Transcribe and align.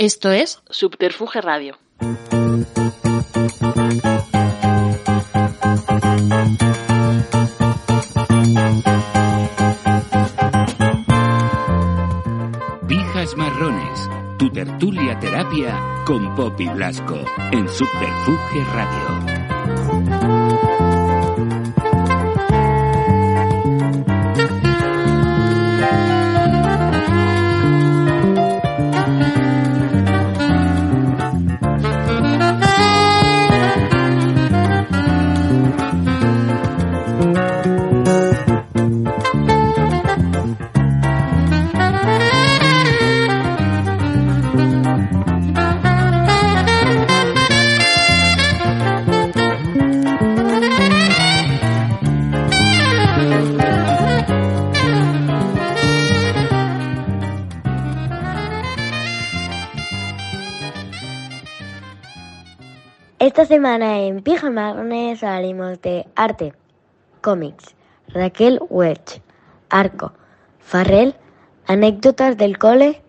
Esto 0.00 0.30
es 0.30 0.62
Subterfuge 0.70 1.40
Radio. 1.40 1.76
Pijas 12.86 13.36
Marrones, 13.36 14.08
tu 14.38 14.48
tertulia 14.50 15.18
terapia 15.18 15.76
con 16.06 16.32
Poppy 16.36 16.68
Blasco 16.68 17.24
en 17.50 17.68
Subterfuge 17.68 18.64
Radio. 18.72 20.37
Semana 63.68 63.98
en 64.00 64.22
Pijas 64.22 64.50
Marrones 64.50 65.22
hablaremos 65.22 65.82
de 65.82 66.06
arte, 66.16 66.54
cómics, 67.20 67.76
Raquel 68.08 68.60
Welch, 68.70 69.20
Arco, 69.68 70.14
Farrell, 70.58 71.14
anécdotas 71.66 72.38
del 72.38 72.56
cole, 72.56 73.02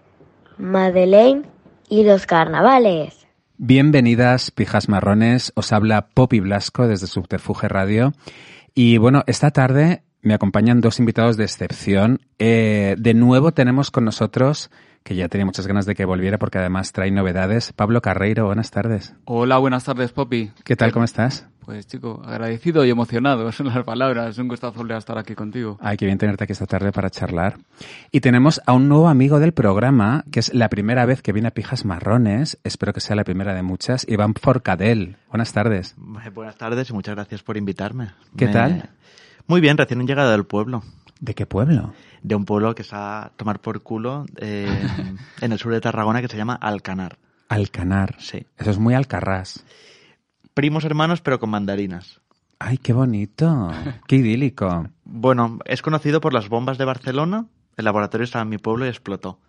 Madeleine 0.57 1.43
y 1.87 2.03
los 2.03 2.25
carnavales. 2.25 3.25
Bienvenidas, 3.55 4.52
pijas 4.52 4.89
marrones. 4.89 5.53
Os 5.55 5.71
habla 5.71 6.09
Poppy 6.09 6.41
Blasco 6.41 6.89
desde 6.89 7.07
Subterfuge 7.07 7.69
Radio. 7.69 8.11
Y 8.75 8.97
bueno, 8.97 9.23
esta 9.27 9.52
tarde 9.52 10.03
me 10.21 10.33
acompañan 10.33 10.81
dos 10.81 10.99
invitados 10.99 11.37
de 11.37 11.45
excepción. 11.45 12.19
Eh, 12.37 12.97
de 12.99 13.13
nuevo 13.13 13.53
tenemos 13.53 13.91
con 13.91 14.03
nosotros, 14.03 14.69
que 15.03 15.16
ya 15.16 15.28
tenía 15.30 15.45
muchas 15.45 15.66
ganas 15.67 15.86
de 15.86 15.95
que 15.95 16.05
volviera 16.05 16.38
porque 16.38 16.58
además 16.59 16.92
trae 16.92 17.11
novedades, 17.11 17.73
Pablo 17.73 18.02
Carreiro. 18.02 18.45
Buenas 18.45 18.72
tardes. 18.72 19.14
Hola, 19.25 19.58
buenas 19.58 19.83
tardes, 19.83 20.11
Poppy. 20.11 20.52
¿Qué 20.64 20.76
tal? 20.76 20.92
¿Cómo 20.92 21.05
estás? 21.05 21.48
Pues 21.65 21.86
chico, 21.86 22.21
agradecido 22.26 22.83
y 22.83 22.89
emocionado 22.89 23.52
son 23.52 23.67
las 23.67 23.83
palabras. 23.83 24.30
Es 24.32 24.38
un 24.39 24.48
gustazo 24.48 24.73
volver 24.77 24.95
a 24.95 24.99
estar 24.99 25.17
aquí 25.17 25.36
contigo. 25.36 25.77
Ay, 25.82 25.98
qué 25.98 26.05
bien 26.05 26.17
tenerte 26.17 26.43
aquí 26.43 26.54
esta 26.54 26.65
tarde 26.65 26.92
para 26.92 27.09
charlar. 27.09 27.58
Y 28.11 28.21
tenemos 28.21 28.61
a 28.65 28.73
un 28.73 28.89
nuevo 28.89 29.08
amigo 29.08 29.39
del 29.39 29.52
programa, 29.54 30.23
que 30.32 30.39
es 30.39 30.54
la 30.54 30.70
primera 30.70 31.05
vez 31.05 31.21
que 31.21 31.32
viene 31.32 31.48
a 31.49 31.52
Pijas 31.52 31.86
Marrones. 31.86 32.58
Espero 32.64 32.92
que 32.93 33.02
sea 33.02 33.15
la 33.15 33.23
primera 33.23 33.54
de 33.54 33.61
muchas. 33.64 34.05
Iván 34.09 34.33
Forcadell. 34.33 35.17
Buenas 35.30 35.54
tardes. 35.54 35.95
Eh, 36.26 36.30
Buenas 36.32 36.55
tardes 36.58 36.89
y 36.89 36.93
muchas 36.93 37.15
gracias 37.15 37.43
por 37.43 37.55
invitarme. 37.58 38.11
¿Qué 38.36 38.48
Me- 38.48 38.54
tal? 38.54 38.89
Muy 39.48 39.61
bien, 39.61 39.77
recién 39.77 40.05
llegado 40.05 40.30
del 40.32 40.45
pueblo. 40.45 40.83
¿De 41.19 41.35
qué 41.35 41.45
pueblo? 41.45 41.93
De 42.21 42.35
un 42.35 42.45
pueblo 42.45 42.73
que 42.75 42.81
está 42.81 43.25
a 43.25 43.30
tomar 43.30 43.59
por 43.59 43.81
culo 43.81 44.25
eh, 44.37 44.67
en 45.41 45.52
el 45.52 45.59
sur 45.59 45.73
de 45.73 45.81
Tarragona 45.81 46.21
que 46.21 46.27
se 46.27 46.37
llama 46.37 46.55
Alcanar. 46.55 47.17
Alcanar. 47.49 48.15
Sí. 48.19 48.45
Eso 48.57 48.71
es 48.71 48.80
muy 48.80 48.93
alcarrás. 48.93 49.65
Primos 50.53 50.85
hermanos 50.85 51.21
pero 51.21 51.39
con 51.39 51.49
mandarinas. 51.49 52.21
Ay, 52.59 52.77
qué 52.77 52.93
bonito. 52.93 53.71
Qué 54.08 54.17
idílico. 54.17 54.87
Bueno, 55.05 55.59
es 55.65 55.81
conocido 55.81 56.19
por 56.19 56.33
las 56.33 56.49
bombas 56.49 56.77
de 56.77 56.85
Barcelona. 56.85 57.45
El 57.77 57.85
laboratorio 57.85 58.25
estaba 58.25 58.43
en 58.43 58.49
mi 58.49 58.58
pueblo 58.58 58.85
y 58.85 58.89
explotó. 58.89 59.39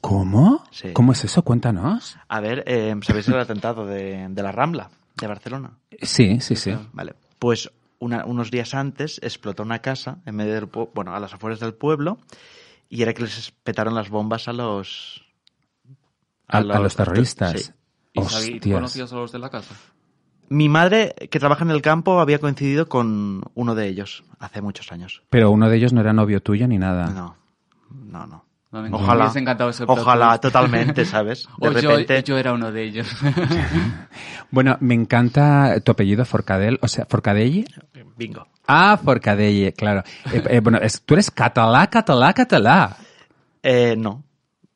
¿Cómo? 0.00 0.64
Sí. 0.70 0.92
¿Cómo 0.94 1.12
es 1.12 1.24
eso? 1.24 1.42
Cuéntanos. 1.42 2.16
A 2.28 2.40
ver, 2.40 2.64
eh, 2.66 2.94
¿sabéis 3.02 3.28
el 3.28 3.38
atentado 3.38 3.86
de, 3.86 4.28
de 4.30 4.42
la 4.42 4.50
Rambla 4.50 4.90
de 5.20 5.26
Barcelona? 5.26 5.72
Sí, 6.00 6.40
sí, 6.40 6.56
sí. 6.56 6.74
Vale. 6.92 7.14
Pues 7.38 7.70
una- 8.04 8.24
unos 8.26 8.50
días 8.50 8.74
antes 8.74 9.18
explotó 9.22 9.62
una 9.62 9.80
casa 9.80 10.18
en 10.26 10.36
medio 10.36 10.54
del 10.54 10.66
bueno, 10.94 11.14
a 11.14 11.20
las 11.20 11.34
afueras 11.34 11.60
del 11.60 11.74
pueblo 11.74 12.18
y 12.88 13.02
era 13.02 13.12
que 13.14 13.22
les 13.22 13.50
petaron 13.62 13.94
las 13.94 14.08
bombas 14.10 14.46
a 14.48 14.52
los 14.52 15.24
A, 16.48 16.58
a 16.58 16.62
los 16.62 16.94
terroristas. 16.96 17.72
Sí. 18.12 18.52
¿Y 18.54 18.70
conocías 18.74 19.12
a 19.12 19.16
los 19.16 19.32
de 19.32 19.38
la 19.38 19.50
casa? 19.50 19.74
Mi 20.50 20.68
madre, 20.68 21.14
que 21.30 21.40
trabaja 21.40 21.64
en 21.64 21.70
el 21.70 21.80
campo, 21.82 22.20
había 22.20 22.38
coincidido 22.38 22.86
con 22.88 23.42
uno 23.54 23.74
de 23.74 23.88
ellos 23.88 24.22
hace 24.38 24.60
muchos 24.60 24.92
años. 24.92 25.22
Pero 25.30 25.50
uno 25.50 25.68
de 25.70 25.76
ellos 25.78 25.92
no 25.94 26.00
era 26.02 26.12
novio 26.12 26.42
tuyo 26.42 26.68
ni 26.68 26.78
nada. 26.78 27.08
No, 27.08 27.36
no, 27.90 28.26
no. 28.26 28.43
Me 28.82 28.90
Ojalá. 28.92 29.30
encantado 29.34 29.70
ese 29.70 29.84
Ojalá, 29.86 30.38
totalmente, 30.38 31.04
¿sabes? 31.04 31.46
De 31.58 31.68
O 31.68 31.72
yo, 31.80 31.90
repente, 31.92 32.22
yo 32.24 32.38
era 32.38 32.52
uno 32.52 32.70
de 32.72 32.82
ellos. 32.84 33.06
Bueno, 34.50 34.76
me 34.80 34.94
encanta 34.94 35.80
tu 35.80 35.92
apellido 35.92 36.24
Forcadell, 36.24 36.78
o 36.80 36.88
sea, 36.88 37.06
Forcadell. 37.08 37.66
bingo. 38.16 38.46
Ah, 38.66 38.98
Forcadell, 39.02 39.72
claro. 39.74 40.02
Eh, 40.32 40.42
eh, 40.48 40.60
bueno, 40.60 40.78
es- 40.78 41.02
tú 41.02 41.14
eres 41.14 41.30
catalá, 41.30 41.86
catalá, 41.88 42.32
catalá. 42.32 42.96
Eh, 43.62 43.96
no. 43.98 44.22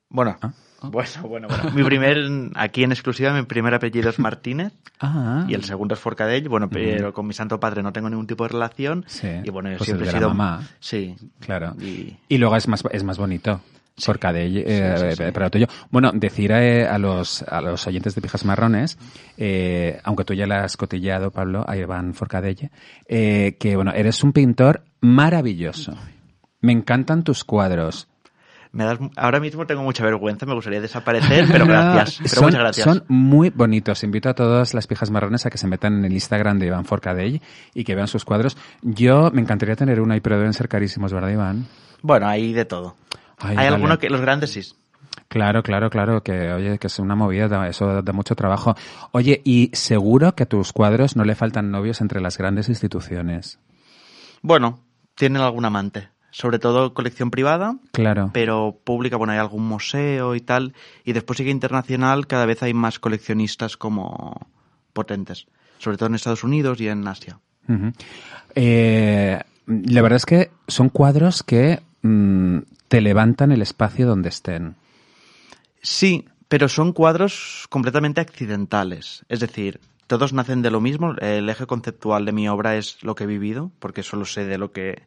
Bueno, 0.09 0.37
Ah. 0.41 0.51
bueno, 0.83 1.09
bueno, 1.23 1.49
bueno. 1.49 1.71
Mi 1.75 1.85
primer, 1.85 2.17
aquí 2.57 2.83
en 2.83 2.93
exclusiva, 2.93 3.33
mi 3.33 3.43
primer 3.43 3.75
apellido 3.75 4.11
es 4.11 4.19
Martínez. 4.19 4.73
Ah. 5.01 5.45
Y 5.47 5.55
el 5.55 5.63
segundo 5.65 5.95
es 5.95 6.01
Forcadell, 6.01 6.49
bueno, 6.49 6.69
pero 6.69 7.13
con 7.13 7.27
mi 7.27 7.35
santo 7.35 7.61
padre 7.61 7.83
no 7.83 7.93
tengo 7.93 8.11
ningún 8.11 8.27
tipo 8.27 8.45
de 8.45 8.49
relación. 8.49 9.05
Sí, 9.07 9.29
Y 9.45 9.51
bueno, 9.51 9.71
yo 9.71 9.77
pues 9.79 9.87
siempre 9.87 10.09
he 10.09 10.13
sido. 10.13 10.29
mamá. 10.31 10.63
Sí. 10.81 11.15
Claro. 11.41 11.75
Y- 11.81 12.17
Y 12.29 12.39
luego 12.39 12.57
es 12.57 12.67
más, 12.67 12.83
es 12.91 13.05
más 13.05 13.19
bonito. 13.19 13.61
Forcadell, 13.99 14.65
eh, 14.67 14.95
sí, 14.97 15.25
sí. 15.25 15.33
para 15.33 15.51
tuyo. 15.51 15.67
Bueno, 15.91 16.13
decir 16.13 16.53
eh, 16.53 16.87
a, 16.87 16.99
los, 16.99 17.43
a 17.43 17.61
los 17.61 17.87
oyentes 17.87 18.15
de 18.15 18.21
Pijas 18.21 18.45
Marrones, 18.45 18.99
eh, 19.37 20.01
aunque 20.05 20.25
tú 20.25 20.35
ya 20.35 20.47
la 20.47 20.65
has 20.65 20.77
cotillado, 20.77 21.31
Pablo, 21.31 21.65
a 21.67 21.77
Iván 21.77 22.15
Forcadell, 22.15 22.71
eh, 23.07 23.57
que 23.59 23.77
bueno, 23.77 23.93
eres 23.93 24.23
un 24.23 24.33
pintor 24.33 24.83
maravilloso. 25.01 25.95
Me 26.61 26.73
encantan 26.73 27.23
tus 27.23 27.45
cuadros. 27.45 28.09
Me 28.71 28.85
das, 28.85 28.99
ahora 29.17 29.41
mismo 29.41 29.67
tengo 29.67 29.83
mucha 29.83 30.05
vergüenza, 30.05 30.45
me 30.45 30.55
gustaría 30.55 30.81
desaparecer, 30.81 31.47
pero 31.51 31.67
gracias. 31.67 32.19
Pero 32.19 32.29
son, 32.29 32.45
muchas 32.45 32.61
gracias. 32.61 32.85
Son 32.85 33.05
muy 33.09 33.51
bonitos. 33.51 34.05
Invito 34.05 34.29
a 34.29 34.35
todas 34.35 34.75
las 34.75 34.87
pijas 34.87 35.11
marrones 35.11 35.47
a 35.47 35.51
que 35.51 35.59
se 35.59 35.67
metan 35.67 35.95
en 35.99 36.05
el 36.05 36.13
Instagram 36.13 36.59
de 36.59 36.67
Iván 36.67 36.85
Forcadell 36.85 37.41
y 37.75 37.85
que 37.85 37.95
vean 37.95 38.09
sus 38.09 38.25
cuadros. 38.25 38.57
Yo 38.83 39.31
me 39.33 39.41
encantaría 39.41 39.75
tener 39.75 40.01
uno 40.01 40.13
ahí, 40.13 40.21
pero 40.21 40.37
deben 40.37 40.53
ser 40.53 40.69
carísimos, 40.69 41.13
¿verdad, 41.13 41.31
Iván? 41.31 41.67
Bueno, 42.03 42.29
hay 42.29 42.53
de 42.53 42.65
todo. 42.65 42.95
Ay, 43.41 43.51
hay 43.51 43.57
vale. 43.57 43.69
algunos 43.69 43.99
que 43.99 44.09
los 44.11 44.21
grandes 44.21 44.51
sí. 44.53 44.63
Claro, 45.29 45.63
claro, 45.63 45.91
claro, 45.91 46.23
que 46.23 46.53
oye, 46.53 46.79
que 46.79 46.87
es 46.87 46.99
una 46.99 47.15
movida, 47.15 47.49
da- 47.49 47.69
eso 47.69 48.03
da 48.03 48.13
mucho 48.13 48.35
trabajo. 48.35 48.75
Oye, 49.13 49.43
y 49.45 49.71
seguro 49.75 50.35
que 50.35 50.45
a 50.45 50.47
tus 50.47 50.73
cuadros 50.73 51.17
no 51.17 51.25
le 51.25 51.35
faltan 51.35 51.71
novios 51.71 52.01
entre 52.01 52.21
las 52.21 52.39
grandes 52.39 52.69
instituciones. 52.71 53.59
Bueno, 54.43 54.81
tienen 55.15 55.43
algún 55.43 55.65
amante. 55.67 56.09
Sobre 56.31 56.59
todo 56.59 56.95
colección 56.95 57.31
privada, 57.31 57.77
Claro. 57.93 58.31
pero 58.33 58.79
pública, 58.85 59.17
bueno, 59.17 59.33
hay 59.33 59.39
algún 59.39 59.67
museo 59.67 60.35
y 60.35 60.41
tal. 60.41 60.75
Y 61.05 61.13
después 61.13 61.37
sigue 61.39 61.51
internacional, 61.51 62.27
cada 62.27 62.47
vez 62.47 62.63
hay 62.63 62.75
más 62.75 62.99
coleccionistas 62.99 63.77
como 63.77 64.35
potentes. 64.93 65.47
Sobre 65.79 65.97
todo 65.97 66.09
en 66.09 66.15
Estados 66.15 66.45
Unidos 66.45 66.81
y 66.81 66.89
en 66.89 67.07
Asia. 67.09 67.39
Eh, 68.55 69.41
la 69.67 70.03
verdad 70.03 70.17
es 70.17 70.27
que 70.27 70.51
son 70.67 70.89
cuadros 70.89 71.43
que 71.43 71.81
mm, 72.03 72.59
te 72.89 73.01
levantan 73.01 73.53
el 73.53 73.63
espacio 73.63 74.07
donde 74.07 74.29
estén. 74.29 74.77
Sí, 75.83 76.27
pero 76.49 76.69
son 76.69 76.93
cuadros 76.93 77.67
completamente 77.69 78.21
accidentales. 78.21 79.25
Es 79.29 79.41
decir, 79.41 79.81
todos 80.07 80.33
nacen 80.33 80.63
de 80.63 80.71
lo 80.71 80.81
mismo. 80.81 81.15
El 81.21 81.49
eje 81.49 81.67
conceptual 81.67 82.25
de 82.25 82.33
mi 82.33 82.49
obra 82.49 82.77
es 82.77 83.03
lo 83.03 83.15
que 83.15 83.25
he 83.25 83.27
vivido, 83.27 83.71
porque 83.79 84.03
solo 84.03 84.25
sé 84.25 84.45
de 84.45 84.59
lo 84.59 84.73
que 84.73 85.03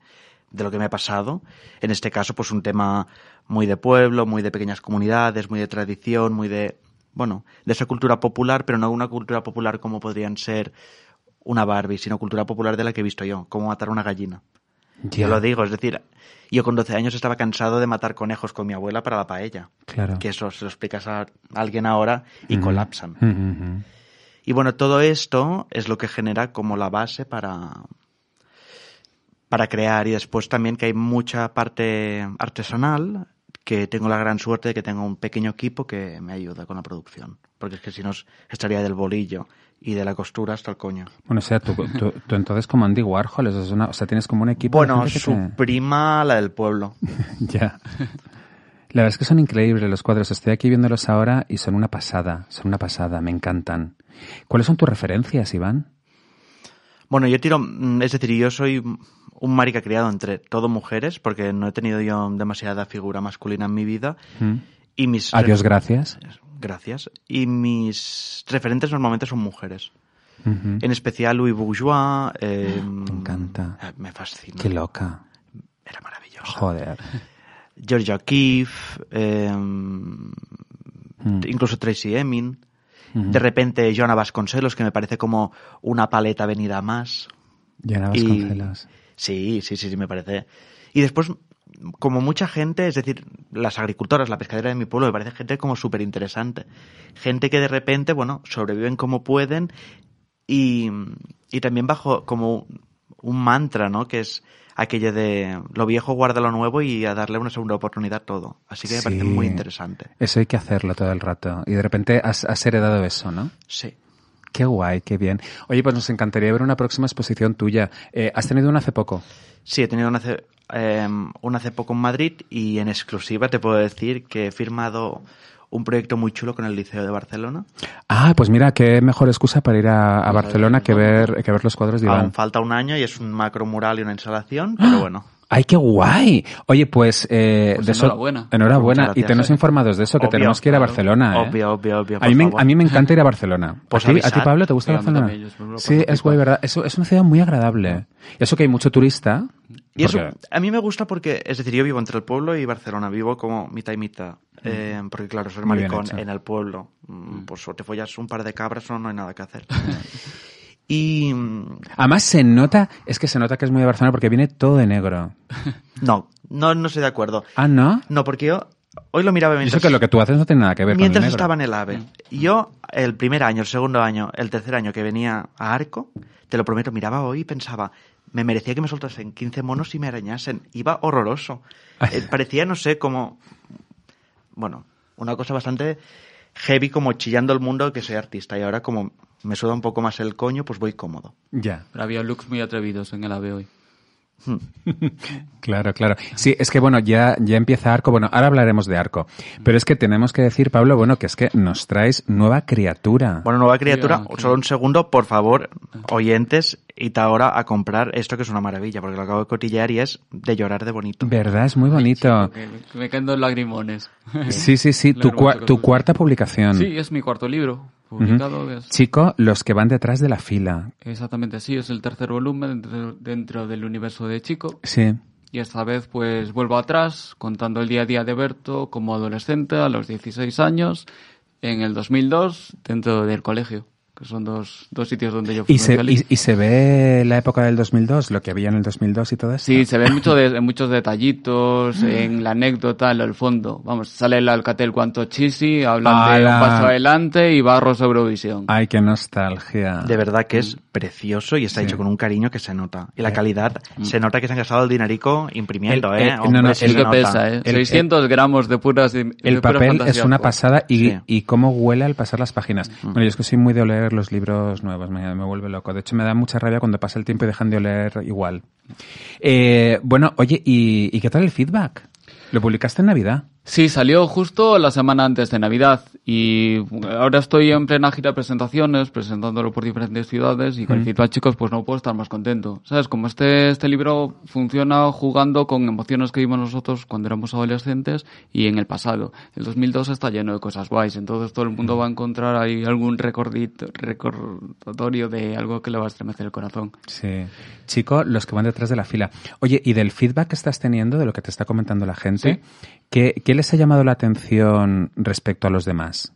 de 0.52 0.64
lo 0.64 0.72
que 0.72 0.78
me 0.78 0.86
ha 0.86 0.90
pasado. 0.90 1.42
En 1.80 1.92
este 1.92 2.12
caso, 2.12 2.36
pues 2.36 2.52
un 2.52 2.62
tema 2.62 3.08
muy 3.48 3.66
de 3.66 3.78
pueblo, 3.78 4.26
muy 4.26 4.42
de 4.42 4.52
pequeñas 4.52 4.82
comunidades, 4.82 5.50
muy 5.50 5.60
de 5.60 5.68
tradición, 5.68 6.34
muy 6.34 6.48
de, 6.48 6.78
bueno, 7.14 7.46
de 7.66 7.74
esa 7.74 7.86
cultura 7.86 8.20
popular, 8.20 8.66
pero 8.66 8.78
no 8.78 8.92
una 8.92 9.08
cultura 9.08 9.44
popular 9.44 9.80
como 9.80 10.00
podrían 10.00 10.38
ser 10.38 10.74
una 11.44 11.66
Barbie, 11.66 11.98
sino 11.98 12.20
cultura 12.20 12.46
popular 12.46 12.78
de 12.78 12.84
la 12.84 12.94
que 12.94 13.02
he 13.02 13.04
visto 13.04 13.26
yo, 13.26 13.46
como 13.50 13.68
matar 13.68 13.90
una 13.90 14.04
gallina. 14.04 14.42
Yo 15.04 15.28
lo 15.28 15.42
digo, 15.42 15.64
es 15.64 15.72
decir, 15.72 16.02
yo 16.52 16.64
con 16.64 16.76
12 16.76 16.96
años 16.96 17.16
estaba 17.16 17.38
cansado 17.38 17.80
de 17.80 17.88
matar 17.88 18.14
conejos 18.14 18.54
con 18.54 18.68
mi 18.68 18.74
abuela 18.74 19.02
para 19.04 19.18
la 19.18 19.28
paella. 19.28 19.70
Claro. 19.86 20.20
Que 20.20 20.30
eso 20.30 20.52
se 20.52 20.66
lo 20.66 20.70
explicas 20.70 21.08
a 21.08 21.26
alguien 21.54 21.86
ahora 21.86 22.26
y 22.48 22.58
colapsan. 22.58 23.84
Y 24.44 24.54
bueno, 24.54 24.76
todo 24.76 25.02
esto 25.02 25.68
es 25.70 25.88
lo 25.88 25.98
que 25.98 26.08
genera 26.08 26.52
como 26.52 26.76
la 26.76 26.90
base 26.90 27.26
para, 27.26 27.84
para 29.50 29.68
crear. 29.68 30.08
Y 30.08 30.12
después 30.12 30.50
también 30.50 30.76
que 30.76 30.88
hay 30.88 30.94
mucha 30.94 31.54
parte 31.54 32.28
artesanal, 32.38 33.28
que 33.64 33.88
tengo 33.88 34.10
la 34.10 34.18
gran 34.18 34.40
suerte 34.40 34.70
de 34.70 34.74
que 34.74 34.84
tengo 34.84 35.04
un 35.06 35.16
pequeño 35.16 35.52
equipo 35.52 35.86
que 35.86 36.20
me 36.22 36.34
ayuda 36.34 36.66
con 36.66 36.76
la 36.78 36.82
producción. 36.84 37.38
Porque 37.58 37.76
es 37.76 37.82
que 37.82 37.92
si 37.92 38.02
no 38.04 38.12
estaría 38.50 38.82
del 38.82 38.94
bolillo 38.96 39.48
y 39.80 39.94
de 39.94 40.04
la 40.06 40.16
costura 40.16 40.54
hasta 40.56 40.72
el 40.72 40.78
coño. 40.78 41.06
Bueno, 41.26 41.40
o 41.40 41.42
sea, 41.42 41.60
tú, 41.60 41.74
tú- 41.98 42.14
tú 42.28 42.36
entonces 42.36 42.66
como 42.68 42.86
Andy 42.86 43.02
Warhol, 43.04 43.48
eso 43.48 43.62
es 43.64 43.72
una- 43.72 43.86
o 43.86 43.94
sea, 43.94 44.08
tienes 44.08 44.28
como 44.28 44.44
un 44.44 44.50
equipo 44.50 44.78
Bueno, 44.78 45.08
su 45.08 45.32
te- 45.32 45.50
prima, 45.56 46.24
la 46.24 46.36
del 46.36 46.52
pueblo. 46.52 46.96
Ya. 47.40 47.80
La 48.94 49.04
verdad 49.04 49.14
es 49.14 49.18
que 49.18 49.26
son 49.26 49.40
increíbles 49.40 49.90
los 49.90 50.04
cuadros. 50.04 50.32
Estoy 50.32 50.52
aquí 50.52 50.68
viéndolos 50.68 51.08
ahora 51.08 51.46
y 51.48 51.58
son 51.58 51.76
una 51.76 51.88
pasada. 51.88 52.46
Son 52.50 52.68
una 52.68 52.78
pasada. 52.78 53.22
Me 53.22 53.32
encantan. 53.32 53.96
¿Cuáles 54.50 54.68
son 54.68 54.76
tus 54.76 54.90
referencias, 54.90 55.54
Iván? 55.54 55.88
Bueno, 57.08 57.28
yo 57.28 57.40
tiro, 57.40 57.58
mm, 57.60 58.02
es 58.02 58.12
decir, 58.12 58.32
yo 58.38 58.52
soy 58.52 58.84
un 59.42 59.56
marica 59.56 59.82
criado 59.82 60.10
entre 60.10 60.38
todo 60.38 60.70
mujeres, 60.70 61.20
porque 61.20 61.52
no 61.52 61.68
he 61.68 61.72
tenido 61.72 62.00
yo 62.00 62.30
demasiada 62.32 62.86
figura 62.86 63.20
masculina 63.22 63.66
en 63.66 63.74
mi 63.74 63.84
vida. 63.86 64.16
¿Mm? 64.40 64.54
Y 64.96 65.08
mis 65.08 65.34
Adiós, 65.34 65.64
gracias. 65.64 66.18
Gracias. 66.60 67.10
Y 67.28 67.48
mis 67.48 68.46
referentes 68.48 68.92
normalmente 68.92 69.26
son 69.26 69.40
mujeres. 69.40 69.92
En 70.46 70.92
especial 70.92 71.38
Louis 71.38 71.54
Bourgeois. 71.54 72.32
eh, 72.40 72.82
Me 72.84 73.12
encanta. 73.12 73.78
eh, 73.82 73.92
Me 73.98 74.12
fascina. 74.12 74.58
Qué 74.62 74.70
loca. 74.70 75.24
Era 75.86 76.00
maravillosa. 76.02 76.46
Joder. 76.54 76.98
Georgia 77.76 78.16
O'Keeffe, 78.16 79.04
eh, 79.12 79.52
Mm. 79.56 80.32
incluso 81.48 81.78
Tracy 81.78 82.16
Emin. 82.16 82.58
De 83.14 83.40
repente 83.40 83.94
Joana 83.96 84.16
Vasconcelos, 84.16 84.76
que 84.76 84.84
me 84.84 84.92
parece 84.92 85.18
como 85.18 85.52
una 85.82 86.10
paleta 86.10 86.46
venida 86.46 86.82
más. 86.82 87.28
Y- 87.84 87.94
Vasconcelos. 87.98 88.88
Sí, 89.22 89.62
sí, 89.62 89.78
sí, 89.78 89.92
sí, 89.92 89.98
me 89.98 90.08
parece. 90.08 90.48
Y 90.94 91.02
después, 91.02 91.32
como 92.00 92.22
mucha 92.22 92.48
gente, 92.48 92.88
es 92.88 92.96
decir, 92.96 93.24
las 93.52 93.78
agricultoras, 93.78 94.30
la 94.30 94.40
pescadera 94.40 94.70
de 94.70 94.76
mi 94.76 94.86
pueblo, 94.86 95.06
me 95.06 95.14
parece 95.14 95.30
gente 95.30 95.60
como 95.60 95.76
súper 95.76 96.02
interesante. 96.02 96.66
Gente 97.14 97.52
que 97.52 97.60
de 97.60 97.68
repente, 97.68 98.14
bueno, 98.14 98.42
sobreviven 98.46 98.96
como 98.96 99.24
pueden 99.24 99.72
y, 100.48 100.90
y 101.52 101.62
también 101.62 101.86
bajo 101.86 102.26
como 102.26 102.66
un 103.22 103.38
mantra, 103.38 103.90
¿no? 103.90 104.08
Que 104.08 104.22
es 104.22 104.44
aquello 104.76 105.14
de 105.14 105.62
lo 105.72 105.86
viejo 105.86 106.14
guarda 106.14 106.42
lo 106.42 106.50
nuevo 106.50 106.82
y 106.82 107.06
a 107.06 107.14
darle 107.14 107.38
una 107.38 107.52
segunda 107.52 107.76
oportunidad 107.76 108.24
todo. 108.24 108.58
Así 108.68 108.88
que 108.88 108.96
me 108.96 109.02
parece 109.04 109.24
muy 109.24 109.46
interesante. 109.46 110.08
Eso 110.18 110.40
hay 110.40 110.48
que 110.48 110.58
hacerlo 110.58 110.96
todo 110.96 111.12
el 111.12 111.20
rato. 111.20 111.62
Y 111.68 111.74
de 111.74 111.82
repente 111.84 112.20
has, 112.24 112.44
has 112.44 112.66
heredado 112.66 113.06
eso, 113.06 113.32
¿no? 113.32 113.52
Sí. 113.68 113.94
Qué 114.52 114.66
guay, 114.66 115.02
qué 115.02 115.18
bien. 115.18 115.40
Oye, 115.68 115.82
pues 115.84 115.96
nos 115.96 116.10
encantaría 116.10 116.52
ver 116.52 116.62
una 116.62 116.76
próxima 116.76 117.06
exposición 117.08 117.56
tuya. 117.56 117.90
Eh, 118.12 118.32
¿Has 118.36 118.48
tenido 118.48 118.70
una 118.70 118.80
hace 118.80 118.92
poco? 118.92 119.24
Sí, 119.64 119.84
he 119.84 119.88
tenido 119.88 120.10
una 120.10 120.18
hace, 120.18 120.44
eh, 120.74 121.08
una 121.42 121.58
hace 121.58 121.72
poco 121.72 121.94
en 121.94 122.00
Madrid 122.00 122.34
y 122.50 122.80
en 122.80 122.90
exclusiva 122.90 123.48
te 123.48 123.60
puedo 123.60 123.78
decir 123.78 124.26
que 124.26 124.48
he 124.48 124.52
firmado 124.52 125.22
un 125.70 125.86
proyecto 125.86 126.18
muy 126.18 126.34
chulo 126.34 126.54
con 126.54 126.66
el 126.66 126.76
Liceo 126.76 127.04
de 127.04 127.12
Barcelona. 127.12 127.64
Ah, 128.10 128.34
pues 128.36 128.50
mira, 128.50 128.74
qué 128.74 129.02
mejor 129.02 129.30
excusa 129.30 129.62
para 129.62 129.80
ir 129.80 129.88
a, 129.88 130.20
a 130.20 130.32
Barcelona 130.34 130.82
que 130.82 130.94
ver, 130.94 131.44
que 131.44 131.52
ver 131.52 131.64
los 131.64 131.76
cuadros 131.78 132.02
de 132.02 132.08
Iván. 132.08 132.20
Aún 132.20 132.34
falta 132.34 132.60
un 132.60 132.74
año 132.74 132.98
y 132.98 133.04
es 133.04 133.20
un 133.20 133.32
macro 133.32 133.66
mural 133.66 134.00
y 134.00 134.02
una 134.02 134.12
instalación, 134.12 134.76
pero 134.76 135.00
bueno. 135.00 135.24
¡Ay, 135.54 135.66
qué 135.66 135.76
guay! 135.76 136.46
Oye, 136.68 136.86
pues, 136.86 137.28
eh, 137.30 137.74
Pues 137.76 137.86
de 137.86 137.92
eso- 137.92 138.06
enhorabuena. 138.06 138.48
enhorabuena. 138.52 139.12
Y 139.16 139.22
eh. 139.22 139.46
informados 139.50 139.98
de 139.98 140.06
eso, 140.06 140.18
que 140.18 140.28
Obvio, 140.28 140.32
tenemos 140.32 140.62
que 140.62 140.70
ir 140.70 140.76
a 140.76 140.78
claro. 140.78 140.90
Barcelona. 140.94 141.36
¿eh? 141.36 141.50
Obvio, 141.50 141.74
obvio, 141.74 142.00
obvio, 142.00 142.18
A 142.18 142.20
por 142.22 142.30
mí, 142.30 142.36
me, 142.36 142.52
a 142.58 142.64
mí 142.64 142.74
me 142.74 142.86
encanta 142.86 143.12
ir 143.12 143.20
a 143.20 143.24
Barcelona. 143.24 143.76
Pues 143.90 144.08
¿A, 144.08 144.14
ti, 144.14 144.20
¿A 144.24 144.32
ti. 144.32 144.40
Pablo, 144.46 144.66
te 144.66 144.72
gusta 144.72 144.94
Sí, 144.94 144.96
Barcelona? 144.96 145.28
también, 145.28 145.50
sí, 145.78 146.02
es 146.08 146.24
guay. 146.24 146.38
¿verdad? 146.38 146.60
Es, 146.62 146.78
es 146.78 146.96
una 146.98 147.04
ciudad 147.04 147.24
muy 147.24 147.42
agradable. 147.42 148.06
Y 148.40 148.44
eso 148.46 148.56
que 148.56 148.64
hay 148.64 148.70
mucho 148.70 148.92
turista. 148.92 149.46
Y 149.94 150.06
eso 150.06 150.22
a 150.50 150.60
mí 150.62 150.72
me 150.72 150.78
gusta 150.80 151.06
porque, 151.06 151.44
es 151.46 151.58
decir, 151.58 151.74
yo 151.74 151.84
vivo 151.84 152.00
entre 152.00 152.16
el 152.18 152.24
pueblo 152.24 152.56
y 152.56 152.64
Barcelona, 152.66 153.10
vivo 153.10 153.36
como 153.36 153.68
mitad 153.68 153.92
y 153.92 153.98
mitad. 153.98 154.36
Eh, 154.64 155.02
porque 155.12 155.28
claro, 155.28 155.50
ser 155.50 155.66
maricón 155.66 156.06
en 156.18 156.30
el 156.30 156.40
pueblo, 156.40 156.92
mm, 157.08 157.40
pues 157.42 157.68
o 157.68 157.74
te 157.74 157.84
follas 157.84 158.18
un 158.18 158.28
par 158.28 158.46
de 158.46 158.54
cabras 158.54 158.90
o 158.90 158.98
no 158.98 159.10
hay 159.10 159.16
nada 159.16 159.34
que 159.34 159.42
hacer. 159.42 159.66
y 160.92 161.34
mm, 161.34 161.80
Además 161.96 162.24
se 162.24 162.44
nota, 162.44 162.90
es 163.06 163.18
que 163.18 163.30
se 163.30 163.40
nota 163.40 163.56
que 163.56 163.64
es 163.64 163.72
muy 163.72 163.80
de 163.80 163.86
Barcelona 163.86 164.12
porque 164.12 164.28
viene 164.28 164.50
todo 164.50 164.76
de 164.76 164.86
negro. 164.86 165.32
no, 166.02 166.28
no, 166.50 166.76
no 166.76 166.88
estoy 166.88 167.02
de 167.02 167.08
acuerdo. 167.08 167.46
Ah, 167.56 167.70
¿no? 167.70 168.02
No, 168.10 168.26
porque 168.26 168.48
yo 168.48 168.68
hoy 169.12 169.24
lo 169.24 169.32
miraba 169.32 169.56
mientras, 169.56 169.82
que 169.82 169.90
lo 169.90 170.02
que 170.02 170.10
tú 170.10 170.20
haces 170.20 170.38
no 170.38 170.46
tiene 170.46 170.64
nada 170.64 170.76
que 170.76 170.84
ver 170.84 170.98
mientras 170.98 171.22
con 171.22 171.28
el 171.28 171.32
estaba 171.32 171.54
en 171.54 171.62
el 171.62 171.74
AVE. 171.74 172.04
Yo, 172.30 172.72
el 172.92 173.16
primer 173.16 173.42
año, 173.42 173.62
el 173.62 173.68
segundo 173.68 174.02
año, 174.02 174.32
el 174.36 174.50
tercer 174.50 174.76
año 174.76 174.92
que 174.92 175.02
venía 175.02 175.48
a 175.58 175.74
Arco, 175.74 176.12
te 176.50 176.58
lo 176.58 176.66
prometo, 176.66 176.92
miraba 176.92 177.22
hoy 177.22 177.40
y 177.40 177.44
pensaba, 177.46 177.94
me 178.34 178.44
merecía 178.44 178.76
que 178.76 178.82
me 178.82 178.90
soltasen 178.90 179.32
15 179.32 179.64
monos 179.64 179.96
y 179.96 180.00
me 180.00 180.08
arañasen. 180.08 180.64
Iba 180.74 181.00
horroroso. 181.04 181.62
Eh, 182.12 182.28
parecía, 182.30 182.66
no 182.66 182.76
sé, 182.76 182.98
como... 182.98 183.40
Bueno, 184.56 184.84
una 185.16 185.38
cosa 185.38 185.54
bastante 185.54 186.00
heavy, 186.54 186.90
como 186.90 187.14
chillando 187.14 187.54
el 187.54 187.62
mundo 187.62 187.94
que 187.94 188.02
soy 188.02 188.18
artista. 188.18 188.60
Y 188.60 188.64
ahora 188.64 188.82
como 188.82 189.14
me 189.44 189.56
suda 189.56 189.74
un 189.74 189.82
poco 189.82 190.02
más 190.02 190.20
el 190.20 190.36
coño, 190.36 190.64
pues 190.66 190.80
voy 190.80 190.94
cómodo. 190.94 191.34
Ya. 191.52 191.86
Pero 191.92 192.04
había 192.04 192.24
looks 192.24 192.48
muy 192.50 192.62
atrevidos 192.62 193.14
en 193.14 193.24
el 193.24 193.32
AVE 193.32 193.54
hoy. 193.54 193.68
Claro, 195.62 195.94
claro. 195.94 196.16
Sí, 196.34 196.56
es 196.58 196.72
que 196.72 196.80
bueno, 196.80 196.98
ya, 196.98 197.36
ya 197.40 197.56
empieza 197.56 197.94
Arco. 197.94 198.10
Bueno, 198.10 198.28
ahora 198.32 198.48
hablaremos 198.48 198.88
de 198.88 198.98
Arco. 198.98 199.28
Pero 199.64 199.78
es 199.78 199.86
que 199.86 199.96
tenemos 199.96 200.34
que 200.34 200.42
decir, 200.42 200.72
Pablo, 200.72 200.98
bueno, 200.98 201.18
que 201.18 201.28
es 201.28 201.36
que 201.36 201.50
nos 201.54 201.86
traes 201.86 202.24
nueva 202.28 202.62
criatura. 202.66 203.42
Bueno, 203.44 203.60
nueva 203.60 203.78
criatura, 203.78 204.24
solo 204.40 204.56
un 204.56 204.64
segundo, 204.64 205.12
por 205.12 205.26
favor, 205.26 205.70
oyentes, 206.12 206.80
id 206.96 207.16
ahora 207.20 207.60
a 207.60 207.64
comprar 207.66 208.10
esto 208.18 208.38
que 208.38 208.42
es 208.44 208.50
una 208.50 208.60
maravilla, 208.62 209.02
porque 209.02 209.16
lo 209.18 209.22
acabo 209.22 209.40
de 209.42 209.46
cotillear 209.46 209.92
y 209.92 210.00
es 210.00 210.20
de 210.32 210.56
llorar 210.56 210.84
de 210.84 210.92
bonito. 210.92 211.28
¿Verdad? 211.28 211.66
Es 211.66 211.78
muy 211.78 211.92
bonito. 211.92 212.50
Me 212.96 213.08
caen 213.10 213.28
dos 213.28 213.38
lagrimones. 213.38 214.10
Sí, 214.50 214.78
sí, 214.78 214.94
sí. 214.94 215.14
Tu, 215.22 215.30
cua- 215.30 215.64
tu 215.64 215.80
cuarta 215.80 216.16
publicación. 216.16 216.74
Sí, 216.76 216.98
es 216.98 217.12
mi 217.12 217.22
cuarto 217.22 217.48
libro 217.48 217.86
Publicado. 218.18 218.70
es- 218.72 218.88
los 219.38 219.64
que 219.64 219.74
van 219.74 219.88
detrás 219.88 220.20
de 220.20 220.28
la 220.30 220.38
fila. 220.38 220.92
Exactamente 221.00 221.56
así, 221.58 221.78
es 221.78 221.90
el 221.90 222.02
tercer 222.02 222.30
volumen 222.32 222.82
dentro, 222.82 223.14
dentro 223.14 223.68
del 223.68 223.86
universo 223.86 224.28
de 224.28 224.42
Chico. 224.42 224.80
Sí. 224.84 225.14
Y 225.54 225.60
esta 225.60 225.84
vez 225.84 226.08
pues 226.08 226.52
vuelvo 226.54 226.78
atrás 226.78 227.36
contando 227.38 227.82
el 227.82 227.88
día 227.88 228.02
a 228.02 228.06
día 228.06 228.24
de 228.24 228.34
Berto 228.34 228.90
como 228.90 229.16
adolescente 229.16 229.78
a 229.78 229.90
los 229.90 230.08
16 230.08 230.60
años 230.60 231.06
en 231.62 231.82
el 231.82 231.94
2002 231.94 232.76
dentro 232.84 233.26
del 233.26 233.42
colegio, 233.42 233.86
que 234.22 234.28
son 234.28 234.44
dos, 234.44 234.88
dos 234.92 235.10
sitios 235.10 235.34
donde 235.34 235.56
yo 235.56 235.66
fui 235.66 235.74
¿Y 235.76 235.80
se, 235.80 235.96
y, 235.96 236.24
y 236.30 236.36
se 236.36 236.56
ve 236.56 237.24
la 237.26 237.40
época 237.40 237.64
del 237.64 237.76
2002, 237.76 238.30
lo 238.30 238.40
que 238.40 238.52
había 238.52 238.70
en 238.70 238.76
el 238.76 238.84
2002 238.84 239.32
y 239.32 239.36
todo 239.36 239.56
eso? 239.56 239.66
Sí, 239.66 239.84
se 239.84 239.98
ven 239.98 240.14
mucho 240.14 240.36
de, 240.36 240.62
muchos 240.62 240.92
detallitos 240.92 242.04
en 242.04 242.44
la 242.44 242.52
anécdota, 242.52 243.12
en 243.12 243.22
el 243.22 243.34
fondo. 243.34 243.82
Vamos, 243.84 244.10
sale 244.10 244.38
el 244.38 244.48
Alcatel 244.48 244.92
cuanto 244.92 245.26
chisi, 245.26 245.84
hablan 245.84 246.40
de 246.40 246.46
un 246.46 246.52
paso 246.52 246.86
adelante 246.86 247.52
y 247.52 247.62
barros 247.62 248.00
Eurovisión. 248.02 248.66
Ay, 248.68 248.86
qué 248.86 249.02
nostalgia. 249.02 250.04
De 250.06 250.18
verdad 250.18 250.46
que 250.46 250.60
es 250.60 250.78
precioso 250.92 251.58
y 251.58 251.66
está 251.66 251.80
Sí. 251.82 251.86
hecho 251.88 251.98
con 251.98 252.08
un 252.08 252.18
cariño 252.18 252.52
que 252.52 252.60
se 252.60 252.74
nota. 252.74 253.08
Y 253.16 253.22
la 253.22 253.32
calidad, 253.34 253.82
se 254.02 254.20
nota 254.20 254.42
que 254.42 254.48
se 254.48 254.54
han 254.54 254.58
gastado 254.60 254.84
el 254.84 254.90
dinerico 254.90 255.48
imprimiendo, 255.54 256.14
El- 256.14 256.22
¿eh? 256.22 256.28
el- 256.32 256.36
no, 256.38 256.44
Hombre, 256.44 256.62
no, 256.62 256.74
sí 256.76 256.86
el 256.86 256.92
Es 256.92 256.92
se 256.92 256.98
que 256.98 257.04
nota. 257.04 257.12
pesa, 257.18 257.50
¿eh? 257.50 257.62
El- 257.64 257.76
600 257.76 258.28
gramos 258.28 258.68
de 258.68 258.78
puras 258.78 259.14
de, 259.14 259.32
El 259.42 259.56
de 259.56 259.62
papel 259.62 260.02
es 260.06 260.24
una 260.24 260.40
pasada 260.40 260.84
y, 260.88 260.98
Sí. 261.10 261.20
y 261.28 261.42
cómo 261.44 261.72
huele 261.72 262.06
al 262.06 262.16
pasar 262.16 262.40
las 262.40 262.52
páginas. 262.54 262.92
Bueno, 263.04 263.22
yo 263.22 263.28
es 263.28 263.36
que 263.36 263.44
soy 263.44 263.58
muy 263.58 263.74
de 263.74 263.82
oler 263.82 264.14
los 264.14 264.32
libros 264.32 264.84
nuevos, 264.84 265.10
me, 265.10 265.34
me 265.34 265.44
vuelve 265.46 265.70
loco. 265.70 265.94
De 265.94 266.02
hecho, 266.02 266.16
me 266.16 266.24
da 266.24 266.34
mucha 266.34 266.60
rabia 266.60 266.80
cuando 266.80 267.00
pasa 267.00 267.18
el 267.20 267.26
tiempo 267.26 267.46
y 267.46 267.48
dejan 267.48 267.70
de 267.70 267.78
oler 267.78 268.14
igual. 268.26 268.62
Eh, 269.40 270.00
bueno, 270.04 270.34
oye, 270.38 270.62
¿y, 270.66 271.10
y 271.16 271.22
qué 271.22 271.30
tal 271.30 271.44
el 271.44 271.52
feedback? 271.52 272.04
¿Lo 272.52 272.60
publicaste 272.62 273.02
en 273.02 273.06
Navidad? 273.06 273.46
Sí, 273.64 273.90
salió 273.90 274.28
justo 274.28 274.80
la 274.80 274.90
semana 274.90 275.24
antes 275.24 275.52
de 275.52 275.60
Navidad 275.60 276.04
y 276.26 276.78
ahora 277.10 277.40
estoy 277.40 277.72
en 277.72 277.86
plena 277.86 278.12
gira 278.12 278.32
de 278.32 278.34
presentaciones, 278.34 279.12
presentándolo 279.12 279.72
por 279.72 279.84
diferentes 279.84 280.28
ciudades 280.28 280.80
y 280.80 280.88
con 280.88 281.00
el 281.00 281.06
feedback, 281.06 281.30
chicos, 281.30 281.56
pues 281.56 281.72
no 281.72 281.84
puedo 281.84 281.98
estar 281.98 282.16
más 282.16 282.28
contento. 282.28 282.82
¿Sabes? 282.86 283.08
Como 283.08 283.28
este, 283.28 283.70
este 283.70 283.88
libro 283.88 284.36
funciona 284.46 285.12
jugando 285.12 285.68
con 285.68 285.88
emociones 285.88 286.32
que 286.32 286.40
vimos 286.40 286.58
nosotros 286.58 287.06
cuando 287.06 287.28
éramos 287.28 287.54
adolescentes 287.54 288.26
y 288.52 288.66
en 288.66 288.80
el 288.80 288.88
pasado. 288.88 289.32
El 289.56 289.64
2002 289.64 290.10
está 290.10 290.32
lleno 290.32 290.54
de 290.54 290.60
cosas 290.60 290.90
guays, 290.90 291.16
entonces 291.16 291.54
todo 291.54 291.64
el 291.66 291.72
mundo 291.72 291.98
va 291.98 292.08
a 292.08 292.10
encontrar 292.10 292.56
ahí 292.56 292.84
algún 292.84 293.20
recordito, 293.20 293.88
recordatorio 293.94 295.30
de 295.30 295.56
algo 295.56 295.82
que 295.82 295.92
le 295.92 296.00
va 296.00 296.06
a 296.06 296.08
estremecer 296.08 296.48
el 296.48 296.52
corazón. 296.52 296.92
Sí. 297.06 297.46
Chico, 297.86 298.24
los 298.24 298.46
que 298.46 298.56
van 298.56 298.66
detrás 298.66 298.90
de 298.90 298.96
la 298.96 299.04
fila. 299.04 299.30
Oye, 299.60 299.82
¿y 299.84 299.94
del 299.94 300.12
feedback 300.12 300.50
que 300.50 300.56
estás 300.56 300.80
teniendo, 300.80 301.18
de 301.18 301.26
lo 301.26 301.34
que 301.34 301.42
te 301.42 301.50
está 301.50 301.66
comentando 301.66 302.06
la 302.06 302.16
gente, 302.16 302.62
¿qué, 303.10 303.42
qué 303.44 303.51
les 303.54 303.74
ha 303.74 303.78
llamado 303.78 304.04
la 304.04 304.12
atención 304.14 305.12
respecto 305.16 305.68
a 305.68 305.70
los 305.72 305.86
demás? 305.86 306.34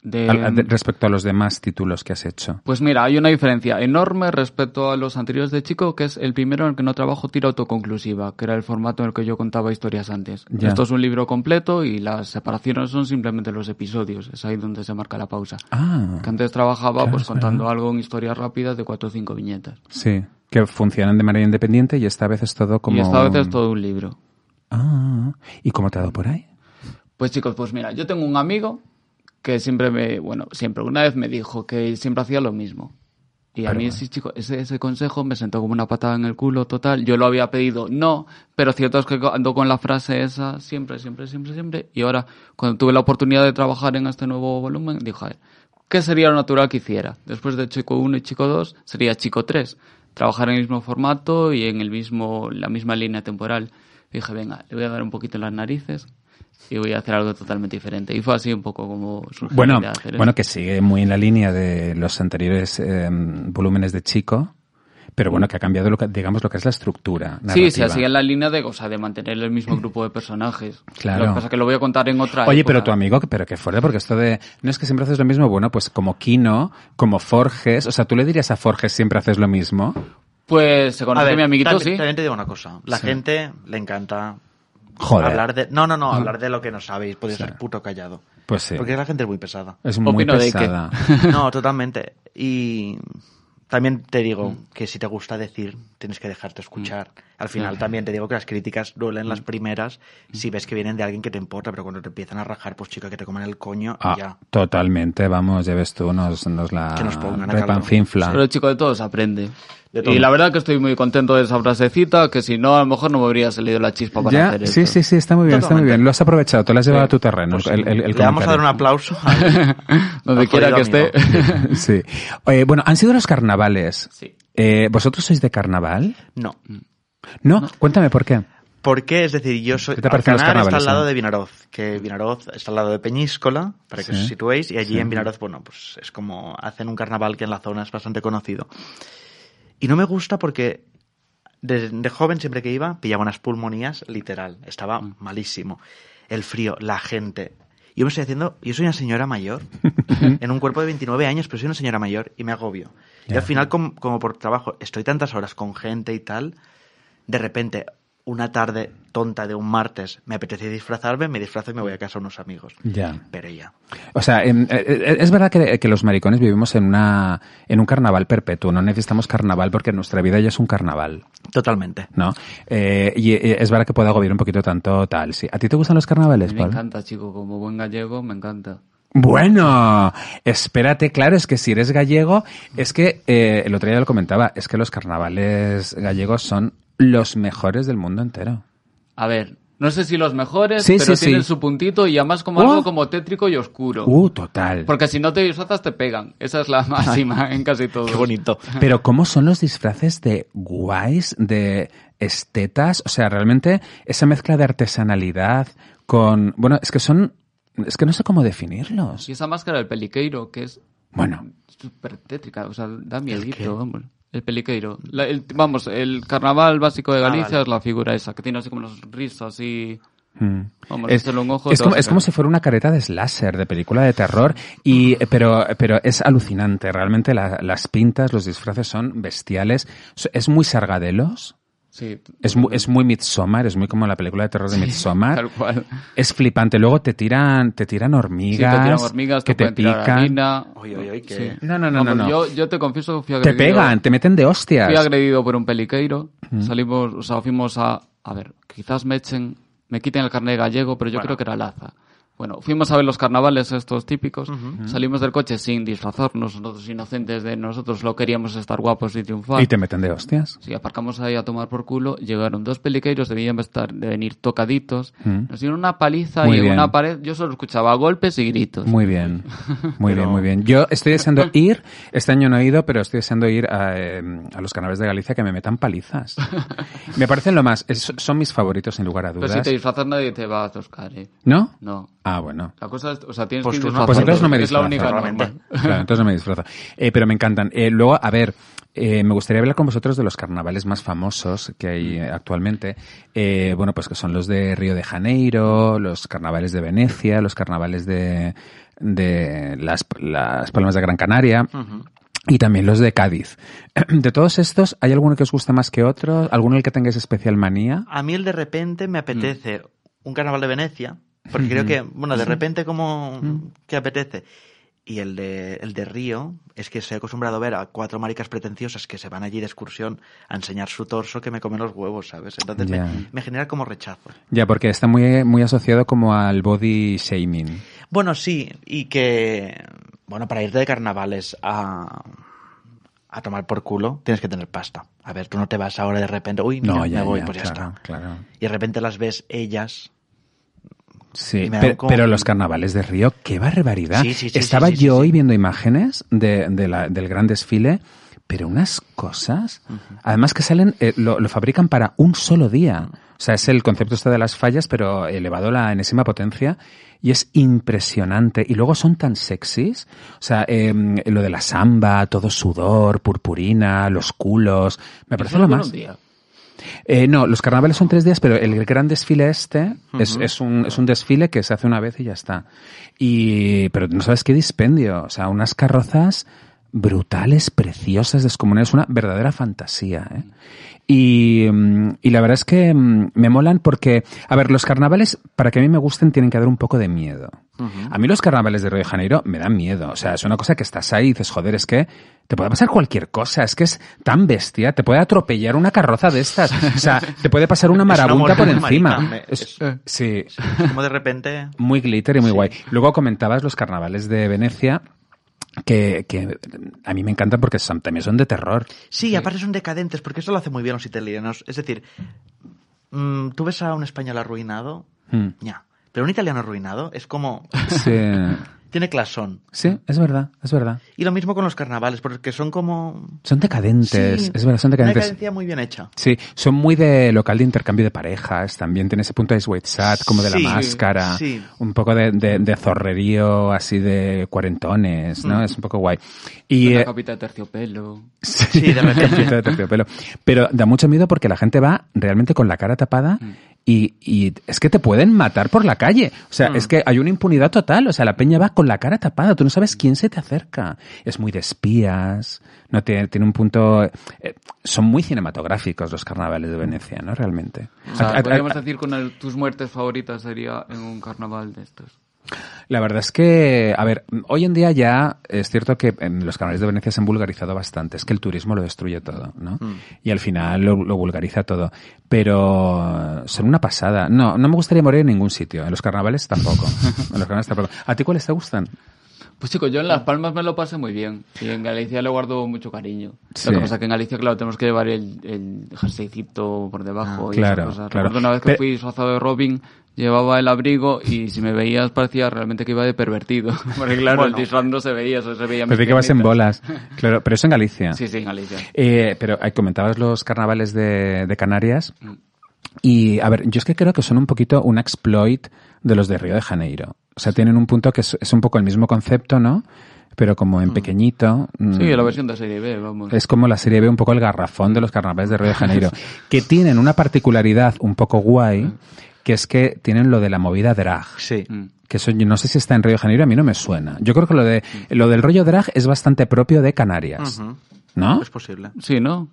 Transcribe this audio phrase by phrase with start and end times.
[0.00, 2.60] De- Al- de- respecto a los demás títulos que has hecho.
[2.64, 6.32] Pues mira, hay una diferencia enorme respecto a los anteriores de Chico, que es el
[6.34, 9.24] primero en el que no trabajo tira autoconclusiva, que era el formato en el que
[9.24, 10.44] yo contaba historias antes.
[10.50, 10.68] Ya.
[10.68, 14.84] Esto es un libro completo y las separaciones son simplemente los episodios, es ahí donde
[14.84, 15.56] se marca la pausa.
[15.72, 19.10] Ah, Que antes trabajaba Claro, pues es contando algo en historias rápidas de cuatro o
[19.10, 19.80] cinco viñetas.
[19.88, 20.24] sí.
[20.50, 22.96] Que funcionan de manera independiente y esta vez es todo como...
[22.96, 24.16] Y esta vez es todo un libro.
[24.70, 25.32] Ah,
[25.62, 26.46] ¿y cómo te ha dado por ahí?
[27.16, 28.80] Pues chicos, pues mira, yo tengo un amigo
[29.42, 32.92] que siempre me, bueno, siempre, una vez me dijo que siempre hacía lo mismo.
[33.54, 33.88] Y a mí bueno.
[33.88, 37.04] ese, chico, ese, ese consejo me sentó como una patada en el culo total.
[37.04, 41.00] Yo lo había pedido, no, pero cierto es que ando con la frase esa siempre,
[41.00, 41.88] siempre, siempre, siempre.
[41.92, 45.38] Y ahora, cuando tuve la oportunidad de trabajar en este nuevo volumen, dije, a ver,
[45.88, 47.16] ¿qué sería lo natural que hiciera?
[47.26, 49.76] Después de Chico 1 y Chico 2, sería Chico 3.
[50.14, 53.72] Trabajar en el mismo formato y en el mismo, la misma línea temporal.
[54.12, 56.06] Dije, venga, le voy a dar un poquito en las narices
[56.70, 58.14] y voy a hacer algo totalmente diferente.
[58.16, 60.80] Y fue así un poco como surgió Bueno, la idea de hacer bueno, que sigue
[60.80, 64.54] muy en la línea de los anteriores eh, volúmenes de Chico,
[65.14, 67.80] pero bueno, que ha cambiado, lo que, digamos, lo que es la estructura Sí, sí,
[67.80, 67.86] narrativa.
[67.86, 70.84] así en la línea de, o sea, de mantener el mismo grupo de personajes.
[70.96, 71.24] Claro.
[71.24, 72.72] Lo que pasa es que lo voy a contar en otra Oye, época.
[72.74, 75.24] pero tu amigo, pero qué fuerte, porque esto de, no es que siempre haces lo
[75.24, 79.18] mismo, bueno, pues como Kino, como Forges, o sea, tú le dirías a Forges siempre
[79.18, 79.92] haces lo mismo.
[80.48, 81.96] Pues se A conoce ver, mi amiguito, también, sí.
[81.98, 82.80] también te digo una cosa.
[82.86, 84.36] La gente le encanta
[84.98, 85.26] Joder.
[85.26, 85.68] hablar de...
[85.70, 87.16] No, no, no, hablar de lo que no sabéis.
[87.16, 88.22] Podéis ser puto callado.
[88.46, 88.74] Pues sí.
[88.76, 89.76] Porque la gente es muy pesada.
[89.84, 90.90] Es muy Opino de que- pesada.
[91.30, 92.14] No, totalmente.
[92.34, 92.98] Y
[93.68, 94.56] también te digo Mm.
[94.72, 97.10] que si te gusta decir, tienes que dejarte escuchar.
[97.38, 99.28] Al final también te digo que las críticas duelen Mm.
[99.28, 100.00] las primeras
[100.32, 102.76] si ves que vienen de alguien que te importa, pero cuando te empiezan a rajar,
[102.76, 104.36] pues chica, que te coman el coño Ah, y ya.
[104.50, 108.30] totalmente, vamos, ya ves tú, nos, nos la Que nos pongan repanfinfla.
[108.30, 109.48] Pero chico, de todo se aprende.
[109.92, 110.14] De todo.
[110.14, 112.86] Y la verdad que estoy muy contento de esa frasecita, que si no, a lo
[112.86, 114.92] mejor no me habría salido la chispa para Ya, hacer sí, esto.
[114.92, 116.04] sí, sí, está muy bien, está muy bien.
[116.04, 117.06] Lo has aprovechado, te lo has llevado Sí.
[117.06, 117.52] a tu terreno.
[117.52, 119.16] Pues sí, el- el- el le vamos a dar un aplauso.
[119.24, 119.76] al-
[120.24, 121.10] Donde quiera que esté.
[121.74, 122.02] sí.
[122.44, 124.08] Oye, bueno, han sido los carnavales.
[124.12, 124.36] Sí.
[124.60, 126.16] Eh, ¿Vosotros sois de carnaval?
[126.34, 126.56] No.
[127.42, 128.42] No, cuéntame por qué.
[128.82, 129.24] ¿Por qué?
[129.24, 129.94] Es decir, yo soy.
[129.96, 131.08] ¿Qué te parecen los Alcanar está al lado eh?
[131.08, 134.20] de Vinaroz, que Vinaroz está al lado de Peñíscola, para que Sí.
[134.22, 134.98] os situéis, y allí Sí.
[134.98, 138.20] en Vinaroz, bueno, pues es como hacen un carnaval que en la zona es bastante
[138.20, 138.68] conocido.
[139.78, 140.84] Y no me gusta porque
[141.60, 144.58] de, de joven, siempre que iba, pillaba unas pulmonías, literal.
[144.66, 145.16] Estaba Mm.
[145.20, 145.80] malísimo.
[146.28, 147.54] El frío, la gente.
[147.98, 148.56] Yo me estoy haciendo.
[148.62, 149.62] Yo soy una señora mayor,
[150.40, 152.90] en un cuerpo de 29 años, pero soy una señora mayor y me agobio.
[153.28, 156.54] Y al final, com- como, por trabajo, estoy tantas horas con gente y tal,
[157.26, 157.86] de repente,
[158.28, 161.98] una tarde tonta de un martes, me apetece disfrazarme, me disfrazo y me voy a
[161.98, 162.74] casa a unos amigos.
[162.82, 163.18] Ya.
[163.30, 163.72] Pero ya.
[164.12, 167.80] O sea, em, eh, eh, es verdad que, que los maricones vivimos en una en
[167.80, 168.70] un carnaval perpetuo.
[168.70, 172.06] No necesitamos carnaval porque nuestra vida ya es un carnaval, Totalmente.
[172.16, 172.34] ¿no?
[172.66, 175.32] Eh, y es verdad que puede agobiar un poquito tanto tal.
[175.32, 175.48] Sí.
[175.50, 176.72] ¿A ti te gustan los carnavales, mí me Paul?
[176.72, 178.80] encanta, chico, como buen gallego, me encanta.
[179.14, 180.12] Bueno,
[180.44, 182.44] espérate, claro, es que si eres gallego,
[182.76, 187.36] es que eh, el otro día lo comentaba, es que los carnavales gallegos son los
[187.36, 188.64] mejores del mundo entero.
[189.16, 191.48] A ver, no sé si los mejores, Sí, pero sí, tienen sí.
[191.48, 192.62] su puntito y además como Oh.
[192.70, 194.04] algo como tétrico y oscuro.
[194.06, 194.84] Uh, total.
[194.84, 196.34] Porque si no te disfrazas te pegan.
[196.40, 198.06] Esa es la máxima en casi todo.
[198.06, 198.58] Qué bonito.
[198.80, 204.64] Pero cómo son los disfraces de guays, de estetas, o sea, realmente esa mezcla de
[204.64, 205.68] artesanalidad
[206.06, 207.32] con, bueno, es que son,
[207.86, 209.28] es que no sé cómo definirlos.
[209.28, 210.80] Y esa máscara del peliqueiro, que es
[211.12, 214.02] Bueno, súper tétrica, o sea, da miedito, vamos.
[214.32, 214.98] El peliqueiro.
[215.10, 217.62] La- el- vamos, el carnaval básico de Ah, Galicia vale.
[217.62, 219.98] es la figura esa, que tiene así como los risas y...
[220.34, 220.60] mm.
[220.90, 223.66] Vamos, es, un ojo, es como, es como si fuera una careta de slasher, de
[223.66, 224.54] película de terror,
[224.84, 226.92] y, pero, pero es alucinante.
[226.92, 229.86] Realmente la- las pintas, los disfraces son bestiales.
[230.32, 231.56] Es muy sargadelos.
[231.98, 232.16] Sí.
[232.42, 235.34] Es muy, es muy Midsommar, es muy como la película de terror de Midsommar.
[235.34, 235.84] Tal cual.
[236.14, 236.78] Es flipante.
[236.78, 240.18] Luego te tiran, te tiran Sí, te hormigas, tiran hormigas, que te, te pican.
[240.76, 241.50] Oye, oye, oye, que- Sí.
[241.62, 242.28] No, no, no, no, no.
[242.28, 243.74] Yo, yo te confieso que fui Te agredido.
[243.76, 244.86] pegan, te meten de hostias.
[244.86, 246.30] Fui agredido por un peliqueiro.
[246.60, 248.00] Salimos, o sea, fuimos a.
[248.22, 249.56] A ver, quizás me echen.
[249.88, 251.26] Me quiten el carnet gallego, pero yo Bueno.
[251.26, 251.94] creo que era Laza.
[252.38, 254.48] Bueno, fuimos a ver los carnavales estos típicos,
[254.86, 259.60] salimos del coche sin disfrazarnos, nosotros inocentes de nosotros lo queríamos estar guapos y triunfar.
[259.60, 260.56] Y te meten de hostias.
[260.60, 265.14] Sí, aparcamos ahí a tomar por culo, llegaron dos peliqueiros, debían estar, de venir tocaditos,
[265.24, 266.74] nos dieron una paliza Muy y bien.
[266.74, 268.86] una pared, yo solo escuchaba golpes y gritos.
[268.86, 269.42] Muy bien,
[269.98, 270.62] muy bien, muy bien.
[270.62, 274.22] Yo estoy deseando ir, este año no he ido, pero estoy deseando ir a, eh,
[274.54, 276.36] a los canales de Galicia que me metan palizas.
[277.16, 279.56] Me parecen lo más, es- son mis favoritos sin lugar a Pero dudas.
[279.56, 281.28] si te disfrazas nadie te va a toscar, ¿eh?
[281.44, 281.72] ¿No?
[281.80, 282.08] No.
[282.36, 282.72] Ah, bueno.
[282.80, 284.86] La cosa es, o sea, tienes Pues que Pues entonces no me Es la disfrazo.
[284.86, 285.52] única norma.
[285.82, 286.64] Claro, entonces no me disfrazo.
[286.96, 287.70] Eh, pero me encantan.
[287.72, 288.54] Eh, luego, a ver,
[288.94, 292.96] eh, me gustaría hablar con vosotros de los carnavales más famosos que hay actualmente.
[293.34, 297.54] Eh, bueno, pues que son los de Río de Janeiro, los carnavales de Venecia, los
[297.54, 298.54] carnavales de,
[299.00, 301.66] de las, las Palmas de Gran Canaria.
[302.50, 303.58] Y también los de Cádiz.
[304.08, 306.48] De todos estos, ¿hay alguno que os guste más que otro?
[306.50, 308.04] ¿Alguno el que tengáis especial manía?
[308.08, 309.82] A mí el de repente me apetece
[310.22, 311.16] un carnaval de Venecia,
[311.50, 313.40] porque creo que, bueno, de repente como
[313.86, 314.44] que apetece.
[315.04, 318.50] Y el de, el de Río, es que estoy acostumbrado a ver a cuatro maricas
[318.50, 321.92] pretenciosas que se van allí de excursión a enseñar su torso que me comen los
[321.94, 322.56] huevos, ¿sabes?
[322.58, 323.06] Entonces Ya.
[323.06, 324.28] me, me genera como rechazo.
[324.50, 327.80] Ya, porque está muy, muy asociado como al body shaming.
[328.10, 329.82] Bueno, sí, y que,
[330.26, 332.22] bueno, para irte de carnavales a,
[333.30, 335.06] a tomar por culo, tienes que tener pasta.
[335.24, 337.40] A ver, tú no te vas ahora de repente, uy, mira, No, ya, me voy,
[337.40, 338.02] ya, pues ya claro, está.
[338.02, 338.36] claro.
[338.56, 340.10] Y de repente las ves ellas.
[341.40, 344.22] Sí, pero, como- pero los carnavales de Río, qué barbaridad.
[344.22, 348.00] Sí, sí, sí, Estaba yo hoy viendo imágenes de, de la- del gran desfile,
[348.46, 349.82] pero unas cosas,
[350.22, 353.08] además que salen, eh, lo, lo fabrican para un solo día.
[353.12, 356.76] O sea, es el concepto este de las fallas, pero elevado a la enésima potencia.
[357.22, 358.64] Y es impresionante.
[358.68, 360.06] Y luego son tan sexys.
[360.34, 360.92] O sea, eh,
[361.26, 364.98] lo de la samba, todo sudor, purpurina, los culos.
[365.28, 365.92] Me parece lo más.
[365.92, 366.16] día.
[367.04, 370.86] Eh, no, los carnavales son tres días, pero el gran desfile este es, es, un,
[370.86, 372.66] es un desfile que se hace una vez y ya está.
[373.18, 375.24] Y, pero no sabes qué dispendio.
[375.24, 376.46] O sea, unas carrozas
[376.92, 380.26] brutales, preciosas, descomunales, una verdadera fantasía.
[380.34, 380.42] ¿eh?
[381.10, 385.38] Y, mm, y la verdad es que mm, me molan porque, a ver, los carnavales,
[385.56, 387.50] para que a mí me gusten, tienen que dar un poco de miedo.
[388.10, 390.10] A mí los carnavales de Río de Janeiro me dan miedo.
[390.10, 392.08] O sea, es una cosa que estás ahí y dices, joder, es que
[392.48, 393.62] te puede pasar cualquier cosa.
[393.62, 394.92] Es que es tan bestia.
[394.92, 396.72] Te puede atropellar una carroza de estas.
[396.72, 399.20] O sea, te puede pasar una marabunta por encima.
[399.20, 400.44] me- Es- sí,
[400.88, 401.68] Como de repente...
[401.78, 402.70] muy glitter y muy guay.
[402.90, 405.02] Luego comentabas los carnavales de Venecia.
[405.84, 406.58] Que, que
[407.04, 408.86] a mí me encantan porque son, también son de terror.
[409.10, 411.62] Sí, aparte son decadentes, porque eso lo hacen muy bien los italianos.
[411.66, 412.02] Es decir,
[413.10, 415.48] mm, tú ves a un español arruinado, Mm.
[415.60, 415.84] ya.
[416.10, 417.68] Pero un italiano arruinado es como...
[418.02, 418.10] Sí,
[418.90, 419.60] Tiene clasón.
[419.70, 421.00] sí, es verdad, es verdad.
[421.16, 423.26] Y lo mismo con los carnavales, porque son como...
[423.44, 425.24] Son decadentes, Sí, es verdad, son Una decadentes.
[425.24, 426.10] decadencia muy bien hecha.
[426.16, 429.84] Sí, son muy de local de intercambio de parejas, también tiene ese punto de sweat
[429.86, 431.62] sad, como de Sí, la máscara, sí.
[431.78, 435.62] un poco de, de, de zorrerío así de cuarentones, ¿no?
[435.62, 436.18] Es un poco guay.
[436.68, 438.22] Y, Una eh, capita de terciopelo.
[438.42, 439.28] Sí, de repente.
[439.30, 440.06] Capita de terciopelo.
[440.44, 443.38] Pero da mucho miedo porque la gente va realmente con la cara tapada
[443.90, 446.30] y, y es que te pueden matar por la calle.
[446.50, 448.06] O sea, es que hay una impunidad total.
[448.08, 449.54] O sea, la peña va con la cara tapada.
[449.54, 450.98] Tú no sabes quién se te acerca.
[451.24, 452.60] Es muy de espías.
[452.90, 454.04] No tiene, tiene un punto.
[454.04, 454.10] eh,
[454.84, 457.34] son muy cinematográficos los carnavales de Venecia, ¿no?
[457.34, 457.88] Realmente.
[458.12, 460.98] O sea, A- a- podríamos a- decir que una de tus muertes favoritas sería en
[461.00, 462.18] un carnaval de estos.
[462.88, 466.56] La verdad es que, a ver, hoy en día ya es cierto que en los
[466.56, 468.16] canales de Venecia se han vulgarizado bastante.
[468.16, 469.78] Es que el turismo lo destruye todo, ¿no?
[470.22, 471.92] Y al final lo, lo vulgariza todo.
[472.48, 474.28] Pero son una pasada.
[474.30, 475.84] No, no me gustaría morir en ningún sitio.
[475.84, 476.86] En los carnavales tampoco.
[477.04, 477.90] en los carnavales tampoco.
[478.06, 478.88] ¿A ti cuáles te gustan?
[479.58, 481.44] Pues chicos, yo en Las Palmas me lo pasé muy bien.
[481.60, 483.32] Y en Galicia le guardo mucho cariño.
[483.54, 483.68] Sí.
[483.70, 487.02] Lo que pasa es que en Galicia, claro, tenemos que llevar el, el jerseycito por
[487.02, 487.50] debajo.
[487.50, 488.10] Ah, y claro, esas cosas.
[488.10, 488.28] claro.
[488.28, 489.82] Recuerdo una vez que Pero- fui disfrazado de Robin,
[490.18, 493.72] llevaba el abrigo y si me veías parecía realmente que iba de pervertido.
[493.98, 494.56] Porque claro, Bueno.
[494.56, 496.82] el disfraz no se veía, solo se veía Pensé que vas en bolas.
[497.16, 498.12] Claro, pero eso en Galicia.
[498.12, 498.78] Sí, sí, en Galicia.
[498.94, 502.12] Eh, pero eh, comentabas los carnavales de, de Canarias.
[502.20, 502.32] Mm.
[503.02, 505.66] Y, a ver, yo es que creo que son un poquito un exploit
[506.02, 507.16] de los de Río de Janeiro.
[507.36, 509.84] O sea, tienen un punto que es, es un poco el mismo concepto, ¿no?
[510.36, 511.68] Pero como en pequeñito.
[511.78, 513.32] mm, Sí, la versión de serie B, vamos.
[513.32, 515.74] Es como la serie B, un poco el garrafón de los carnavales de Río de
[515.74, 516.10] Janeiro.
[516.48, 518.90] que tienen una particularidad un poco guay,
[519.48, 521.24] que es que tienen lo de la movida drag.
[521.38, 521.64] Sí.
[521.66, 521.84] Mm.
[522.06, 523.72] Que eso yo no sé si está en Río de Janeiro, a mí no me
[523.72, 524.18] suena.
[524.20, 527.58] Yo creo que lo de lo del rollo drag es bastante propio de Canarias.
[528.14, 528.42] ¿No?
[528.42, 528.90] Es posible.
[529.00, 529.48] Sí, ¿no?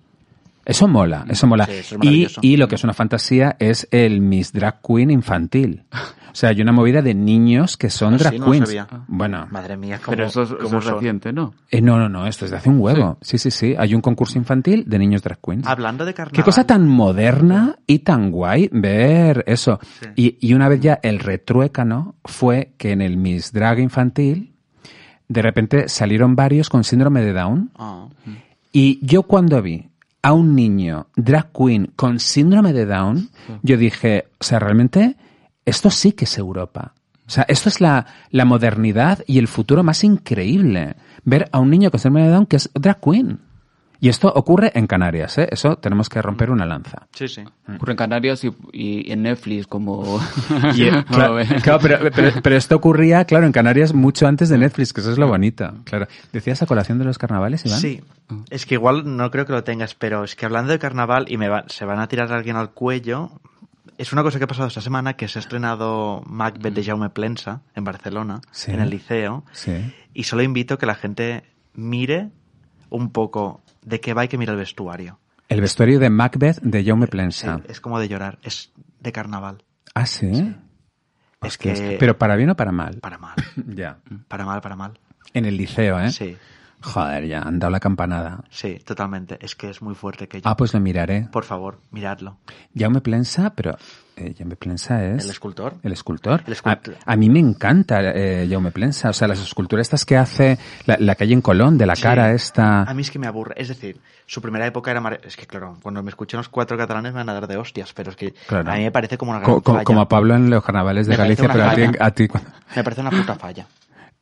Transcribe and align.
Eso 0.66 0.88
mola, 0.88 1.24
eso 1.28 1.46
mola. 1.46 1.64
Sí, 1.66 1.72
eso 1.72 1.96
es 2.02 2.40
y, 2.42 2.52
y 2.52 2.56
lo 2.58 2.68
que 2.68 2.74
es 2.74 2.84
una 2.84 2.92
fantasía 2.92 3.56
es 3.58 3.88
el 3.92 4.20
Miss 4.20 4.52
Drag 4.52 4.80
Queen 4.82 5.10
infantil. 5.10 5.84
O 6.36 6.38
sea, 6.38 6.50
hay 6.50 6.60
una 6.60 6.70
movida 6.72 7.00
de 7.00 7.14
niños 7.14 7.78
que 7.78 7.88
son 7.88 8.12
Ah, 8.12 8.18
sí, 8.18 8.24
drag 8.24 8.38
no 8.40 8.50
queens. 8.50 8.66
sabía. 8.68 8.86
Bueno, 9.08 9.48
Madre 9.50 9.78
mía, 9.78 9.98
cómo, 10.04 10.14
Pero 10.14 10.26
eso 10.28 10.42
es, 10.42 10.50
eso 10.50 10.80
reciente, 10.80 11.32
¿no? 11.32 11.54
eh, 11.70 11.80
no, 11.80 11.98
no, 11.98 12.10
no, 12.10 12.26
esto 12.26 12.44
es 12.44 12.50
de 12.50 12.58
hace 12.58 12.68
un 12.68 12.78
huevo. 12.78 13.16
Sí, 13.22 13.38
sí, 13.38 13.50
sí. 13.50 13.74
Hay 13.78 13.94
un 13.94 14.02
concurso 14.02 14.36
infantil 14.36 14.84
de 14.86 14.98
niños 14.98 15.22
drag 15.22 15.38
queens. 15.40 15.66
Hablando 15.66 16.04
de 16.04 16.12
carnaval. 16.12 16.34
Qué 16.36 16.42
cosa 16.42 16.64
tan 16.66 16.86
moderna 16.86 17.76
y 17.86 18.00
tan 18.00 18.30
guay 18.30 18.68
ver 18.70 19.44
eso. 19.46 19.80
Y, 20.14 20.36
y 20.46 20.52
una 20.52 20.68
vez 20.68 20.82
ya 20.82 21.00
el 21.02 21.20
retruécano 21.20 22.16
fue 22.22 22.74
que 22.76 22.90
en 22.92 23.00
el 23.00 23.16
Miss 23.16 23.50
Drag 23.54 23.78
infantil 23.78 24.52
de 25.28 25.40
repente 25.40 25.88
salieron 25.88 26.36
varios 26.36 26.68
con 26.68 26.84
síndrome 26.84 27.22
de 27.22 27.32
Down. 27.32 27.70
Ah. 27.78 28.08
Y 28.72 28.98
yo 29.00 29.22
cuando 29.22 29.62
vi 29.62 29.88
a 30.26 30.32
un 30.32 30.56
niño 30.56 31.06
drag 31.14 31.52
queen 31.52 31.92
con 31.94 32.18
síndrome 32.18 32.72
de 32.72 32.84
Down, 32.84 33.30
yo 33.62 33.76
dije, 33.76 34.26
o 34.40 34.44
sea, 34.44 34.58
realmente 34.58 35.14
esto 35.64 35.88
sí 35.88 36.14
que 36.14 36.24
es 36.24 36.36
Europa. 36.36 36.94
O 37.28 37.30
sea, 37.30 37.44
esto 37.46 37.68
es 37.68 37.80
la, 37.80 38.06
la 38.30 38.44
modernidad 38.44 39.22
y 39.28 39.38
el 39.38 39.46
futuro 39.46 39.84
más 39.84 40.02
increíble. 40.02 40.96
Ver 41.22 41.48
a 41.52 41.60
un 41.60 41.70
niño 41.70 41.92
con 41.92 42.00
síndrome 42.00 42.26
de 42.26 42.32
Down 42.32 42.46
que 42.46 42.56
es 42.56 42.70
drag 42.74 43.00
queen. 43.00 43.38
Y 44.00 44.08
esto 44.08 44.32
ocurre 44.34 44.72
en 44.74 44.86
Canarias, 44.86 45.38
¿eh? 45.38 45.48
Eso 45.50 45.76
tenemos 45.76 46.08
que 46.08 46.20
romper 46.20 46.50
una 46.50 46.66
lanza. 46.66 47.06
Sí, 47.14 47.28
sí. 47.28 47.42
Ocurre 47.74 47.92
en 47.92 47.96
Canarias 47.96 48.44
y, 48.44 48.52
y 48.72 49.10
en 49.12 49.22
Netflix 49.22 49.66
como... 49.66 50.20
Y, 50.74 50.82
eh, 50.84 51.04
claro, 51.10 51.38
pero, 51.80 51.98
pero- 52.14 52.32
pero 52.42 52.56
esto 52.56 52.76
ocurría, 52.76 53.24
claro, 53.24 53.46
en 53.46 53.52
Canarias 53.52 53.94
mucho 53.94 54.26
antes 54.26 54.48
de 54.48 54.58
Netflix, 54.58 54.92
que 54.92 55.00
eso 55.00 55.12
es 55.12 55.18
lo 55.18 55.28
bonito. 55.28 55.72
Claro. 55.84 56.06
¿Decías 56.32 56.62
a 56.62 56.66
colación 56.66 56.98
de 56.98 57.04
los 57.04 57.18
carnavales, 57.18 57.64
Iván? 57.64 57.80
Sí. 57.80 58.02
Es 58.50 58.66
que 58.66 58.74
igual 58.74 59.16
no 59.16 59.30
creo 59.30 59.46
que 59.46 59.52
lo 59.52 59.64
tengas, 59.64 59.94
pero 59.94 60.24
es 60.24 60.36
que 60.36 60.44
hablando 60.46 60.72
de 60.72 60.78
carnaval 60.78 61.26
y 61.28 61.36
me 61.38 61.48
va- 61.48 61.64
se 61.68 61.84
van 61.84 61.98
a 62.00 62.08
tirar 62.08 62.32
a 62.32 62.36
alguien 62.36 62.56
al 62.56 62.70
cuello, 62.70 63.30
es 63.98 64.12
una 64.12 64.22
cosa 64.22 64.38
que 64.38 64.44
ha 64.44 64.48
pasado 64.48 64.68
esta 64.68 64.82
semana 64.82 65.14
que 65.14 65.26
se 65.28 65.38
ha 65.38 65.40
estrenado 65.40 66.22
Macbeth 66.26 66.74
de 66.74 66.84
Jaume 66.84 67.08
Plensa 67.08 67.62
en 67.74 67.84
Barcelona, 67.84 68.40
Sí. 68.50 68.72
en 68.72 68.80
el 68.80 68.90
liceo, 68.90 69.44
Sí. 69.52 69.72
y 70.12 70.24
solo 70.24 70.42
invito 70.42 70.74
a 70.74 70.78
que 70.78 70.84
la 70.86 70.96
gente 70.96 71.44
mire 71.74 72.28
un 72.90 73.10
poco 73.10 73.62
de 73.86 74.00
qué 74.00 74.12
va 74.12 74.24
y 74.24 74.28
que 74.28 74.36
mire 74.36 74.52
el 74.52 74.58
vestuario. 74.58 75.18
El 75.48 75.60
vestuario 75.62 75.98
de 75.98 76.10
Macbeth 76.10 76.60
de 76.60 76.84
Jaume 76.84 77.06
Sí, 77.06 77.10
Plensa. 77.12 77.60
es 77.68 77.80
como 77.80 77.98
de 77.98 78.08
llorar, 78.08 78.38
es 78.42 78.72
de 79.00 79.12
carnaval. 79.12 79.62
Ah, 79.94 80.04
sí. 80.04 80.28
Es 81.42 81.52
Hostias. 81.54 81.80
que... 81.80 81.96
Pero 81.98 82.18
para 82.18 82.36
bien 82.36 82.50
o 82.50 82.56
para 82.56 82.72
mal. 82.72 82.98
Para 83.00 83.16
mal, 83.18 83.36
Ya. 83.68 83.98
para 84.28 84.44
mal, 84.44 84.60
para 84.60 84.76
mal. 84.76 84.98
En 85.32 85.44
el 85.46 85.56
liceo, 85.56 85.98
¿eh? 86.00 86.10
Sí, 86.10 86.36
Joder, 86.82 87.26
ya 87.26 87.40
han 87.40 87.58
dado 87.58 87.70
la 87.70 87.80
campanada. 87.80 88.44
sí, 88.50 88.78
totalmente. 88.84 89.38
Es 89.40 89.56
que 89.56 89.70
es 89.70 89.80
muy 89.82 89.94
fuerte 89.94 90.28
que 90.28 90.40
yo. 90.42 90.48
Ah, 90.48 90.56
pues 90.56 90.74
lo 90.74 90.80
miraré. 90.80 91.28
Por 91.32 91.44
favor, 91.44 91.80
miradlo. 91.90 92.36
Jaume 92.76 93.00
Plensa, 93.00 93.54
pero 93.54 93.76
eh, 94.16 94.34
Jaume 94.36 94.56
Plensa 94.56 95.04
es... 95.04 95.24
¿El 95.24 95.30
escultor? 95.30 95.74
El 95.82 95.92
escultor. 95.92 96.42
El 96.46 96.52
escultor. 96.54 96.96
A, 97.04 97.12
a 97.12 97.16
mí 97.16 97.28
me 97.30 97.38
encanta 97.38 98.00
eh, 98.02 98.46
Jaume 98.50 98.70
Plensa. 98.72 99.10
O 99.10 99.12
sea, 99.12 99.28
las 99.28 99.40
esculturas 99.40 99.86
estas 99.86 100.04
que 100.04 100.16
hace, 100.16 100.58
la, 100.86 100.96
la 100.98 101.16
hay 101.18 101.32
en 101.32 101.40
Colón, 101.42 101.78
de 101.78 101.86
la 101.86 101.94
Sí. 101.96 102.02
cara 102.02 102.32
esta... 102.32 102.82
A 102.82 102.94
mí 102.94 103.02
es 103.02 103.10
que 103.10 103.18
me 103.18 103.26
aburre. 103.26 103.54
Es 103.58 103.68
decir, 103.68 104.00
su 104.26 104.40
primera 104.42 104.66
época 104.66 104.90
era... 104.90 105.00
mare- 105.00 105.20
Es 105.22 105.36
que, 105.36 105.46
claro, 105.46 105.76
cuando 105.82 106.02
me 106.02 106.10
escuchen 106.10 106.38
los 106.38 106.48
cuatro 106.48 106.76
catalanes 106.76 107.12
me 107.12 107.18
van 107.18 107.28
a 107.28 107.34
dar 107.34 107.46
de 107.46 107.56
hostias, 107.56 107.92
pero 107.92 108.10
es 108.10 108.16
que 108.16 108.32
Claro. 108.46 108.70
a 108.70 108.74
mí 108.76 108.82
me 108.84 108.90
parece 108.90 109.18
como 109.18 109.32
una 109.32 109.40
gran 109.40 109.60
Co- 109.60 109.84
como 109.84 110.00
a 110.00 110.08
Pablo 110.08 110.34
en 110.34 110.50
los 110.50 110.64
carnavales 110.64 111.06
de 111.06 111.12
Me 111.12 111.16
Galicia, 111.18 111.48
pero 111.52 111.64
a 112.00 112.10
ti, 112.10 112.24
a 112.24 112.76
Me 112.76 112.82
parece 112.84 113.00
una 113.02 113.10
puta 113.10 113.34
falla. 113.36 113.66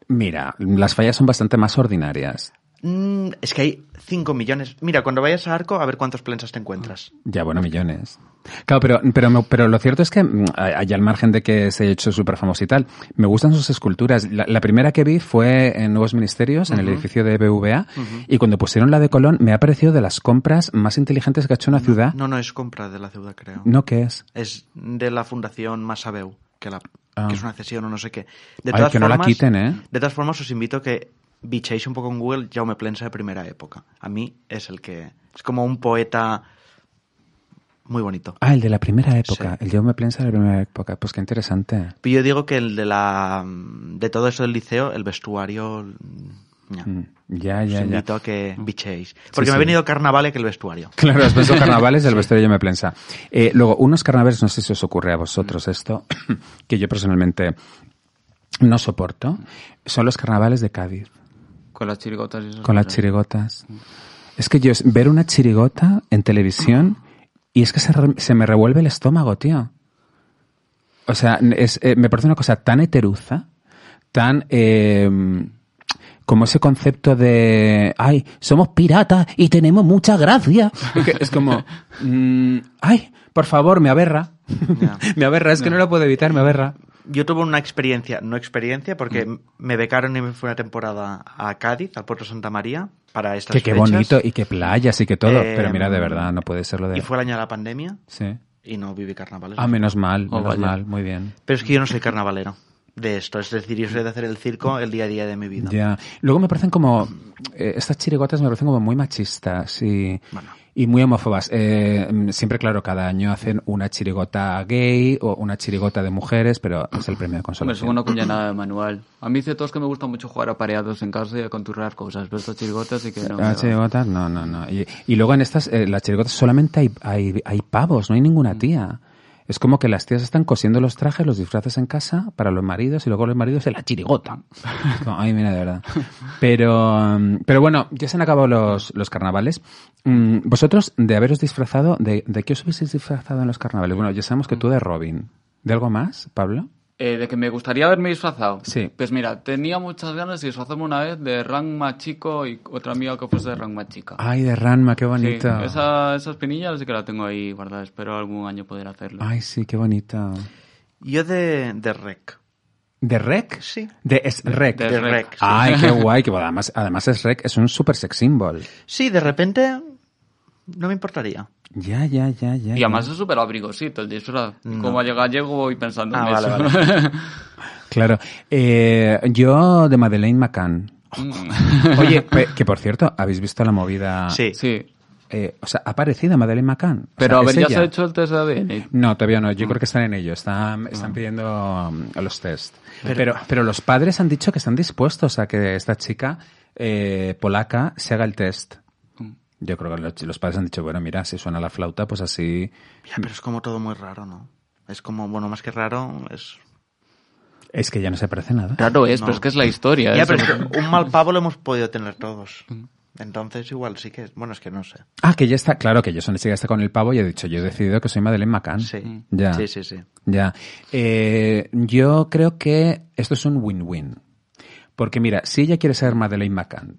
Mira, 0.09 0.55
las 0.59 0.95
fallas 0.95 1.17
son 1.17 1.27
bastante 1.27 1.57
más 1.57 1.79
ordinarias. 1.79 2.53
Mm, 2.87 3.31
es 3.41 3.55
que 3.55 3.63
hay 3.63 3.83
5 3.99 4.35
millones. 4.35 4.77
Mira, 4.83 5.03
cuando 5.03 5.23
vayas 5.23 5.49
a 5.49 5.55
Arco, 5.55 5.77
a 5.81 5.87
ver 5.87 5.97
cuántos 5.97 6.21
plensas 6.21 6.53
te 6.53 6.59
encuentras. 6.59 7.13
Ya, 7.25 7.43
bueno, 7.43 7.63
millones. 7.63 8.19
Claro, 8.67 8.81
pero, 8.81 9.01
pero, 9.15 9.43
pero 9.45 9.69
lo 9.69 9.79
cierto 9.79 10.03
es 10.03 10.11
que, 10.11 10.23
mm, 10.23 10.45
hay 10.55 10.93
al 10.93 11.01
margen 11.01 11.33
de 11.33 11.43
que 11.43 11.71
se 11.73 11.85
haya 11.85 11.93
hecho 11.93 12.13
súper 12.13 12.37
famoso 12.37 12.63
y 12.63 12.67
tal, 12.67 12.87
me 13.17 13.27
gustan 13.27 13.55
sus 13.55 13.71
esculturas. 13.71 14.31
La, 14.31 14.45
la 14.47 14.61
primera 14.61 14.93
que 14.93 15.03
vi 15.03 15.19
fue 15.19 15.83
en 15.83 15.95
Nuevos 15.95 16.13
Ministerios, 16.13 16.71
en 16.71 16.79
el 16.79 16.89
edificio 16.91 17.25
de 17.25 17.39
BVA, 17.39 17.87
y 18.29 18.37
cuando 18.37 18.59
pusieron 18.59 18.91
la 18.91 19.01
de 19.01 19.09
Colón, 19.09 19.39
me 19.41 19.55
ha 19.55 19.59
parecido 19.61 19.91
de 19.95 20.03
las 20.03 20.21
compras 20.21 20.71
más 20.75 20.99
inteligentes 20.99 21.47
que 21.47 21.55
ha 21.55 21.57
hecho 21.57 21.71
una 21.71 21.81
ciudad. 21.81 22.13
No, 22.13 22.29
no 22.29 22.37
es 22.37 22.53
compra 22.53 22.91
de 22.91 22.99
la 22.99 23.09
ciudad, 23.09 23.35
creo. 23.35 23.63
¿No 23.65 23.87
qué 23.87 24.03
es? 24.03 24.27
Es 24.35 24.67
de 24.75 25.11
la 25.11 25.25
Fundación 25.25 25.83
Masabeu, 25.83 26.35
que, 26.59 26.69
la, 26.69 26.81
Ah. 27.17 27.29
que 27.29 27.35
es 27.37 27.43
una 27.43 27.53
cesión 27.55 27.85
o 27.85 27.89
no 27.89 27.97
sé 27.97 28.11
qué. 28.11 28.27
De 28.63 28.73
Ay, 28.75 28.91
que 28.91 28.99
no 28.99 29.09
la 29.09 29.19
quiten, 29.19 29.55
¿eh? 29.55 29.81
De 29.91 30.01
todas 30.01 30.13
formas, 30.13 30.39
os 30.41 30.51
invito 30.51 30.77
a 30.79 30.83
que 30.83 31.13
bichéis 31.45 31.87
un 31.87 31.95
poco 31.95 32.11
en 32.11 32.19
Google 32.19 32.49
Jaume 32.53 32.75
Plensa 32.77 33.05
de 33.05 33.11
primera 33.11 33.47
época. 33.47 33.85
A 34.01 34.09
mí 34.09 34.35
es 34.49 34.69
el 34.71 34.81
que... 34.81 35.13
Es 35.35 35.43
como 35.43 35.65
un 35.65 35.79
poeta 35.79 36.43
muy 37.87 38.01
bonito. 38.03 38.35
Ah, 38.41 38.55
el 38.55 38.61
de 38.61 38.69
la 38.71 38.79
primera 38.81 39.19
época, 39.19 39.57
Sí. 39.59 39.65
el 39.67 39.71
Jaume 39.71 39.95
Plensa 39.95 40.21
de 40.21 40.25
la 40.27 40.31
primera 40.33 40.63
época. 40.63 40.97
Pues 40.97 41.13
qué 41.13 41.21
interesante. 41.21 41.89
Pero 42.01 42.15
yo 42.17 42.23
digo 42.23 42.47
que 42.47 42.57
el 42.57 42.77
de 42.77 42.85
la... 42.87 43.45
De 43.47 44.11
todo 44.11 44.29
eso 44.29 44.43
del 44.43 44.53
liceo, 44.53 44.93
el 44.93 45.05
vestuario... 45.05 45.83
mm, 45.85 46.75
ya. 46.77 46.85
Mm, 46.87 47.07
Ya, 47.29 47.63
Os 47.63 47.71
ya, 47.71 47.79
ya. 47.81 47.85
invito 47.85 48.15
a 48.15 48.21
que 48.23 48.55
bichéis. 48.59 49.15
Porque 49.35 49.47
Sí, 49.47 49.51
me 49.53 49.57
ha 49.57 49.59
venido 49.59 49.85
carnaval 49.85 50.31
que 50.31 50.39
el 50.39 50.45
vestuario. 50.45 50.91
Claro, 50.97 51.19
los 51.21 51.35
besos 51.35 51.59
carnavales 51.59 52.05
del 52.05 52.15
vestuario 52.15 52.43
de 52.43 52.47
Jaume 52.49 52.59
Plensa. 52.59 52.95
Eh, 53.31 53.51
luego, 53.55 53.77
unos 53.77 54.03
carnavales, 54.05 54.41
no 54.43 54.49
sé 54.49 54.63
si 54.63 54.73
os 54.73 54.83
ocurre 54.85 55.13
a 55.13 55.17
vosotros 55.17 55.67
esto, 55.69 56.05
que 56.69 56.79
yo 56.79 56.89
personalmente 56.89 57.55
no 58.61 58.79
soporto, 58.79 59.39
son 59.85 60.07
los 60.07 60.17
carnavales 60.17 60.61
de 60.61 60.71
Cádiz, 60.71 61.11
Con 61.75 61.89
las 61.89 61.99
chirigotas 61.99 62.43
y 62.43 62.49
esas 62.49 62.61
con 62.61 62.75
las 62.75 62.87
chirigotas. 62.87 63.67
Es 64.39 64.49
que 64.49 64.59
yo 64.61 64.73
ver 64.87 65.11
una 65.11 65.27
chirigota 65.27 66.03
en 66.09 66.23
televisión 66.23 66.97
y 67.53 67.61
es 67.63 67.73
que 67.75 67.81
se, 67.81 67.93
se 68.17 68.35
me 68.35 68.47
revuelve 68.47 68.81
el 68.81 68.87
estómago, 68.87 69.37
tío. 69.37 69.71
O 71.07 71.15
sea, 71.15 71.39
es, 71.57 71.79
eh, 71.83 71.95
me 71.97 72.09
parece 72.09 72.29
una 72.29 72.35
cosa 72.35 72.57
tan 72.57 72.81
heteruza, 72.81 73.49
tan... 74.11 74.47
eh, 74.49 75.11
como 76.27 76.45
ese 76.45 76.59
concepto 76.59 77.17
de, 77.17 77.95
ay, 77.99 78.25
somos 78.41 78.69
piratas 78.69 79.27
y 79.37 79.49
tenemos 79.49 79.85
mucha 79.85 80.17
gracia. 80.17 80.73
Es, 81.21 81.31
como, 81.31 81.65
mm, 82.01 82.59
ay, 82.81 83.13
por 83.33 83.45
favor, 83.45 83.81
me 83.81 83.91
aberra. 83.91 84.31
Me 85.17 85.25
aberra, 85.25 85.53
es 85.53 85.63
que 85.63 85.71
no 85.71 85.79
lo 85.79 85.89
puedo 85.89 86.05
evitar, 86.05 86.35
me 86.35 86.41
aberra. 86.41 86.75
Yo 87.07 87.27
tuve 87.27 87.43
una 87.43 87.59
experiencia, 87.59 88.21
no 88.23 88.37
experiencia, 88.37 88.97
porque 88.97 89.39
me 89.59 89.77
becaron 89.77 90.17
y 90.17 90.23
me 90.23 90.33
fui 90.33 90.47
una 90.49 90.57
temporada 90.57 91.23
a 91.37 91.55
Cádiz, 91.59 91.91
al 91.97 92.05
puerto 92.05 92.25
Santa 92.25 92.49
María, 92.51 92.89
para 93.13 93.37
estas 93.37 93.53
Que 93.55 93.63
qué 93.63 93.73
fechas. 93.73 93.91
bonito 93.91 94.21
y 94.23 94.33
qué 94.33 94.47
playas 94.47 95.01
y 95.01 95.07
qué 95.07 95.17
todo. 95.17 95.43
Eh, 95.43 95.55
Pero 95.57 95.71
mira, 95.71 95.91
de 95.91 96.01
verdad, 96.01 96.33
no 96.33 96.41
puede 96.41 96.65
ser 96.65 96.81
lo 96.81 96.89
de... 96.89 96.99
Y 96.99 97.01
fue 97.03 97.17
el 97.19 97.21
año 97.23 97.35
de 97.35 97.41
la 97.41 97.49
pandemia 97.49 97.97
Sí. 98.07 98.37
y 98.65 98.77
no 98.79 98.95
viví 98.95 99.15
carnavales. 99.15 99.59
Ah, 99.59 99.67
menos 99.67 99.97
mal, 99.97 100.29
Oh, 100.31 100.37
menos 100.39 100.57
vaya. 100.57 100.67
mal, 100.67 100.87
muy 100.87 101.03
bien. 101.03 101.35
Pero 101.45 101.57
es 101.59 101.63
que 101.65 101.75
yo 101.75 101.81
no 101.81 101.87
soy 101.87 102.01
carnavalero 102.01 102.57
de 102.97 103.17
esto. 103.19 103.39
Es 103.39 103.51
decir, 103.51 103.77
yo 103.77 103.89
soy 103.91 104.03
de 104.03 104.09
hacer 104.09 104.25
el 104.25 104.37
circo 104.39 104.79
el 104.79 104.91
día 104.91 105.05
a 105.05 105.09
día 105.09 105.27
de 105.27 105.37
mi 105.37 105.49
vida. 105.49 105.69
Ya. 105.71 105.99
Luego 106.23 106.41
me 106.41 106.49
parecen 106.49 106.71
como, 106.71 107.07
eh, 107.55 107.75
estas 107.77 107.99
chirigotas 107.99 108.41
me 108.41 108.47
parecen 108.49 108.67
como 108.67 108.81
muy 108.81 108.97
machistas 108.97 109.83
y, 109.83 110.19
Bueno. 110.33 110.49
Y 110.75 110.87
muy 110.87 111.03
homófobas. 111.03 111.49
Eh, 111.53 112.09
mm, 112.13 112.31
siempre, 112.31 112.59
claro, 112.59 112.83
cada 112.83 113.07
año 113.07 113.31
hacen 113.31 113.63
una 113.67 113.89
chirigota 113.89 114.63
gay 114.65 115.19
o 115.21 115.35
una 115.37 115.57
chirigota 115.57 116.03
de 116.03 116.11
mujeres, 116.11 116.59
pero 116.59 116.89
es 116.93 117.09
el 117.09 117.17
premio 117.17 117.35
de 117.35 117.39
Hombre, 117.39 117.43
consolación. 117.47 117.87
son 117.87 117.89
una 117.91 118.03
cuña 118.03 118.27
nada 118.27 118.49
de 118.49 118.55
manual. 118.55 119.03
A 119.21 119.29
mí 119.29 119.39
dice 119.39 119.55
todos 119.55 119.71
que 119.71 119.79
me 119.79 119.87
gusta 119.87 120.07
mucho 120.07 120.29
jugar 120.29 120.49
a 120.49 120.59
pareados 120.59 121.03
en 121.03 121.11
casa 121.13 121.39
y 121.39 121.43
a 121.43 121.49
conturrar 121.49 121.95
cosas, 121.95 122.29
pero 122.29 122.39
estas 122.39 122.57
chirigotas 122.57 123.05
y 123.05 123.13
que 123.13 123.21
no. 123.23 123.37
Las 123.37 123.57
va. 123.57 123.61
chirigotas, 123.61 124.07
no, 124.07 124.29
no, 124.29 124.45
no. 124.47 124.69
Y, 124.69 124.87
y 125.07 125.15
luego 125.17 125.35
en 125.35 125.43
estas, 125.43 125.69
eh, 125.69 125.87
las 125.87 126.03
chirigotas 126.03 126.33
solamente 126.33 126.81
hay, 126.81 126.91
hay, 127.03 127.41
hay 127.45 127.61
pavos, 127.63 128.11
no 128.11 128.15
hay 128.17 128.21
ninguna 128.21 128.55
tía. 128.59 129.01
Es 129.47 129.59
como 129.59 129.79
que 129.79 129.89
las 129.89 130.07
tías 130.07 130.23
están 130.23 130.45
cosiendo 130.45 130.81
los 130.81 130.97
trajes, 130.97 131.27
los 131.27 131.37
disfraces 131.37 131.77
en 131.77 131.87
casa 131.87 132.33
para 132.35 132.51
los 132.51 132.65
maridos 132.65 133.07
y 133.07 133.11
luego 133.11 133.27
los 133.27 133.37
maridos 133.37 133.67
en 133.67 133.75
la 133.75 133.83
chirigota. 133.83 134.39
Es 134.95 135.01
como, 135.05 135.19
Ay, 135.19 135.35
mira, 135.35 135.53
de 135.53 135.59
verdad. 135.59 135.83
Pero, 136.41 137.19
mm, 137.19 137.39
pero 137.45 137.61
bueno, 137.61 137.89
ya 137.91 138.09
se 138.09 138.17
han 138.17 138.23
acabado 138.23 138.47
los, 138.49 138.93
los 138.95 139.11
carnavales. 139.11 139.61
Mm, 140.05 140.39
Vosotros, 140.45 140.95
de 140.97 141.17
haberos 141.17 141.41
disfrazado, 141.41 141.97
¿de, 142.01 142.25
¿de 142.27 142.43
qué 142.43 142.55
os 142.55 142.63
hubieseis 142.63 142.93
disfrazado 142.93 143.43
en 143.43 143.47
los 143.49 143.59
carnavales? 143.59 143.97
Bueno, 143.97 144.11
ya 144.13 144.23
sabemos 144.23 144.49
que 144.49 144.57
tú 144.57 144.69
de 144.69 144.79
Robin. 144.79 145.29
¿De 145.63 145.73
algo 145.73 145.91
más, 145.91 146.31
Pablo? 146.35 146.69
Eh, 146.97 147.17
de 147.17 147.27
que 147.27 147.37
me 147.37 147.49
gustaría 147.49 147.87
haberme 147.87 148.11
disfrazado. 148.11 148.61
Sí. 148.63 148.89
Pues 148.97 149.11
mira, 149.11 149.43
tenía 149.43 149.81
muchas 149.81 150.15
ganas 150.15 150.41
de 150.41 150.47
disfrazarme 150.49 150.85
una 150.85 151.01
vez 151.01 151.19
de 151.21 151.43
Ranma 151.43 151.99
chico 151.99 152.47
y 152.47 152.61
otra 152.71 152.93
amiga 152.93 153.19
que 153.19 153.27
fuese 153.27 153.49
de 153.49 153.57
Ranma 153.57 153.89
chica. 153.89 154.15
Ay, 154.19 154.43
de 154.43 154.55
Ranma, 154.55 154.95
qué 154.95 155.05
Sí, 155.05 155.09
bonito. 155.09 155.61
esa, 155.65 156.15
esa 156.15 156.31
espinilla 156.31 156.77
sí 156.79 156.87
que 156.87 156.93
la 156.93 157.05
tengo 157.05 157.25
ahí 157.25 157.51
guardada. 157.51 157.83
Espero 157.83 158.17
algún 158.17 158.47
año 158.47 158.65
poder 158.65 158.87
hacerlo. 158.87 159.19
Ay, 159.25 159.41
sí, 159.41 159.67
qué 159.67 159.77
bonito. 159.77 160.35
Yo 161.01 161.25
de, 161.25 161.73
de 161.75 161.93
rec. 161.93 162.39
¿De 163.01 163.19
Rec? 163.19 163.61
Sí. 163.61 163.87
De 164.03 164.23
es 164.25 164.43
Rec. 164.45 164.79
De 164.79 164.89
De 164.89 164.99
rec. 165.01 165.13
rec. 165.13 165.31
sí. 165.33 165.39
Ay, 165.41 165.75
qué 165.79 165.91
guay, 166.01 166.23
que 166.23 166.31
además, 166.31 166.73
además 166.75 167.07
es 167.09 167.23
Rec, 167.23 167.45
es 167.45 167.57
un 167.59 167.69
super 167.69 167.97
sex 167.97 168.17
symbol. 168.17 168.63
Sí, 168.87 169.11
de 169.11 169.21
repente 169.21 169.79
no 170.77 170.87
me 170.89 170.95
importaría. 170.95 171.47
Ya, 171.75 172.05
ya, 172.07 172.29
ya, 172.29 172.55
ya. 172.57 172.75
Y 172.77 172.81
ya. 172.81 172.87
además 172.87 173.09
es 173.09 173.17
súper 173.17 173.39
abrigosito 173.39 174.03
el 174.03 174.09
disfraz. 174.09 174.55
Y 174.65 174.69
No. 174.69 174.83
Como 174.83 175.03
llega 175.03 175.23
gallego 175.23 175.49
voy 175.57 175.77
pensando 175.77 176.17
Ah, 176.17 176.27
en 176.29 176.33
vale, 176.33 176.47
eso. 176.49 176.79
vale. 176.79 177.11
Claro. 177.91 178.19
Eh, 178.51 179.21
yo 179.27 179.89
de 179.89 179.97
Madeleine 179.97 180.37
McCann. 180.39 180.91
Mm. 181.17 181.99
Oye, 181.99 182.27
que 182.57 182.65
por 182.65 182.79
cierto, 182.79 183.15
¿habéis 183.17 183.39
visto 183.41 183.65
la 183.65 183.71
movida? 183.71 184.29
Sí. 184.31 184.53
sí. 184.53 184.85
eh, 185.31 185.55
o 185.61 185.67
sea, 185.67 185.83
ha 185.85 185.91
aparecido 185.91 186.37
Madeleine 186.37 186.67
McCann. 186.67 187.05
O 187.05 187.09
Pero 187.17 187.37
sea, 187.37 187.43
a 187.43 187.45
ver, 187.45 187.57
¿ya 187.61 187.69
se 187.69 187.77
ha 187.81 187.85
hecho 187.85 188.05
el 188.05 188.13
test 188.13 188.33
de 188.33 188.39
ADN? 188.39 188.89
No, 188.91 189.17
todavía 189.17 189.41
no. 189.41 189.49
Mm. 189.53 189.55
Yo 189.55 189.67
creo 189.69 189.79
que 189.79 189.85
están 189.85 190.03
en 190.03 190.15
ello. 190.15 190.33
Están, 190.33 190.89
están 190.89 191.13
pidiendo 191.13 191.89
um, 191.89 192.05
los 192.21 192.41
test. 192.41 192.75
Pero, 193.05 193.15
Pero- 193.17 193.35
pero, 193.47 193.63
los 193.63 193.81
padres 193.81 194.19
han 194.19 194.29
dicho 194.29 194.51
que 194.51 194.59
están 194.59 194.75
dispuestos 194.75 195.39
a 195.39 195.47
que 195.47 195.77
esta 195.77 195.95
chica 195.95 196.39
eh, 196.75 197.37
polaca 197.41 197.93
se 197.97 198.15
haga 198.15 198.25
el 198.25 198.35
test. 198.35 198.75
Mm. 199.65 199.67
Yo 199.67 199.77
creo 199.77 199.97
que 199.97 200.27
los, 200.27 200.39
padres 200.39 200.59
han 200.59 200.65
dicho, 200.67 200.83
bueno, 200.83 201.01
mira, 201.01 201.25
si 201.25 201.39
suena 201.39 201.59
la 201.61 201.71
flauta, 201.71 202.07
pues 202.07 202.21
así... 202.21 202.71
Ya, 203.07 203.15
pero 203.17 203.31
es 203.31 203.41
como 203.41 203.61
todo 203.63 203.79
muy 203.81 203.95
raro, 203.95 204.27
¿no? 204.27 204.49
Es 204.89 205.03
como, 205.03 205.29
bueno, 205.29 205.49
más 205.49 205.63
que 205.63 205.71
raro, 205.71 206.25
es... 206.31 206.59
Es 207.73 207.91
que 207.91 208.01
ya 208.01 208.11
no 208.11 208.17
se 208.17 208.29
parece 208.29 208.55
nada. 208.55 208.77
Claro 208.77 209.07
es, 209.07 209.21
No. 209.21 209.27
pero 209.27 209.35
es 209.35 209.41
que 209.41 209.49
es 209.49 209.57
la 209.57 209.65
historia. 209.67 210.15
Ya, 210.15 210.27
pero 210.27 210.41
es 210.43 210.49
el- 210.49 210.71
que 210.71 210.79
un 210.79 210.91
mal 210.91 211.11
pavo 211.11 211.33
lo 211.33 211.39
hemos 211.41 211.57
podido 211.57 211.91
tener 211.91 212.15
todos. 212.15 212.65
Entonces 213.19 213.69
igual 213.71 213.97
sí 213.97 214.11
que... 214.13 214.31
Bueno, 214.37 214.53
es 214.53 214.61
que 214.61 214.71
no 214.71 214.85
sé. 214.85 214.99
Ah, 215.23 215.35
que 215.35 215.49
ya 215.49 215.57
está, 215.57 215.77
claro, 215.77 216.01
que 216.03 216.13
Jason 216.13 216.37
ya 216.37 216.53
está 216.55 216.69
con 216.69 216.81
el 216.81 216.91
pavo 216.93 217.13
y 217.13 217.19
he 217.19 217.25
dicho, 217.25 217.47
yo 217.49 217.59
he 217.59 217.63
decidido 217.63 218.01
que 218.01 218.09
soy 218.09 218.23
Madeleine 218.23 218.51
McCann. 218.53 218.81
Sí. 218.81 219.25
Ya. 219.31 219.55
Sí, 219.55 219.67
sí, 219.67 219.83
sí. 219.83 219.97
Ya. 220.25 220.55
Eh, 220.93 221.69
yo 221.73 222.29
creo 222.31 222.59
que 222.59 223.03
esto 223.17 223.35
es 223.35 223.45
un 223.45 223.57
win-win. 223.57 224.21
Porque 224.95 225.19
mira, 225.19 225.41
si 225.45 225.63
ella 225.63 225.77
quiere 225.79 225.95
ser 225.95 226.15
Madeleine 226.15 226.55
McCann, 226.55 226.99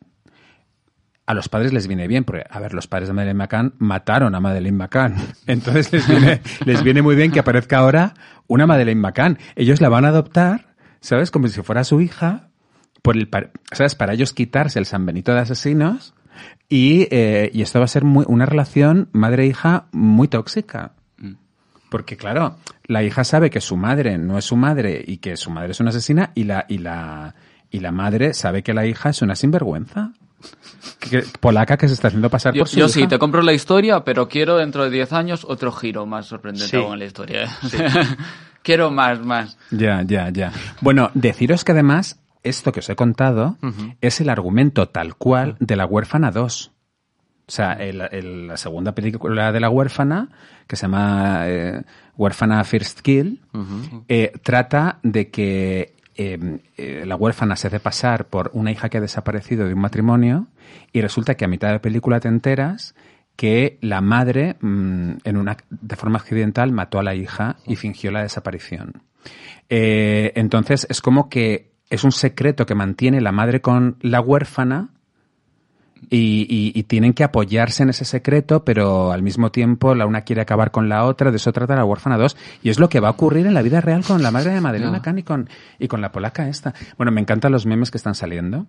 a 1.25 1.33
los 1.33 1.49
padres 1.49 1.73
les 1.73 1.87
viene 1.87 2.07
bien, 2.07 2.23
porque, 2.23 2.43
a 2.49 2.59
ver, 2.59 2.73
los 2.73 2.87
padres 2.87 3.07
de 3.07 3.13
Madeleine 3.13 3.37
McCann 3.37 3.73
mataron 3.79 4.35
a 4.35 4.39
Madeleine 4.39 4.77
McCann. 4.77 5.15
Entonces 5.47 5.91
les 5.91 6.07
viene, 6.07 6.41
les 6.65 6.83
viene 6.83 7.01
muy 7.01 7.15
bien 7.15 7.31
que 7.31 7.39
aparezca 7.39 7.79
ahora 7.79 8.13
una 8.47 8.67
Madeleine 8.67 9.01
McCann. 9.01 9.39
Ellos 9.55 9.81
la 9.81 9.89
van 9.89 10.05
a 10.05 10.09
adoptar, 10.09 10.75
¿sabes? 11.01 11.31
Como 11.31 11.47
si 11.47 11.61
fuera 11.61 11.83
su 11.83 11.99
hija, 12.01 12.49
por 13.01 13.17
el, 13.17 13.29
¿sabes? 13.71 13.95
Para 13.95 14.13
ellos 14.13 14.33
quitarse 14.33 14.77
el 14.77 14.85
San 14.85 15.05
Benito 15.05 15.33
de 15.33 15.39
asesinos. 15.39 16.13
Y, 16.67 17.07
eh, 17.11 17.49
y 17.53 17.61
esto 17.61 17.79
va 17.79 17.85
a 17.85 17.87
ser 17.87 18.03
muy, 18.03 18.25
una 18.27 18.45
relación 18.45 19.09
madre-hija 19.13 19.85
muy 19.91 20.27
tóxica. 20.27 20.93
Porque 21.89 22.17
claro, 22.17 22.57
la 22.87 23.03
hija 23.03 23.23
sabe 23.23 23.49
que 23.49 23.61
su 23.61 23.77
madre 23.77 24.17
no 24.17 24.37
es 24.37 24.45
su 24.45 24.57
madre 24.57 25.03
y 25.05 25.17
que 25.17 25.37
su 25.37 25.49
madre 25.49 25.71
es 25.71 25.79
una 25.79 25.91
asesina 25.91 26.31
y 26.35 26.43
la, 26.43 26.65
y 26.67 26.79
la, 26.79 27.35
y 27.71 27.79
la 27.79 27.91
madre 27.91 28.33
sabe 28.33 28.63
que 28.63 28.73
la 28.73 28.85
hija 28.85 29.09
es 29.09 29.21
una 29.21 29.35
sinvergüenza. 29.35 30.11
Que- 30.99 31.23
polaca 31.39 31.77
que 31.77 31.87
se 31.87 31.93
está 31.93 32.07
haciendo 32.09 32.29
pasar 32.29 32.53
Yo, 32.53 32.61
por 32.61 32.67
su 32.69 32.77
yo 32.77 32.85
hija. 32.85 32.93
sí, 32.93 33.07
te 33.07 33.19
compro 33.19 33.41
la 33.41 33.53
historia, 33.53 34.03
pero 34.03 34.27
quiero 34.27 34.57
dentro 34.57 34.83
de 34.83 34.89
10 34.89 35.13
años 35.13 35.45
otro 35.47 35.71
giro 35.71 36.05
más 36.05 36.25
sorprendente 36.27 36.69
Sí. 36.69 36.77
aún 36.77 36.93
en 36.93 36.99
la 36.99 37.05
historia. 37.05 37.43
¿eh? 37.43 37.47
quiero 38.63 38.91
más, 38.91 39.19
más. 39.19 39.57
Ya, 39.71 40.01
ya, 40.05 40.29
ya. 40.29 40.51
Bueno, 40.81 41.11
deciros 41.13 41.63
que 41.63 41.71
además 41.73 42.19
esto 42.43 42.71
que 42.71 42.79
os 42.81 42.89
he 42.89 42.95
contado 42.95 43.57
es 44.01 44.21
el 44.21 44.29
argumento 44.29 44.87
tal 44.89 45.15
cual 45.15 45.55
de 45.59 45.75
La 45.75 45.85
huérfana 45.85 46.31
2. 46.31 46.71
O 47.47 47.51
sea, 47.51 47.73
el- 47.73 48.01
el- 48.11 48.47
la 48.47 48.57
segunda 48.57 48.93
película 48.95 49.51
de 49.51 49.59
La 49.59 49.69
huérfana, 49.69 50.29
que 50.67 50.75
se 50.75 50.83
llama 50.83 51.43
eh, 51.47 51.81
Huérfana 52.17 52.63
First 52.63 53.01
Kill, 53.01 53.41
eh, 54.07 54.31
trata 54.43 54.99
de 55.03 55.29
que 55.29 55.94
eh, 56.15 56.59
eh, 56.77 57.03
la 57.05 57.15
huérfana 57.15 57.55
se 57.55 57.67
hace 57.67 57.79
pasar 57.79 58.27
por 58.27 58.49
una 58.53 58.71
hija 58.71 58.89
que 58.89 58.97
ha 58.97 59.01
desaparecido 59.01 59.67
de 59.67 59.73
un 59.73 59.81
matrimonio 59.81 60.47
y 60.93 61.01
resulta 61.01 61.35
que 61.35 61.45
a 61.45 61.49
mitad 61.49 61.71
de 61.71 61.79
película 61.79 62.19
te 62.19 62.27
enteras 62.27 62.95
que 63.35 63.77
la 63.81 63.99
madre, 63.99 64.55
mm, 64.61 65.15
de 65.69 65.95
forma 65.95 66.19
accidental, 66.19 66.71
mató 66.71 66.99
a 66.99 67.03
la 67.03 67.15
hija 67.15 67.57
y 67.65 67.75
fingió 67.75 68.11
la 68.11 68.21
desaparición. 68.21 69.03
Eh, 69.69 70.31
entonces 70.35 70.87
es 70.89 71.01
como 71.01 71.27
que 71.27 71.71
es 71.89 72.03
un 72.03 72.11
secreto 72.11 72.65
que 72.65 72.75
mantiene 72.75 73.19
la 73.21 73.31
madre 73.31 73.61
con 73.61 73.97
la 74.01 74.21
huérfana 74.21 74.89
y, 76.09 76.45
y- 76.49 76.71
y 76.79 76.83
tienen 76.83 77.13
que 77.13 77.23
apoyarse 77.23 77.83
en 77.83 77.89
ese 77.89 78.05
secreto, 78.05 78.63
pero 78.63 79.11
al 79.11 79.23
mismo 79.23 79.51
tiempo 79.51 79.95
la 79.95 80.05
una 80.05 80.21
quiere 80.21 80.41
acabar 80.41 80.71
con 80.71 80.87
la 80.89 81.03
otra, 81.05 81.31
de 81.31 81.37
eso 81.37 81.51
trata 81.51 81.75
la 81.75 81.85
huérfana 81.85 82.17
2. 82.17 82.37
Y 82.63 82.69
es 82.69 82.79
lo 82.79 82.89
que 82.89 82.99
va 82.99 83.07
a 83.07 83.11
ocurrir 83.11 83.47
en 83.47 83.53
la 83.53 83.61
vida 83.61 83.81
real 83.81 84.03
con 84.03 84.21
la 84.21 84.31
madre 84.31 84.51
de 84.53 84.61
Madeleine 84.61 84.91
Ya. 84.91 84.97
McCann 84.99 85.17
y 85.19 85.23
con, 85.23 85.49
y 85.79 85.87
con 85.87 86.01
la 86.01 86.11
polaca 86.11 86.47
esta. 86.47 86.73
Bueno, 86.97 87.11
me 87.11 87.21
encantan 87.21 87.51
los 87.51 87.65
memes 87.65 87.89
que 87.91 87.97
están 87.97 88.13
saliendo 88.15 88.67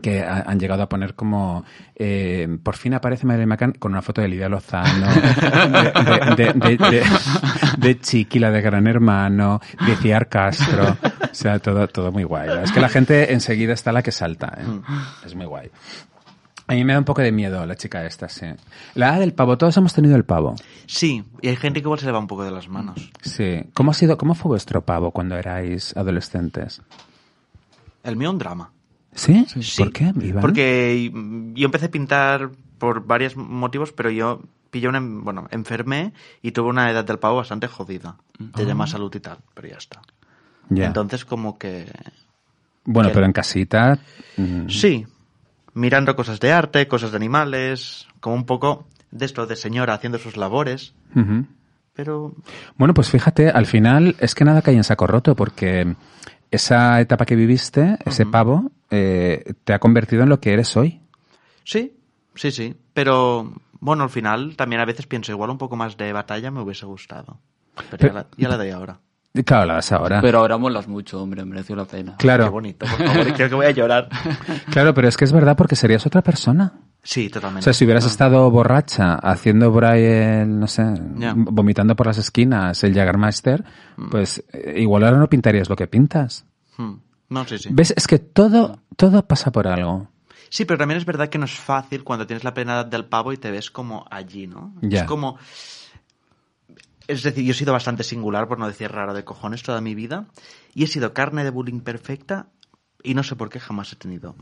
que 0.00 0.22
ha- 0.22 0.44
han 0.46 0.58
llegado 0.58 0.82
a 0.82 0.88
poner 0.88 1.14
como 1.14 1.64
eh, 1.94 2.48
por 2.64 2.74
fin 2.76 2.94
aparece 2.94 3.26
Madeleine 3.26 3.48
McCann 3.50 3.72
con 3.72 3.92
una 3.92 4.02
foto 4.02 4.20
de 4.20 4.28
Lidia 4.28 4.48
Lozano 4.48 5.06
de, 5.06 6.34
de, 6.36 6.52
de, 6.54 6.76
de- 6.76 6.90
de- 6.90 7.04
de 7.78 8.00
Chiqui, 8.00 8.38
la 8.38 8.50
de 8.50 8.60
Gran 8.62 8.86
Hermano 8.86 9.60
de 9.86 9.94
Ciar 9.96 10.28
Castro 10.28 10.96
o 11.22 11.34
sea, 11.34 11.58
todo, 11.60 11.86
todo 11.86 12.10
muy 12.10 12.24
guay 12.24 12.48
es 12.64 12.72
que 12.72 12.80
la 12.80 12.88
gente 12.88 13.32
enseguida 13.34 13.74
está 13.74 13.92
la 13.92 14.02
que 14.02 14.10
salta 14.10 14.56
¿eh? 14.58 14.64
es 15.26 15.34
muy 15.34 15.46
guay 15.46 15.70
a 16.66 16.74
mí 16.74 16.84
me 16.84 16.92
da 16.92 16.98
un 16.98 17.04
poco 17.04 17.22
de 17.22 17.32
miedo 17.32 17.64
la 17.66 17.74
chica 17.76 18.04
esta, 18.06 18.28
sí. 18.28 18.46
La 18.94 19.18
del 19.18 19.32
pavo, 19.34 19.58
todos 19.58 19.76
hemos 19.76 19.92
tenido 19.94 20.16
el 20.16 20.24
pavo. 20.24 20.54
Sí, 20.86 21.24
y 21.40 21.48
hay 21.48 21.56
gente 21.56 21.80
que 21.80 21.84
igual 21.86 21.98
se 21.98 22.06
le 22.06 22.12
va 22.12 22.18
un 22.18 22.26
poco 22.26 22.44
de 22.44 22.50
las 22.50 22.68
manos. 22.68 23.10
Sí. 23.22 23.62
¿Cómo 23.74 23.90
ha 23.90 23.94
sido, 23.94 24.16
cómo 24.16 24.34
fue 24.34 24.50
vuestro 24.50 24.82
pavo 24.82 25.10
cuando 25.10 25.36
erais 25.36 25.96
adolescentes? 25.96 26.80
El 28.04 28.16
mío 28.16 28.30
un 28.30 28.38
drama. 28.38 28.70
¿Sí? 29.14 29.44
Sí. 29.60 29.82
¿Por 29.82 29.92
qué, 29.92 30.12
Iván? 30.20 30.40
Porque 30.40 31.10
yo 31.54 31.64
empecé 31.66 31.86
a 31.86 31.90
pintar 31.90 32.50
por 32.78 33.04
varios 33.06 33.36
motivos, 33.36 33.92
pero 33.92 34.10
yo 34.10 34.40
pillé 34.70 34.88
una, 34.88 35.00
bueno, 35.02 35.46
enfermé 35.50 36.12
y 36.40 36.52
tuve 36.52 36.70
una 36.70 36.90
edad 36.90 37.04
del 37.04 37.18
pavo 37.18 37.36
bastante 37.36 37.66
jodida. 37.68 38.16
De 38.38 38.64
llamar 38.64 38.88
salud 38.88 39.14
y 39.14 39.20
tal, 39.20 39.38
pero 39.54 39.68
ya 39.68 39.76
está. 39.76 40.00
Ya. 40.70 40.86
Entonces 40.86 41.24
como 41.24 41.58
que... 41.58 41.86
Bueno, 42.84 43.10
que- 43.10 43.14
pero 43.14 43.26
en 43.26 43.32
casita. 43.32 43.98
mm, 44.38 44.68
Sí, 44.68 45.06
mirando 45.74 46.14
cosas 46.16 46.40
de 46.40 46.52
arte, 46.52 46.88
cosas 46.88 47.10
de 47.10 47.16
animales, 47.16 48.06
como 48.20 48.34
un 48.36 48.44
poco 48.46 48.86
de 49.10 49.24
esto 49.26 49.46
de 49.46 49.56
señora 49.56 49.94
haciendo 49.94 50.18
sus 50.18 50.36
labores, 50.36 50.94
pero 51.94 52.34
Bueno, 52.76 52.94
pues 52.94 53.10
fíjate, 53.10 53.50
al 53.50 53.66
final 53.66 54.16
es 54.18 54.34
que 54.34 54.44
nada 54.44 54.62
cae 54.62 54.74
en 54.76 54.84
saco 54.84 55.06
roto, 55.06 55.36
porque 55.36 55.94
esa 56.50 57.00
etapa 57.00 57.26
que 57.26 57.36
viviste, 57.36 57.98
ese 58.06 58.24
pavo, 58.26 58.70
eh, 58.90 59.54
te 59.64 59.72
ha 59.74 59.78
convertido 59.78 60.22
en 60.22 60.28
lo 60.30 60.40
que 60.40 60.52
eres 60.52 60.76
hoy. 60.76 61.00
sí, 61.64 61.96
sí, 62.34 62.50
sí, 62.50 62.74
pero 62.94 63.52
bueno, 63.80 64.04
al 64.04 64.10
final 64.10 64.56
también 64.56 64.80
a 64.80 64.84
veces 64.86 65.06
pienso 65.06 65.32
igual 65.32 65.50
un 65.50 65.58
poco 65.58 65.76
más 65.76 65.96
de 65.96 66.12
batalla 66.12 66.50
me 66.50 66.60
hubiese 66.62 66.86
gustado. 66.86 67.38
Pero, 67.74 67.88
Pero- 67.98 68.08
ya, 68.08 68.14
la, 68.14 68.26
ya 68.36 68.48
la 68.48 68.56
doy 68.56 68.70
ahora. 68.70 69.00
Claro, 69.46 69.66
la 69.66 69.80
ahora. 69.96 70.20
Pero 70.20 70.40
ahora 70.40 70.58
molas 70.58 70.86
mucho, 70.88 71.22
hombre, 71.22 71.44
mereció 71.44 71.74
la 71.74 71.86
pena. 71.86 72.12
Qué 72.18 72.26
claro, 72.26 72.50
bonito, 72.50 72.84
por 72.86 73.06
favor, 73.06 73.32
creo 73.32 73.48
que 73.48 73.54
voy 73.54 73.66
a 73.66 73.70
llorar. 73.70 74.08
claro, 74.70 74.92
pero 74.92 75.08
es 75.08 75.16
que 75.16 75.24
es 75.24 75.32
verdad 75.32 75.56
porque 75.56 75.74
serías 75.74 76.04
otra 76.06 76.20
persona. 76.22 76.72
Sí, 77.02 77.26
O 77.28 77.30
totalmente. 77.30 77.64
sea, 77.64 77.72
si 77.72 77.84
hubieras 77.84 78.04
Ah. 78.04 78.08
estado 78.08 78.50
borracha, 78.50 79.14
haciendo 79.14 79.72
por 79.72 79.86
ahí 79.86 80.04
el, 80.04 80.60
no 80.60 80.66
sé, 80.66 80.84
vomitando 81.34 81.96
por 81.96 82.06
las 82.06 82.18
esquinas, 82.18 82.84
el 82.84 82.94
Jagermeister, 82.94 83.64
Mm. 83.96 84.10
pues 84.10 84.44
eh, 84.52 84.74
igual 84.80 85.04
ahora 85.04 85.16
no 85.18 85.28
pintarías 85.28 85.68
lo 85.68 85.76
que 85.76 85.86
pintas. 85.86 86.44
Hmm. 86.76 86.96
No, 87.30 87.44
sí, 87.46 87.56
sí. 87.58 87.70
¿Ves? 87.72 87.94
Es 87.96 88.06
que 88.06 88.18
todo, 88.18 88.80
todo 88.96 89.26
pasa 89.26 89.50
por 89.50 89.66
algo. 89.66 90.08
Sí, 90.50 90.66
pero 90.66 90.76
también 90.78 90.98
es 90.98 91.06
verdad 91.06 91.28
que 91.30 91.38
no 91.38 91.46
es 91.46 91.52
fácil 91.54 92.04
cuando 92.04 92.26
tienes 92.26 92.44
la 92.44 92.50
edad 92.54 92.84
del 92.86 93.06
pavo 93.06 93.32
y 93.32 93.38
te 93.38 93.50
ves 93.50 93.70
como 93.70 94.04
allí, 94.10 94.46
¿no? 94.46 94.74
Ya. 94.82 95.00
Es 95.00 95.04
como... 95.04 95.38
Es 97.08 97.22
decir, 97.22 97.44
yo 97.44 97.50
he 97.50 97.54
sido 97.54 97.72
bastante 97.72 98.04
singular, 98.04 98.46
por 98.48 98.58
no 98.58 98.66
decir 98.66 98.90
raro 98.90 99.14
de 99.14 99.24
cojones, 99.24 99.62
toda 99.62 99.80
mi 99.80 99.94
vida. 99.94 100.26
Y 100.74 100.84
he 100.84 100.86
sido 100.86 101.12
carne 101.12 101.44
de 101.44 101.50
bullying 101.50 101.80
perfecta 101.80 102.46
y 103.02 103.14
no 103.14 103.22
sé 103.22 103.36
por 103.36 103.48
qué 103.50 103.58
jamás 103.60 103.92
he 103.92 103.96
tenido. 103.96 104.34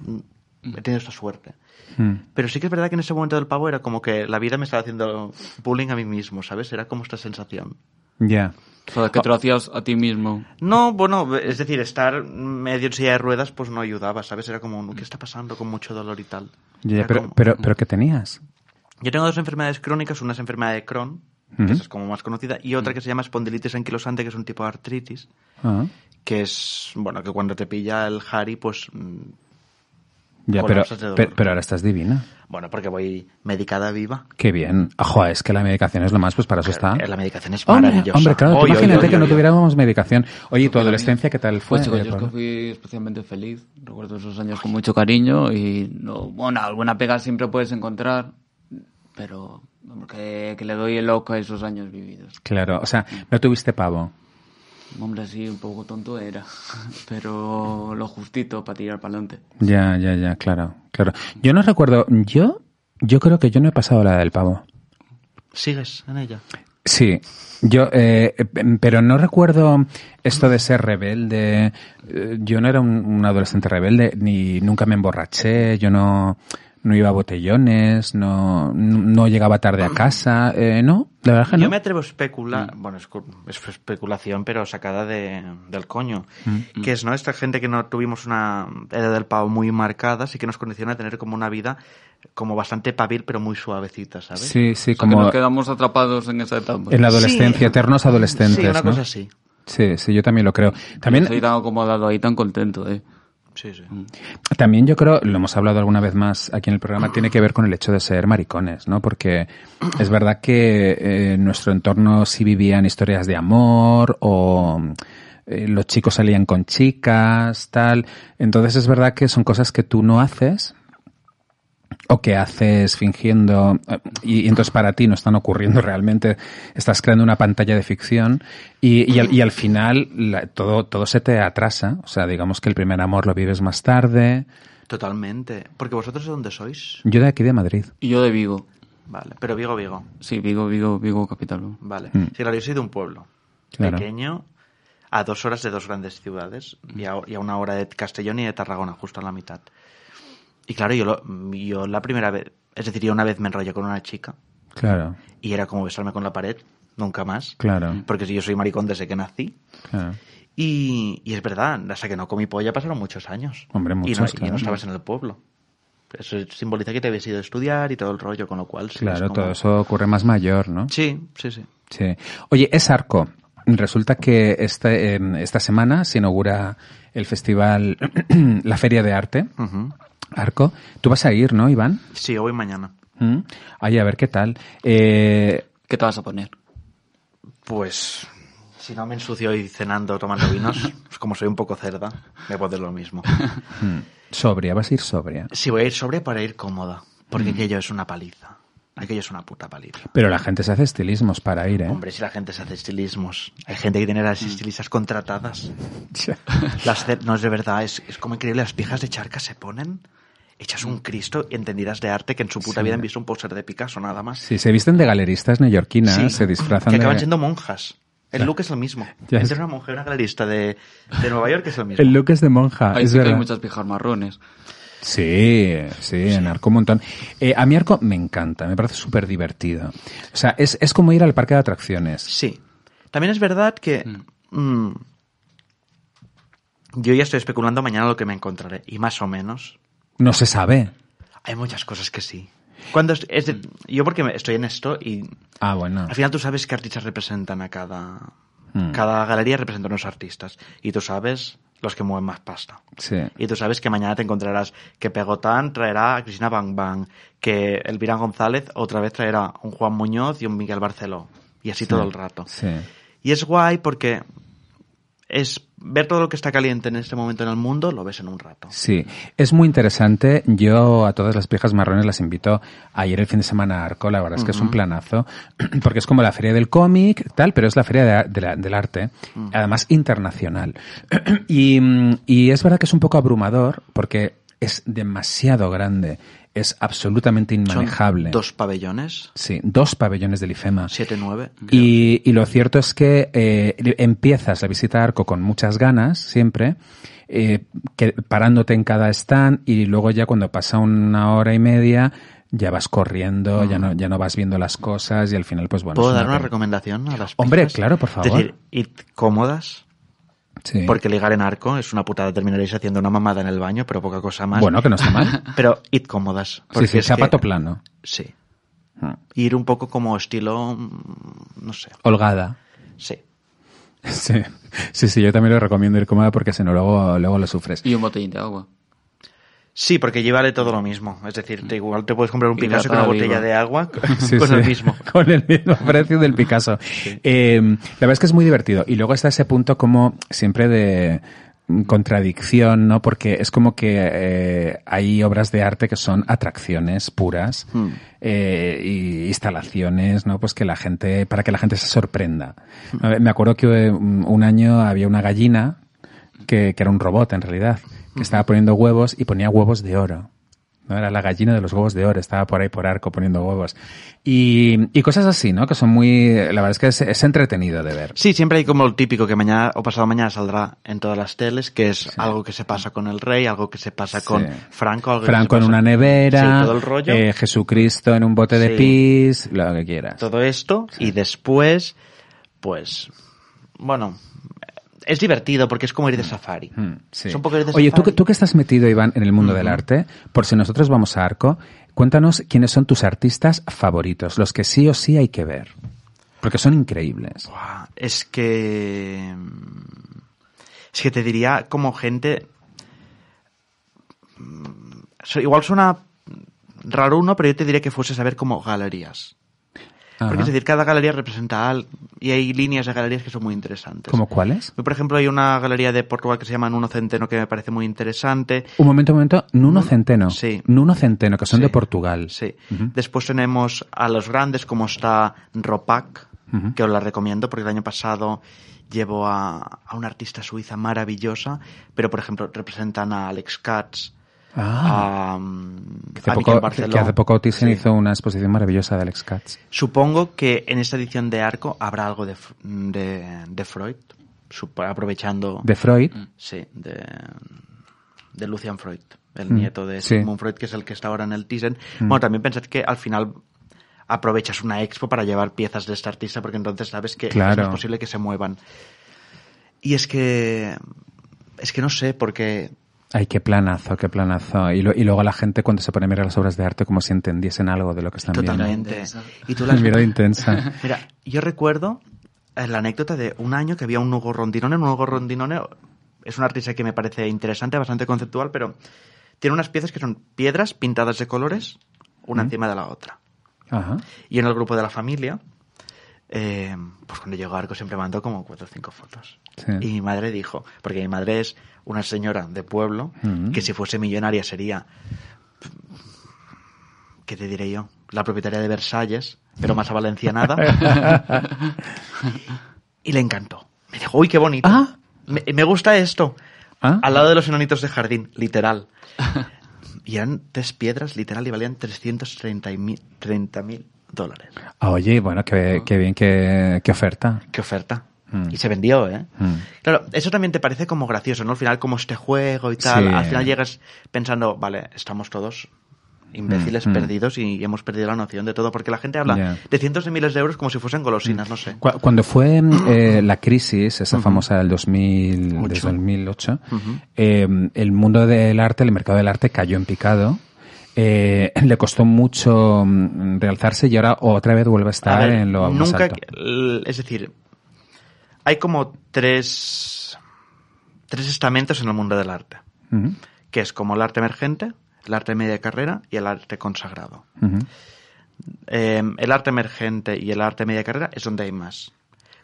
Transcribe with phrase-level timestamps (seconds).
[0.62, 1.54] He tenido esta suerte.
[1.96, 2.12] Mm.
[2.34, 4.38] Pero sí que es verdad que en ese momento del pavo era como que la
[4.38, 5.32] vida me estaba haciendo
[5.64, 6.72] bullying a mí mismo, ¿sabes?
[6.72, 7.76] Era como esta sensación.
[8.18, 8.52] Ya.
[8.88, 10.44] O sea, que te lo hacías a ti mismo.
[10.60, 14.48] No, bueno, es decir, estar medio en silla de ruedas pues no ayudaba, ¿sabes?
[14.48, 15.56] Era como, ¿qué está pasando?
[15.56, 16.50] Con mucho dolor y tal.
[16.82, 18.42] Ya, pero, como- pero, pero ¿qué tenías?
[19.00, 21.22] Yo tengo dos enfermedades crónicas, una es enfermedad de Crohn,
[21.56, 24.34] Que esa es como más conocida, y otra que se llama espondilitis anquilosante, que es
[24.34, 25.28] un tipo de artritis,
[25.62, 25.84] Ah.
[26.24, 29.18] que es, bueno, que cuando te pilla el Harry, pues, mm,
[30.46, 30.82] Ya, pero,
[31.14, 32.24] pero, pero ahora estás divina.
[32.48, 34.24] bueno, porque voy medicada viva.
[34.36, 34.88] Qué bien.
[34.98, 36.96] Ojo, es que la medicación es lo más, pues para eso está.
[36.98, 38.18] Eh, La medicación es Hombre, maravillosa.
[38.18, 39.30] hombre, claro, tú Oy, oy, imagínate oy, que no oy, oy.
[39.32, 40.26] tuviéramos medicación.
[40.50, 41.78] Oye, ¿y tu adolescencia qué tal fue?
[41.78, 43.64] Pues chicos, yo es que fui especialmente feliz.
[43.84, 48.32] Recuerdo esos años con mucho cariño y no, bueno, alguna pega siempre puedes encontrar,
[49.16, 49.62] pero
[50.08, 52.40] que, que le doy el loco a esos años vividos.
[52.42, 54.10] Claro, o sea, no tuviste pavo.
[55.00, 56.44] Hombre, sí, un poco tonto era,
[57.08, 59.38] pero lo justito para tirar para adelante.
[59.60, 61.12] Ya, ya, ya, claro, claro.
[61.42, 62.60] Yo no recuerdo, yo
[63.00, 64.62] Yo creo que yo no he pasado la del pavo.
[65.52, 66.40] ¿Sigues en ella?
[66.84, 67.20] Sí,
[67.62, 68.34] yo, eh,
[68.80, 69.84] pero no recuerdo
[70.22, 71.72] esto de ser rebelde.
[72.08, 76.36] Eh, Yo no era un, un adolescente rebelde, ni nunca me emborraché, yo no,
[76.82, 81.56] no iba a botellones, no, no llegaba tarde a casa, eh, no, la verdad que
[81.58, 81.62] no.
[81.64, 86.24] Yo me atrevo a especular, bueno, es, cu- es especulación, pero sacada de, del coño,
[86.46, 86.80] Mm.
[86.82, 87.12] que es, ¿no?
[87.12, 90.92] Esta gente que no tuvimos una edad del pavo muy marcada, sí que nos condiciona
[90.92, 91.76] a tener como una vida
[92.34, 94.42] como bastante pavil, pero muy suavecita, ¿sabes?
[94.42, 96.90] Sí, sí, O sea, que como nos quedamos atrapados en esa etapa.
[96.94, 97.64] en la adolescencia, Sí.
[97.64, 98.90] eternos adolescentes, Sí, una ¿no?
[98.90, 99.28] cosa así.
[99.66, 100.72] Sí, sí, yo también lo creo.
[100.72, 103.02] También También, estoy tan acomodado ahí, tan contento, eh.
[103.54, 103.82] Sí, sí.
[104.56, 107.40] También yo creo, lo hemos hablado alguna vez más aquí en el programa, tiene que
[107.40, 109.00] ver con el hecho de ser maricones, ¿no?
[109.00, 109.48] Porque
[109.98, 114.80] es verdad que eh, en nuestro entorno sí vivían historias de amor o
[115.46, 118.06] eh, los chicos salían con chicas, tal.
[118.38, 120.74] Entonces es verdad que son cosas que tú no haces
[122.08, 123.78] o que haces fingiendo
[124.22, 126.36] y, y entonces para ti no están ocurriendo realmente,
[126.74, 128.42] estás creando una pantalla de ficción
[128.80, 132.60] y, y, al, y al final la- todo, todo se te atrasa, o sea, digamos
[132.60, 134.46] que el primer amor lo vives más tarde.
[134.88, 135.64] Totalmente.
[135.76, 137.00] Porque vosotros de dónde sois?
[137.04, 137.84] Yo de aquí de Madrid.
[138.00, 138.66] Y yo de Vigo.
[139.06, 140.04] Vale, pero Vigo, Vigo.
[140.20, 141.62] Sí, Vigo, Vigo, Vigo capital.
[141.62, 141.78] ¿no?
[141.80, 142.10] Vale.
[142.12, 142.24] Mm.
[142.26, 143.26] Sí, claro, yo soy de un pueblo
[143.76, 143.96] Claro.
[143.98, 144.44] pequeño,
[145.12, 148.40] a dos horas de dos grandes ciudades y, a, y a una hora de Castellón
[148.40, 149.60] y de Tarragona, justo a la mitad.
[150.70, 152.44] Y claro, yo, lo- yo la primera vez,
[152.76, 154.36] es decir, yo una vez me enrollé con una chica
[154.74, 156.56] Claro, y era como besarme con la pared,
[156.96, 157.56] nunca más.
[157.58, 159.56] claro, Porque si yo soy maricón desde que nací.
[159.90, 160.12] claro.
[160.54, 163.66] Y, y es verdad, hasta que no comí polla pasaron muchos años.
[163.72, 165.38] Hombre, y no, muchos, y no estabas en el pueblo.
[166.16, 168.90] Eso simboliza que te habías ido a estudiar y todo el rollo, con lo cual...
[168.90, 170.88] sí, es Claro, como- todo eso ocurre más mayor, ¿no?
[170.88, 171.64] Sí, sí, sí.
[171.88, 172.16] Sí.
[172.50, 173.28] Oye, es Arco.
[173.66, 176.76] Resulta que esta, eh, esta semana se inaugura
[177.14, 177.96] el festival,
[178.64, 179.46] la Feria de Arte.
[180.34, 180.72] Arco.
[181.00, 182.00] Tú vas a ir, ¿no, Iván?
[182.14, 182.92] Sí, voy mañana.
[183.18, 183.38] ¿Mm?
[183.80, 184.56] Ay, a ver qué tal.
[184.82, 186.50] Eh, ¿Qué te vas a poner?
[187.64, 188.26] Pues
[188.78, 192.08] si no me ensucio hoy cenando tomando vinos, pues como soy un poco cerda,
[192.48, 193.22] me puedo hacer lo mismo.
[193.82, 193.98] mm,
[194.30, 195.46] sobria, vas a ir sobria.
[195.52, 197.30] Si voy a ir sobre para ir cómoda, Mm.
[197.30, 198.56] porque aquello es una paliza.
[198.96, 200.00] Aquello es una puta paliza.
[200.12, 201.88] Pero la gente se hace estilismos para ir, ¿eh?
[201.88, 203.52] Hombre, si la gente se hace estilismos.
[203.66, 204.24] Hay gente que tiene Mm.
[204.24, 205.70] las estilistas contratadas.
[206.84, 208.62] Las no es de verdad, es, es como increíble.
[208.62, 210.00] Las pijas de charca se ponen,
[210.60, 212.84] echas un Cristo y entendidas de arte que en su puta Sí.
[212.84, 214.38] vida han visto un póster de Picasso nada más.
[214.38, 217.04] Sí, se visten de galeristas neoyorquinas, Sí, se disfrazan que de...
[217.04, 217.96] acaban siendo monjas.
[218.30, 219.04] El look es el mismo.
[219.28, 220.76] Ya Entre es- una monja y una galerista de,
[221.22, 222.02] de Nueva York es el mismo.
[222.02, 223.38] El look es de monja, Ahí es sí que hay verdad.
[223.38, 224.38] muchas pijas marrones.
[225.02, 227.00] Sí, sí, en Arco un montón.
[227.40, 229.88] Eh, a mí Arco me encanta, me parece súper divertido.
[229.88, 232.20] O sea, es, es como ir al parque de atracciones.
[232.20, 232.60] Sí.
[233.10, 234.04] También es verdad que
[234.50, 234.90] mm,
[236.96, 238.82] yo ya estoy especulando mañana lo que me encontraré.
[238.86, 239.78] Y más o menos
[240.20, 240.90] No se sabe.
[241.42, 242.48] hay muchas cosas que sí.
[242.92, 245.28] Cuando es de- yo porque estoy en esto y
[245.60, 246.02] Ah, bueno.
[246.08, 248.20] al final tú sabes qué artistas representan a cada...
[248.72, 248.92] Mm.
[248.92, 250.56] Cada galería representa unos artistas.
[250.82, 252.80] Y tú sabes los que mueven más pasta.
[252.98, 253.16] Sí.
[253.38, 257.06] Y tú sabes que mañana te encontrarás que Pegotán traerá a Cristina Bang Bang,
[257.40, 261.26] que Elvira González otra vez traerá un Juan Muñoz y un Miguel Barceló.
[261.62, 262.44] Y así todo el rato.
[262.46, 262.68] Sí.
[263.22, 264.22] Y es guay porque
[265.30, 268.20] es ver todo lo que está caliente en este momento en el mundo, lo ves
[268.20, 268.68] en un rato.
[268.70, 270.42] Sí, es muy interesante.
[270.46, 272.60] Yo a todas las viejas marrones las invito
[272.92, 274.10] a ir el fin de semana a Arco.
[274.10, 275.26] La verdad es que es un planazo,
[275.82, 278.56] porque es como la feria del cómic, tal, pero es la feria de- de la-
[278.56, 279.10] del arte,
[279.52, 280.74] además internacional.
[281.48, 281.80] y,
[282.26, 286.18] y es verdad que es un poco abrumador, porque es demasiado grande,
[286.60, 288.30] es absolutamente Son inmanejable.
[288.30, 290.86] dos pabellones, Sí, dos pabellones del IFEMA.
[290.86, 291.50] 7-9.
[291.70, 296.18] Y, y lo cierto es que eh, empiezas la visita a Arco con muchas ganas,
[296.18, 296.76] siempre,
[297.28, 297.64] eh,
[297.96, 302.12] que, parándote en cada stand y luego ya cuando pasa una hora y media
[302.52, 305.84] ya vas corriendo, ya, no, ya no vas viendo las cosas y al final pues
[305.84, 306.00] bueno.
[306.00, 307.74] ¿Puedo dar una recomendación a las Hombre, pijas?
[307.74, 308.26] claro, por favor.
[308.26, 309.84] Es decir, id cómodas,
[310.64, 310.84] Sí.
[310.86, 312.32] porque ligar en arco es una putada.
[312.32, 314.60] Terminaréis haciendo una mamada en el baño, pero poca cosa más.
[314.60, 315.42] Bueno, que no está mal.
[315.56, 316.48] Pero id cómodas.
[316.56, 317.82] sí, porque sí, es zapato que- plano.
[318.02, 318.26] Sí.
[319.00, 319.12] Mm.
[319.34, 321.02] Ir un poco como estilo, mm,
[321.64, 321.90] no sé.
[322.02, 322.56] Holgada.
[322.96, 323.16] Sí.
[324.02, 324.34] Sí.
[324.92, 327.82] sí, sí, yo también lo recomiendo ir cómoda porque si no luego, luego lo sufres.
[327.84, 328.66] Y un botellín de agua.
[329.82, 331.18] Sí, porque allí vale todo lo mismo.
[331.26, 333.14] Es decir, te, igual te puedes comprar un Picasso con una viva.
[333.14, 334.94] botella de agua Sí, con sí, el mismo.
[335.10, 336.78] Con el mismo precio del Picasso.
[337.24, 338.84] Eh, la verdad es que es muy divertido.
[338.86, 341.22] Y luego está ese punto como siempre de
[341.68, 343.00] mm, contradicción, ¿no?
[343.00, 347.88] Porque es como que eh, hay obras de arte que son atracciones puras Hmm.
[348.20, 350.38] eh, y instalaciones, ¿no?
[350.38, 352.54] Pues que la gente, para que la gente se sorprenda.
[353.00, 355.76] Ver, Me acuerdo que un un año había una gallina
[356.46, 357.78] que, que era un robot en realidad,
[358.16, 360.30] que estaba poniendo huevos y ponía huevos de oro.
[360.88, 360.98] ¿no?
[360.98, 363.76] Era la gallina de los huevos de oro, estaba por ahí por arco poniendo huevos.
[364.24, 365.66] Y, y cosas así, ¿no?
[365.68, 366.34] Que son muy...
[366.34, 368.12] La verdad es que es, es entretenido de ver.
[368.16, 371.36] Sí, siempre hay como el típico que mañana o pasado mañana saldrá en todas las
[371.36, 374.42] teles, que es algo que se pasa con el rey, algo que se pasa con
[374.42, 374.52] Sí.
[374.70, 377.12] Franco, algo Franco que en una nevera, Sí, todo el rollo.
[377.14, 378.74] eh, Jesucristo en un bote de Sí.
[378.76, 380.16] pis, lo que quieras.
[380.16, 381.94] todo esto y después,
[382.58, 383.10] pues,
[383.78, 384.18] bueno,
[385.12, 386.70] es divertido porque es como ir de safari.
[386.74, 387.28] Mm, sí.
[387.28, 388.16] Es un poco ir de Oye, tú, que- safari.
[388.16, 391.24] tú que estás metido, Iván, en el mundo del arte, por si nosotros vamos a
[391.24, 391.58] Arco,
[391.94, 395.68] cuéntanos quiénes son tus artistas favoritos, los que sí o sí hay que ver.
[396.40, 397.46] Porque son increíbles.
[397.48, 399.34] Buah, Es que...
[400.92, 402.46] Es que te diría como gente...
[404.38, 405.00] mm,
[405.40, 405.98] Igual suena
[406.84, 409.36] raro uno, pero yo te diría que fuese a ver como galerías.
[410.20, 410.42] Porque Ajá.
[410.42, 411.88] es decir, cada galería representa algo
[412.20, 414.10] y hay líneas de galerías que son muy interesantes.
[414.10, 414.70] ¿Cómo cuáles?
[414.72, 417.70] Por ejemplo, hay una galería de Portugal que se llama Nuno Centeno que me parece
[417.70, 418.66] muy interesante.
[418.76, 419.46] Un momento, un momento.
[419.52, 420.28] Nuno Centeno.
[420.30, 420.60] sí.
[420.66, 421.62] Nuno Centeno, que son Sí.
[421.62, 422.28] de Portugal.
[422.28, 422.54] Sí.
[422.94, 426.28] Después tenemos a los grandes como está Ropac,
[426.76, 428.42] que os la recomiendo porque el año pasado
[428.90, 431.60] llevo a, a una artista suiza maravillosa,
[431.94, 434.12] pero por ejemplo representan a Alex Katz,
[434.56, 436.98] Ah, a, mm, que hace a poco, que Barceló.
[437.00, 437.74] hace poco Thyssen Sí.
[437.74, 439.58] hizo una exposición maravillosa de Alex Katz.
[439.70, 442.34] Supongo que en esta edición de Arco habrá algo de,
[442.64, 443.96] de, de Freud,
[444.76, 445.60] aprovechando...
[445.62, 446.10] De Freud.
[446.36, 447.04] Sí, de,
[448.32, 449.00] de Lucian Freud,
[449.36, 450.16] el Mm, nieto de sí.
[450.16, 451.78] Sigmund Freud, que es el que está ahora en el Thyssen.
[452.00, 452.08] Mm.
[452.08, 453.32] Bueno, también pensad que al final
[454.08, 457.62] aprovechas una expo para llevar piezas de este artista, porque entonces sabes que Claro.
[457.62, 458.56] es posible que se muevan.
[459.80, 460.76] Y es que...
[461.58, 462.72] Es que no sé, porque...
[463.12, 464.70] Ay, qué planazo, qué planazo.
[464.72, 466.84] Y, lo- y luego la gente cuando se pone a mirar las obras de arte
[466.84, 468.90] como si entendiesen algo de lo que están Totalmente.
[468.90, 469.22] Intensa.
[469.48, 469.72] Y tú viendo.
[469.72, 470.72] las Mirada intensa.
[470.82, 472.00] Mira, yo recuerdo
[472.54, 474.76] eh, la anécdota de un año que había un Hugo Rondinone.
[474.76, 475.60] Un Hugo Rondinone
[476.24, 478.74] es un artista que me parece interesante, bastante conceptual, pero
[479.40, 481.78] tiene unas piezas que son piedras pintadas de colores,
[482.26, 482.46] una Mm.
[482.46, 483.18] encima de la otra.
[483.70, 483.96] Ajá.
[484.28, 485.40] Y en el grupo de la familia,
[486.32, 486.76] eh,
[487.06, 489.40] pues cuando llegó Arco siempre mandó como cuatro o cinco fotos.
[489.56, 489.72] Sí.
[489.80, 493.12] Y mi madre dijo, porque mi madre es una señora de pueblo,
[493.52, 494.86] que si fuese millonaria sería,
[497.26, 497.88] ¿qué te diré yo?
[498.10, 500.56] La propietaria de Versalles, pero más a valencianada.
[503.02, 503.68] y le encantó.
[503.90, 504.68] Me dijo, uy, qué bonito.
[504.68, 504.96] Ah.
[505.26, 506.36] Me, me gusta esto.
[506.80, 507.00] Ah.
[507.02, 508.86] Al lado de los enanitos de jardín, literal.
[510.04, 514.48] y eran tres piedras, literal, y valían 330 mil dólares.
[514.78, 517.40] Ah, Oye, bueno, qué, qué bien, qué, qué oferta.
[517.52, 518.04] Qué oferta.
[518.32, 518.48] Mm.
[518.52, 519.26] Y se vendió, ¿eh?
[519.38, 519.54] Mm.
[519.82, 521.50] Claro, eso también te parece como gracioso, ¿no?
[521.52, 523.14] Al final, como este juego y tal, Sí.
[523.14, 523.80] al final llegas
[524.12, 525.68] pensando, vale, estamos todos
[526.32, 526.92] imbéciles Mm, mm.
[526.92, 530.12] perdidos y hemos perdido la noción de todo, porque la gente habla de cientos de
[530.12, 531.74] miles de euros como si fuesen golosinas, no sé.
[531.80, 535.68] Cu- Cuando fue eh, la crisis, esa famosa del 2000, Ocho.
[535.88, 536.78] del 2008, Ujú.
[537.16, 540.38] eh, el mundo del arte, el mercado del arte cayó en picado.
[541.02, 545.34] Eh, le costó mucho mm, realzarse y ahora otra vez vuelve a estar A ver,
[545.36, 546.16] en lo más nunca, alto.
[546.84, 547.32] es decir,
[548.44, 550.18] hay como tres,
[551.08, 552.58] tres estamentos en el mundo del arte,
[553.50, 554.72] que es como el arte emergente,
[555.06, 557.24] el arte de media carrera y el arte consagrado.
[558.66, 561.92] Eh, el arte emergente y el arte de media carrera es donde hay más.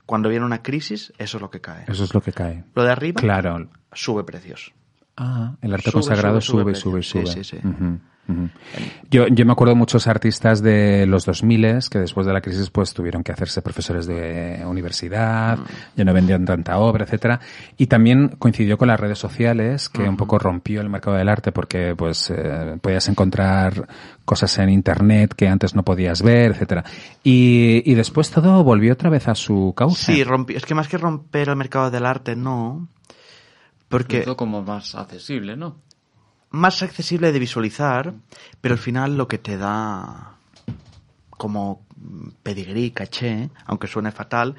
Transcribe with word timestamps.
Cuando 0.06 0.28
viene 0.28 0.46
una 0.46 0.62
crisis, 0.62 1.12
eso 1.18 1.36
es 1.36 1.40
lo 1.42 1.50
que 1.50 1.60
cae. 1.60 1.84
Eso 1.88 2.04
es 2.04 2.14
lo 2.14 2.20
que 2.22 2.32
cae. 2.32 2.64
Lo 2.74 2.84
de 2.84 2.92
arriba 2.92 3.20
Claro. 3.20 3.68
sube 3.92 4.24
precios. 4.24 4.72
Ah, 5.16 5.56
el 5.62 5.74
arte 5.74 5.90
Sube, 5.90 6.00
consagrado 6.02 6.40
sube, 6.40 6.74
sube, 6.74 6.74
sube 6.74 7.02
sube, 7.02 7.26
sube. 7.26 7.44
Sí, 7.44 7.44
sí, 7.44 7.60
sí. 7.62 7.68
Yo, 9.10 9.28
yo 9.28 9.46
me 9.46 9.52
acuerdo 9.52 9.74
de 9.74 9.78
muchos 9.78 10.06
artistas 10.08 10.60
de 10.62 11.06
los 11.06 11.24
2000 11.24 11.78
que 11.90 11.98
después 12.00 12.26
de 12.26 12.32
la 12.32 12.40
crisis 12.40 12.70
pues 12.70 12.92
tuvieron 12.92 13.22
que 13.22 13.30
hacerse 13.32 13.62
profesores 13.62 14.06
de 14.06 14.62
universidad, 14.66 15.58
ya 15.94 16.04
no 16.04 16.12
vendían 16.12 16.44
tanta 16.44 16.78
obra, 16.78 17.04
etcétera. 17.04 17.38
Y 17.76 17.86
también 17.86 18.30
coincidió 18.38 18.76
con 18.78 18.88
las 18.88 18.98
redes 18.98 19.18
sociales, 19.18 19.88
que 19.88 20.02
un 20.08 20.16
poco 20.16 20.38
rompió 20.38 20.80
el 20.80 20.88
mercado 20.88 21.16
del 21.16 21.28
arte 21.28 21.52
porque 21.52 21.94
pues 21.96 22.30
eh, 22.34 22.78
podías 22.80 23.08
encontrar 23.08 23.86
cosas 24.24 24.58
en 24.58 24.70
internet 24.70 25.32
que 25.34 25.46
antes 25.48 25.74
no 25.76 25.84
podías 25.84 26.20
ver, 26.22 26.50
etcétera. 26.52 26.84
Y, 27.22 27.82
y 27.90 27.94
después 27.94 28.30
todo 28.30 28.64
volvió 28.64 28.92
otra 28.94 29.08
vez 29.08 29.28
a 29.28 29.34
su 29.36 29.72
cauce. 29.76 30.12
Sí, 30.14 30.24
rompi- 30.24 30.56
es 30.56 30.64
que 30.66 30.74
más 30.74 30.88
que 30.88 30.98
romper 30.98 31.48
el 31.48 31.56
mercado 31.56 31.90
del 31.92 32.04
arte, 32.06 32.34
no. 32.34 32.88
Porque 33.88 34.20
Hizo 34.22 34.36
como 34.36 34.62
más 34.62 34.96
accesible, 34.96 35.56
¿no? 35.56 35.76
Más 36.50 36.82
accesible 36.82 37.32
de 37.32 37.38
visualizar, 37.38 38.14
pero 38.60 38.74
al 38.74 38.78
final 38.80 39.16
lo 39.16 39.28
que 39.28 39.38
te 39.38 39.56
da 39.58 40.32
como 41.30 41.84
pedigrí, 42.42 42.90
caché, 42.92 43.50
aunque 43.66 43.86
suene 43.88 44.10
fatal, 44.12 44.54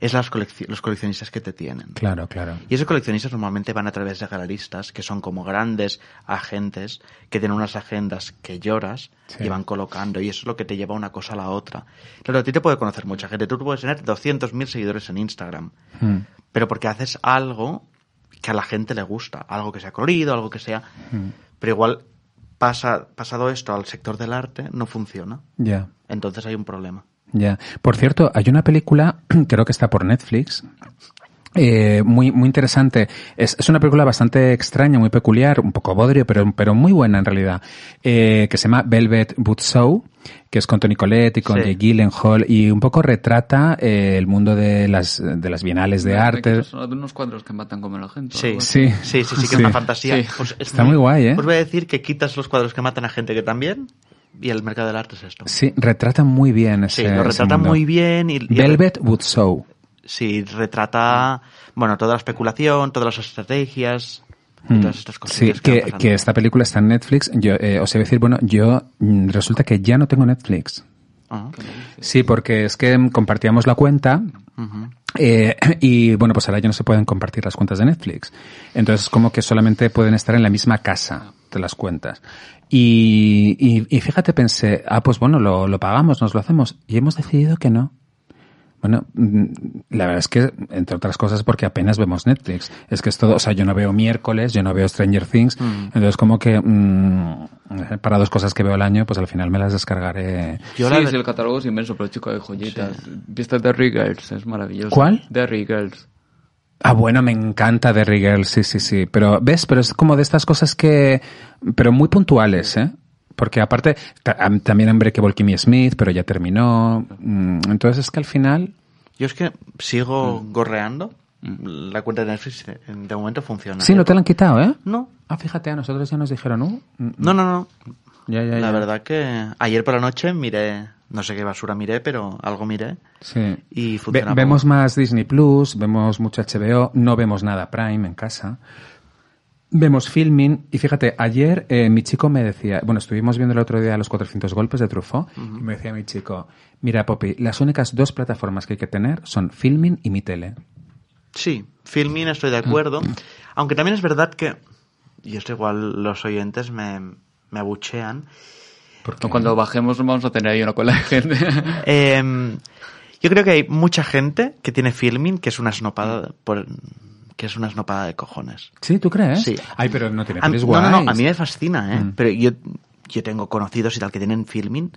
es 0.00 0.12
las 0.12 0.30
colecci- 0.30 0.66
los 0.68 0.82
coleccionistas 0.82 1.30
que 1.30 1.40
te 1.40 1.52
tienen. 1.52 1.88
Claro, 1.94 2.28
claro. 2.28 2.56
Y 2.68 2.74
esos 2.74 2.86
coleccionistas 2.86 3.32
normalmente 3.32 3.72
van 3.72 3.86
a 3.86 3.92
través 3.92 4.18
de 4.20 4.26
galeristas, 4.26 4.92
que 4.92 5.02
son 5.02 5.20
como 5.20 5.44
grandes 5.44 6.00
agentes, 6.26 7.00
que 7.30 7.40
tienen 7.40 7.56
unas 7.56 7.74
agendas 7.76 8.32
que 8.42 8.58
lloras 8.58 9.10
Sí. 9.28 9.44
y 9.44 9.48
van 9.48 9.64
colocando, 9.64 10.20
y 10.20 10.28
eso 10.28 10.40
es 10.40 10.46
lo 10.46 10.56
que 10.56 10.64
te 10.64 10.76
lleva 10.76 10.94
una 10.94 11.10
cosa 11.12 11.32
a 11.32 11.36
la 11.36 11.48
otra. 11.50 11.86
Claro, 12.22 12.40
a 12.40 12.44
ti 12.44 12.52
te 12.52 12.60
puede 12.60 12.76
conocer 12.76 13.06
mucha 13.06 13.28
gente, 13.28 13.46
tú 13.46 13.58
puedes 13.58 13.80
tener 13.80 14.02
200.000 14.04 14.66
seguidores 14.66 15.08
en 15.08 15.18
Instagram, 15.18 15.70
Mm. 16.00 16.16
pero 16.52 16.68
porque 16.68 16.88
haces 16.88 17.18
algo 17.22 17.86
que 18.40 18.50
a 18.50 18.54
la 18.54 18.62
gente 18.62 18.94
le 18.94 19.02
gusta, 19.02 19.38
algo 19.48 19.72
que 19.72 19.80
sea 19.80 19.92
colorido, 19.92 20.34
algo 20.34 20.50
que 20.50 20.58
sea... 20.58 20.82
Mm. 21.12 21.28
Pero 21.58 21.72
igual, 21.72 22.00
pasa, 22.58 23.08
pasado 23.14 23.48
esto 23.50 23.74
al 23.74 23.86
sector 23.86 24.16
del 24.18 24.32
arte, 24.32 24.68
no 24.72 24.86
funciona. 24.86 25.40
Ya. 25.56 25.88
Entonces 26.08 26.44
hay 26.46 26.54
un 26.54 26.64
problema. 26.64 27.04
Ya. 27.32 27.58
Por 27.82 27.96
cierto, 27.96 28.30
hay 28.34 28.44
una 28.48 28.62
película, 28.62 29.16
creo 29.48 29.64
que 29.64 29.72
está 29.72 29.88
por 29.90 30.04
Netflix, 30.04 30.64
eh, 31.54 32.02
muy, 32.04 32.32
muy 32.32 32.46
interesante. 32.46 33.08
Es, 33.36 33.56
es 33.58 33.68
una 33.68 33.80
película 33.80 34.04
bastante 34.04 34.52
extraña, 34.52 34.98
muy 34.98 35.10
peculiar, 35.10 35.60
un 35.60 35.72
poco 35.72 35.94
bodrio, 35.94 36.26
pero, 36.26 36.52
pero 36.52 36.74
muy 36.74 36.92
buena 36.92 37.18
en 37.18 37.24
realidad, 37.24 37.62
eh, 38.02 38.48
que 38.50 38.56
se 38.56 38.64
llama 38.64 38.82
Velvet 38.86 39.34
Buzzsaw. 39.36 40.04
Que 40.50 40.58
es 40.58 40.66
con 40.66 40.80
Tony 40.80 40.94
Collette 40.96 41.38
y 41.38 41.42
con 41.42 41.56
Sí. 41.56 41.62
Jake 41.62 41.76
Gyllenhaal 41.76 42.44
y 42.48 42.70
un 42.70 42.80
poco 42.80 43.02
retrata 43.02 43.76
eh, 43.80 44.16
el 44.18 44.26
mundo 44.26 44.54
de 44.54 44.88
las, 44.88 45.22
de 45.24 45.50
las 45.50 45.62
bienales 45.62 46.04
de 46.04 46.16
arte. 46.16 46.62
Son 46.64 46.92
unos 46.92 47.12
cuadros 47.12 47.44
que 47.44 47.52
matan 47.52 47.80
como 47.80 47.98
la 47.98 48.08
gente. 48.08 48.36
Sí. 48.36 48.56
Sí. 48.60 48.88
sí, 49.02 49.24
sí, 49.24 49.36
sí, 49.36 49.42
que 49.42 49.46
Sí. 49.48 49.54
es 49.54 49.60
una 49.60 49.70
fantasía. 49.70 50.22
Sí. 50.22 50.28
Pues 50.36 50.56
es 50.58 50.68
Está 50.68 50.84
muy 50.84 50.96
guay, 50.96 51.26
¿eh? 51.28 51.36
Os 51.38 51.44
voy 51.44 51.54
a 51.54 51.58
decir 51.58 51.86
que 51.86 52.02
quitas 52.02 52.36
los 52.36 52.48
cuadros 52.48 52.74
que 52.74 52.82
matan 52.82 53.04
a 53.04 53.08
gente 53.08 53.34
que 53.34 53.42
también 53.42 53.86
y 54.40 54.50
el 54.50 54.62
mercado 54.62 54.88
del 54.88 54.96
arte 54.96 55.14
es 55.14 55.22
esto. 55.22 55.44
Sí, 55.46 55.72
retrata 55.76 56.24
muy 56.24 56.50
bien 56.50 56.82
ese 56.84 57.02
Sí, 57.02 57.08
lo 57.14 57.22
retrata 57.22 57.56
muy 57.56 57.84
bien 57.84 58.30
y, 58.30 58.36
y 58.36 58.46
Velvet 58.48 58.98
Wood 59.00 59.20
Show. 59.22 59.64
Sí, 60.06 60.42
retrata, 60.42 61.40
bueno, 61.76 61.96
toda 61.96 62.14
la 62.14 62.16
especulación, 62.18 62.92
todas 62.92 63.16
las 63.16 63.26
estrategias 63.26 64.23
y 64.68 64.80
todas 64.80 64.98
estas 64.98 65.18
cosas. 65.18 65.40
Mm. 65.40 65.44
Sí, 65.44 65.60
que, 65.60 65.92
que 65.98 66.14
esta 66.14 66.32
película 66.32 66.62
está 66.62 66.78
en 66.78 66.88
Netflix. 66.88 67.30
Yo 67.34 67.54
eh, 67.54 67.80
os 67.80 67.94
iba 67.94 68.02
a 68.02 68.04
decir, 68.04 68.18
bueno, 68.18 68.38
yo 68.42 68.82
mm, 68.98 69.28
resulta 69.28 69.64
que 69.64 69.80
ya 69.80 69.98
no 69.98 70.08
tengo 70.08 70.26
Netflix. 70.26 70.84
Sí, 72.00 72.22
porque 72.22 72.64
es 72.64 72.76
que 72.76 72.96
mm, 72.96 73.10
compartíamos 73.10 73.66
la 73.66 73.74
cuenta 73.74 74.22
eh, 75.18 75.56
y 75.80 76.14
bueno, 76.14 76.34
pues 76.34 76.48
ahora 76.48 76.60
ya 76.60 76.68
no 76.68 76.72
se 76.72 76.84
pueden 76.84 77.04
compartir 77.04 77.44
las 77.44 77.56
cuentas 77.56 77.78
de 77.78 77.86
Netflix. 77.86 78.32
Entonces, 78.74 79.08
como 79.08 79.30
que 79.30 79.42
solamente 79.42 79.90
pueden 79.90 80.14
estar 80.14 80.34
en 80.34 80.42
la 80.42 80.50
misma 80.50 80.78
casa 80.78 81.32
de 81.50 81.60
las 81.60 81.74
cuentas. 81.74 82.22
Y, 82.68 83.56
y, 83.58 83.96
y 83.96 84.00
fíjate, 84.00 84.32
pensé, 84.32 84.84
ah, 84.88 85.02
pues 85.02 85.18
bueno, 85.18 85.38
lo, 85.38 85.68
lo 85.68 85.78
pagamos, 85.78 86.20
nos 86.20 86.34
lo 86.34 86.40
hacemos. 86.40 86.76
Y 86.86 86.96
hemos 86.96 87.16
decidido 87.16 87.56
que 87.56 87.70
no. 87.70 87.92
Bueno, 88.84 89.06
mm, 89.14 89.44
la 89.96 90.04
verdad 90.04 90.18
es 90.18 90.28
que, 90.28 90.52
entre 90.68 90.96
otras 90.96 91.16
cosas, 91.16 91.42
porque 91.42 91.64
apenas 91.64 91.96
vemos 91.96 92.26
Netflix. 92.26 92.70
Es 92.90 93.00
que 93.00 93.08
es 93.08 93.16
todo, 93.16 93.34
o 93.36 93.38
sea, 93.38 93.54
yo 93.54 93.64
no 93.64 93.72
veo 93.74 93.94
miércoles, 93.94 94.52
yo 94.52 94.62
no 94.62 94.74
veo 94.74 94.86
Stranger 94.86 95.24
Things, 95.24 95.56
entonces 95.58 96.18
como 96.18 96.38
que 96.38 96.60
mm, 96.60 97.46
para 98.02 98.18
dos 98.18 98.28
cosas 98.28 98.52
que 98.52 98.62
veo 98.62 98.74
al 98.74 98.82
año, 98.82 99.06
pues 99.06 99.18
al 99.18 99.26
final 99.26 99.50
me 99.50 99.58
las 99.58 99.72
descargaré. 99.72 100.58
Yo 100.76 100.90
sí, 100.90 101.02
la- 101.02 101.08
sí, 101.08 101.16
el 101.16 101.24
catálogo 101.24 101.60
es 101.60 101.64
inmenso, 101.64 101.96
pero 101.96 102.08
chico, 102.08 102.28
hay 102.28 102.38
joyitas. 102.38 102.98
¿Viste 103.26 103.58
Derry 103.58 103.90
Girls? 103.90 104.30
Es 104.32 104.44
maravilloso. 104.44 104.90
¿Cuál? 104.90 105.24
Derry 105.30 105.64
Girls. 105.64 106.06
Ah, 106.82 106.92
bueno, 106.92 107.22
me 107.22 107.32
encanta 107.32 107.94
Derry 107.94 108.18
Girl, 108.18 108.44
sí, 108.44 108.64
sí, 108.64 108.80
sí. 108.80 109.06
Pero, 109.10 109.38
¿ves? 109.40 109.64
Pero 109.64 109.80
es 109.80 109.94
como 109.94 110.14
de 110.16 110.22
estas 110.22 110.44
cosas 110.44 110.74
que... 110.74 111.22
Pero 111.74 111.90
muy 111.90 112.08
puntuales, 112.08 112.76
¿eh? 112.76 112.90
Porque 113.36 113.60
aparte, 113.60 113.96
ta- 114.22 114.36
am- 114.38 114.60
también 114.60 114.90
Unbreakable 114.90 115.34
Kimmy 115.34 115.56
Smith, 115.58 115.94
pero 115.96 116.10
ya 116.10 116.22
terminó. 116.22 117.04
Mm, 117.18 117.60
Entonces 117.70 118.04
es 118.04 118.10
que 118.10 118.20
al 118.20 118.24
final... 118.24 118.72
Yo 119.18 119.26
es 119.26 119.34
que 119.34 119.52
sigo 119.78 120.40
Mm. 120.42 120.52
gorreando. 120.52 121.12
La 121.62 122.00
cuenta 122.02 122.24
de 122.24 122.30
Netflix 122.32 122.66
eh, 122.68 122.78
de 122.86 123.16
momento 123.16 123.42
funciona. 123.42 123.80
Sí, 123.84 123.94
no 123.94 124.04
te 124.04 124.14
la 124.14 124.20
han 124.20 124.24
quitado, 124.24 124.60
¿eh? 124.62 124.74
No, 124.84 125.08
Ah, 125.28 125.36
fíjate, 125.38 125.70
a 125.70 125.76
nosotros 125.76 126.08
ya 126.10 126.16
nos 126.18 126.30
dijeron, 126.30 126.60
¿no? 126.60 126.66
Mm, 126.98 127.10
no, 127.18 127.34
no, 127.34 127.44
no. 127.44 127.68
Ya, 128.26 128.42
ya, 128.42 128.54
La 128.54 128.60
ya. 128.60 128.70
verdad 128.72 129.02
que 129.02 129.46
ayer 129.58 129.84
por 129.84 129.94
la 129.94 130.00
noche 130.00 130.32
miré, 130.32 130.88
no 131.10 131.22
sé 131.22 131.34
qué 131.34 131.44
basura 131.44 131.74
miré, 131.74 132.00
pero 132.00 132.38
algo 132.42 132.64
miré. 132.66 132.96
Sí. 133.20 133.56
Y 133.70 133.92
Ve- 133.92 133.98
funcionaba. 133.98 134.34
vemos 134.34 134.64
más 134.64 134.94
Disney 134.96 135.24
Plus, 135.24 135.76
vemos 135.76 136.18
mucho 136.20 136.42
HBO, 136.42 136.90
no 136.94 137.16
vemos 137.16 137.42
nada 137.42 137.70
Prime 137.70 138.06
en 138.08 138.14
casa. 138.14 138.58
Vemos 139.76 140.08
filming 140.08 140.68
y 140.70 140.78
fíjate, 140.78 141.16
ayer 141.18 141.66
eh, 141.68 141.90
mi 141.90 142.04
chico 142.04 142.28
me 142.28 142.44
decía, 142.44 142.80
bueno, 142.84 143.00
estuvimos 143.00 143.38
viendo 143.38 143.54
el 143.54 143.58
otro 143.58 143.80
día 143.80 143.98
los 143.98 144.08
400 144.08 144.54
golpes 144.54 144.78
de 144.78 144.86
Truffaut 144.86 145.26
y 145.36 145.40
me 145.40 145.74
decía 145.74 145.92
mi 145.92 146.04
chico, 146.04 146.46
mira 146.80 147.04
Poppy, 147.04 147.34
las 147.40 147.60
únicas 147.60 147.92
dos 147.92 148.12
plataformas 148.12 148.68
que 148.68 148.74
hay 148.74 148.76
que 148.78 148.86
tener 148.86 149.20
son 149.24 149.50
filming 149.50 149.98
y 150.04 150.10
mi 150.10 150.22
tele. 150.22 150.54
Sí, 151.34 151.64
filming 151.82 152.28
estoy 152.28 152.52
de 152.52 152.58
acuerdo. 152.58 153.02
Aunque 153.56 153.74
también 153.74 153.96
es 153.96 154.00
verdad 154.00 154.32
que, 154.32 154.54
y 155.24 155.36
esto 155.36 155.50
igual 155.50 156.04
los 156.04 156.24
oyentes 156.24 156.70
me, 156.70 157.00
me 157.50 157.58
abuchean, 157.58 158.26
O 159.04 159.28
Cuando 159.28 159.56
bajemos 159.56 159.98
vamos 159.98 160.24
a 160.24 160.30
tener 160.30 160.52
ahí 160.52 160.62
una 160.62 160.74
cola 160.74 160.92
de 160.92 161.00
gente. 161.00 161.36
Em, 161.86 162.58
yo 163.20 163.28
creo 163.28 163.42
que 163.42 163.50
hay 163.50 163.66
mucha 163.68 164.04
gente 164.04 164.54
que 164.62 164.70
tiene 164.70 164.92
filming 164.92 165.38
que 165.38 165.48
es 165.48 165.58
una 165.58 165.72
snopada 165.72 166.32
por, 166.44 166.64
que 167.36 167.46
es 167.46 167.56
una 167.56 167.70
snopada 167.70 168.06
de 168.06 168.14
cojones. 168.14 168.72
¿Sí? 168.80 168.98
¿Tú 168.98 169.10
crees? 169.10 169.42
Sí. 169.42 169.56
Ay, 169.76 169.88
pero 169.88 170.10
no 170.10 170.24
tiene 170.24 170.40
A 170.42 170.48
no, 170.48 170.58
no, 170.58 171.02
no, 171.02 171.10
a 171.10 171.14
mí 171.14 171.22
me 171.24 171.34
fascina, 171.34 171.94
¿eh? 171.96 172.00
Mm. 172.00 172.12
Pero 172.14 172.30
yo, 172.30 172.50
yo 173.08 173.22
tengo 173.22 173.48
conocidos 173.48 173.96
y 173.96 174.00
tal 174.00 174.12
que 174.12 174.18
tienen 174.18 174.46
filming 174.46 174.92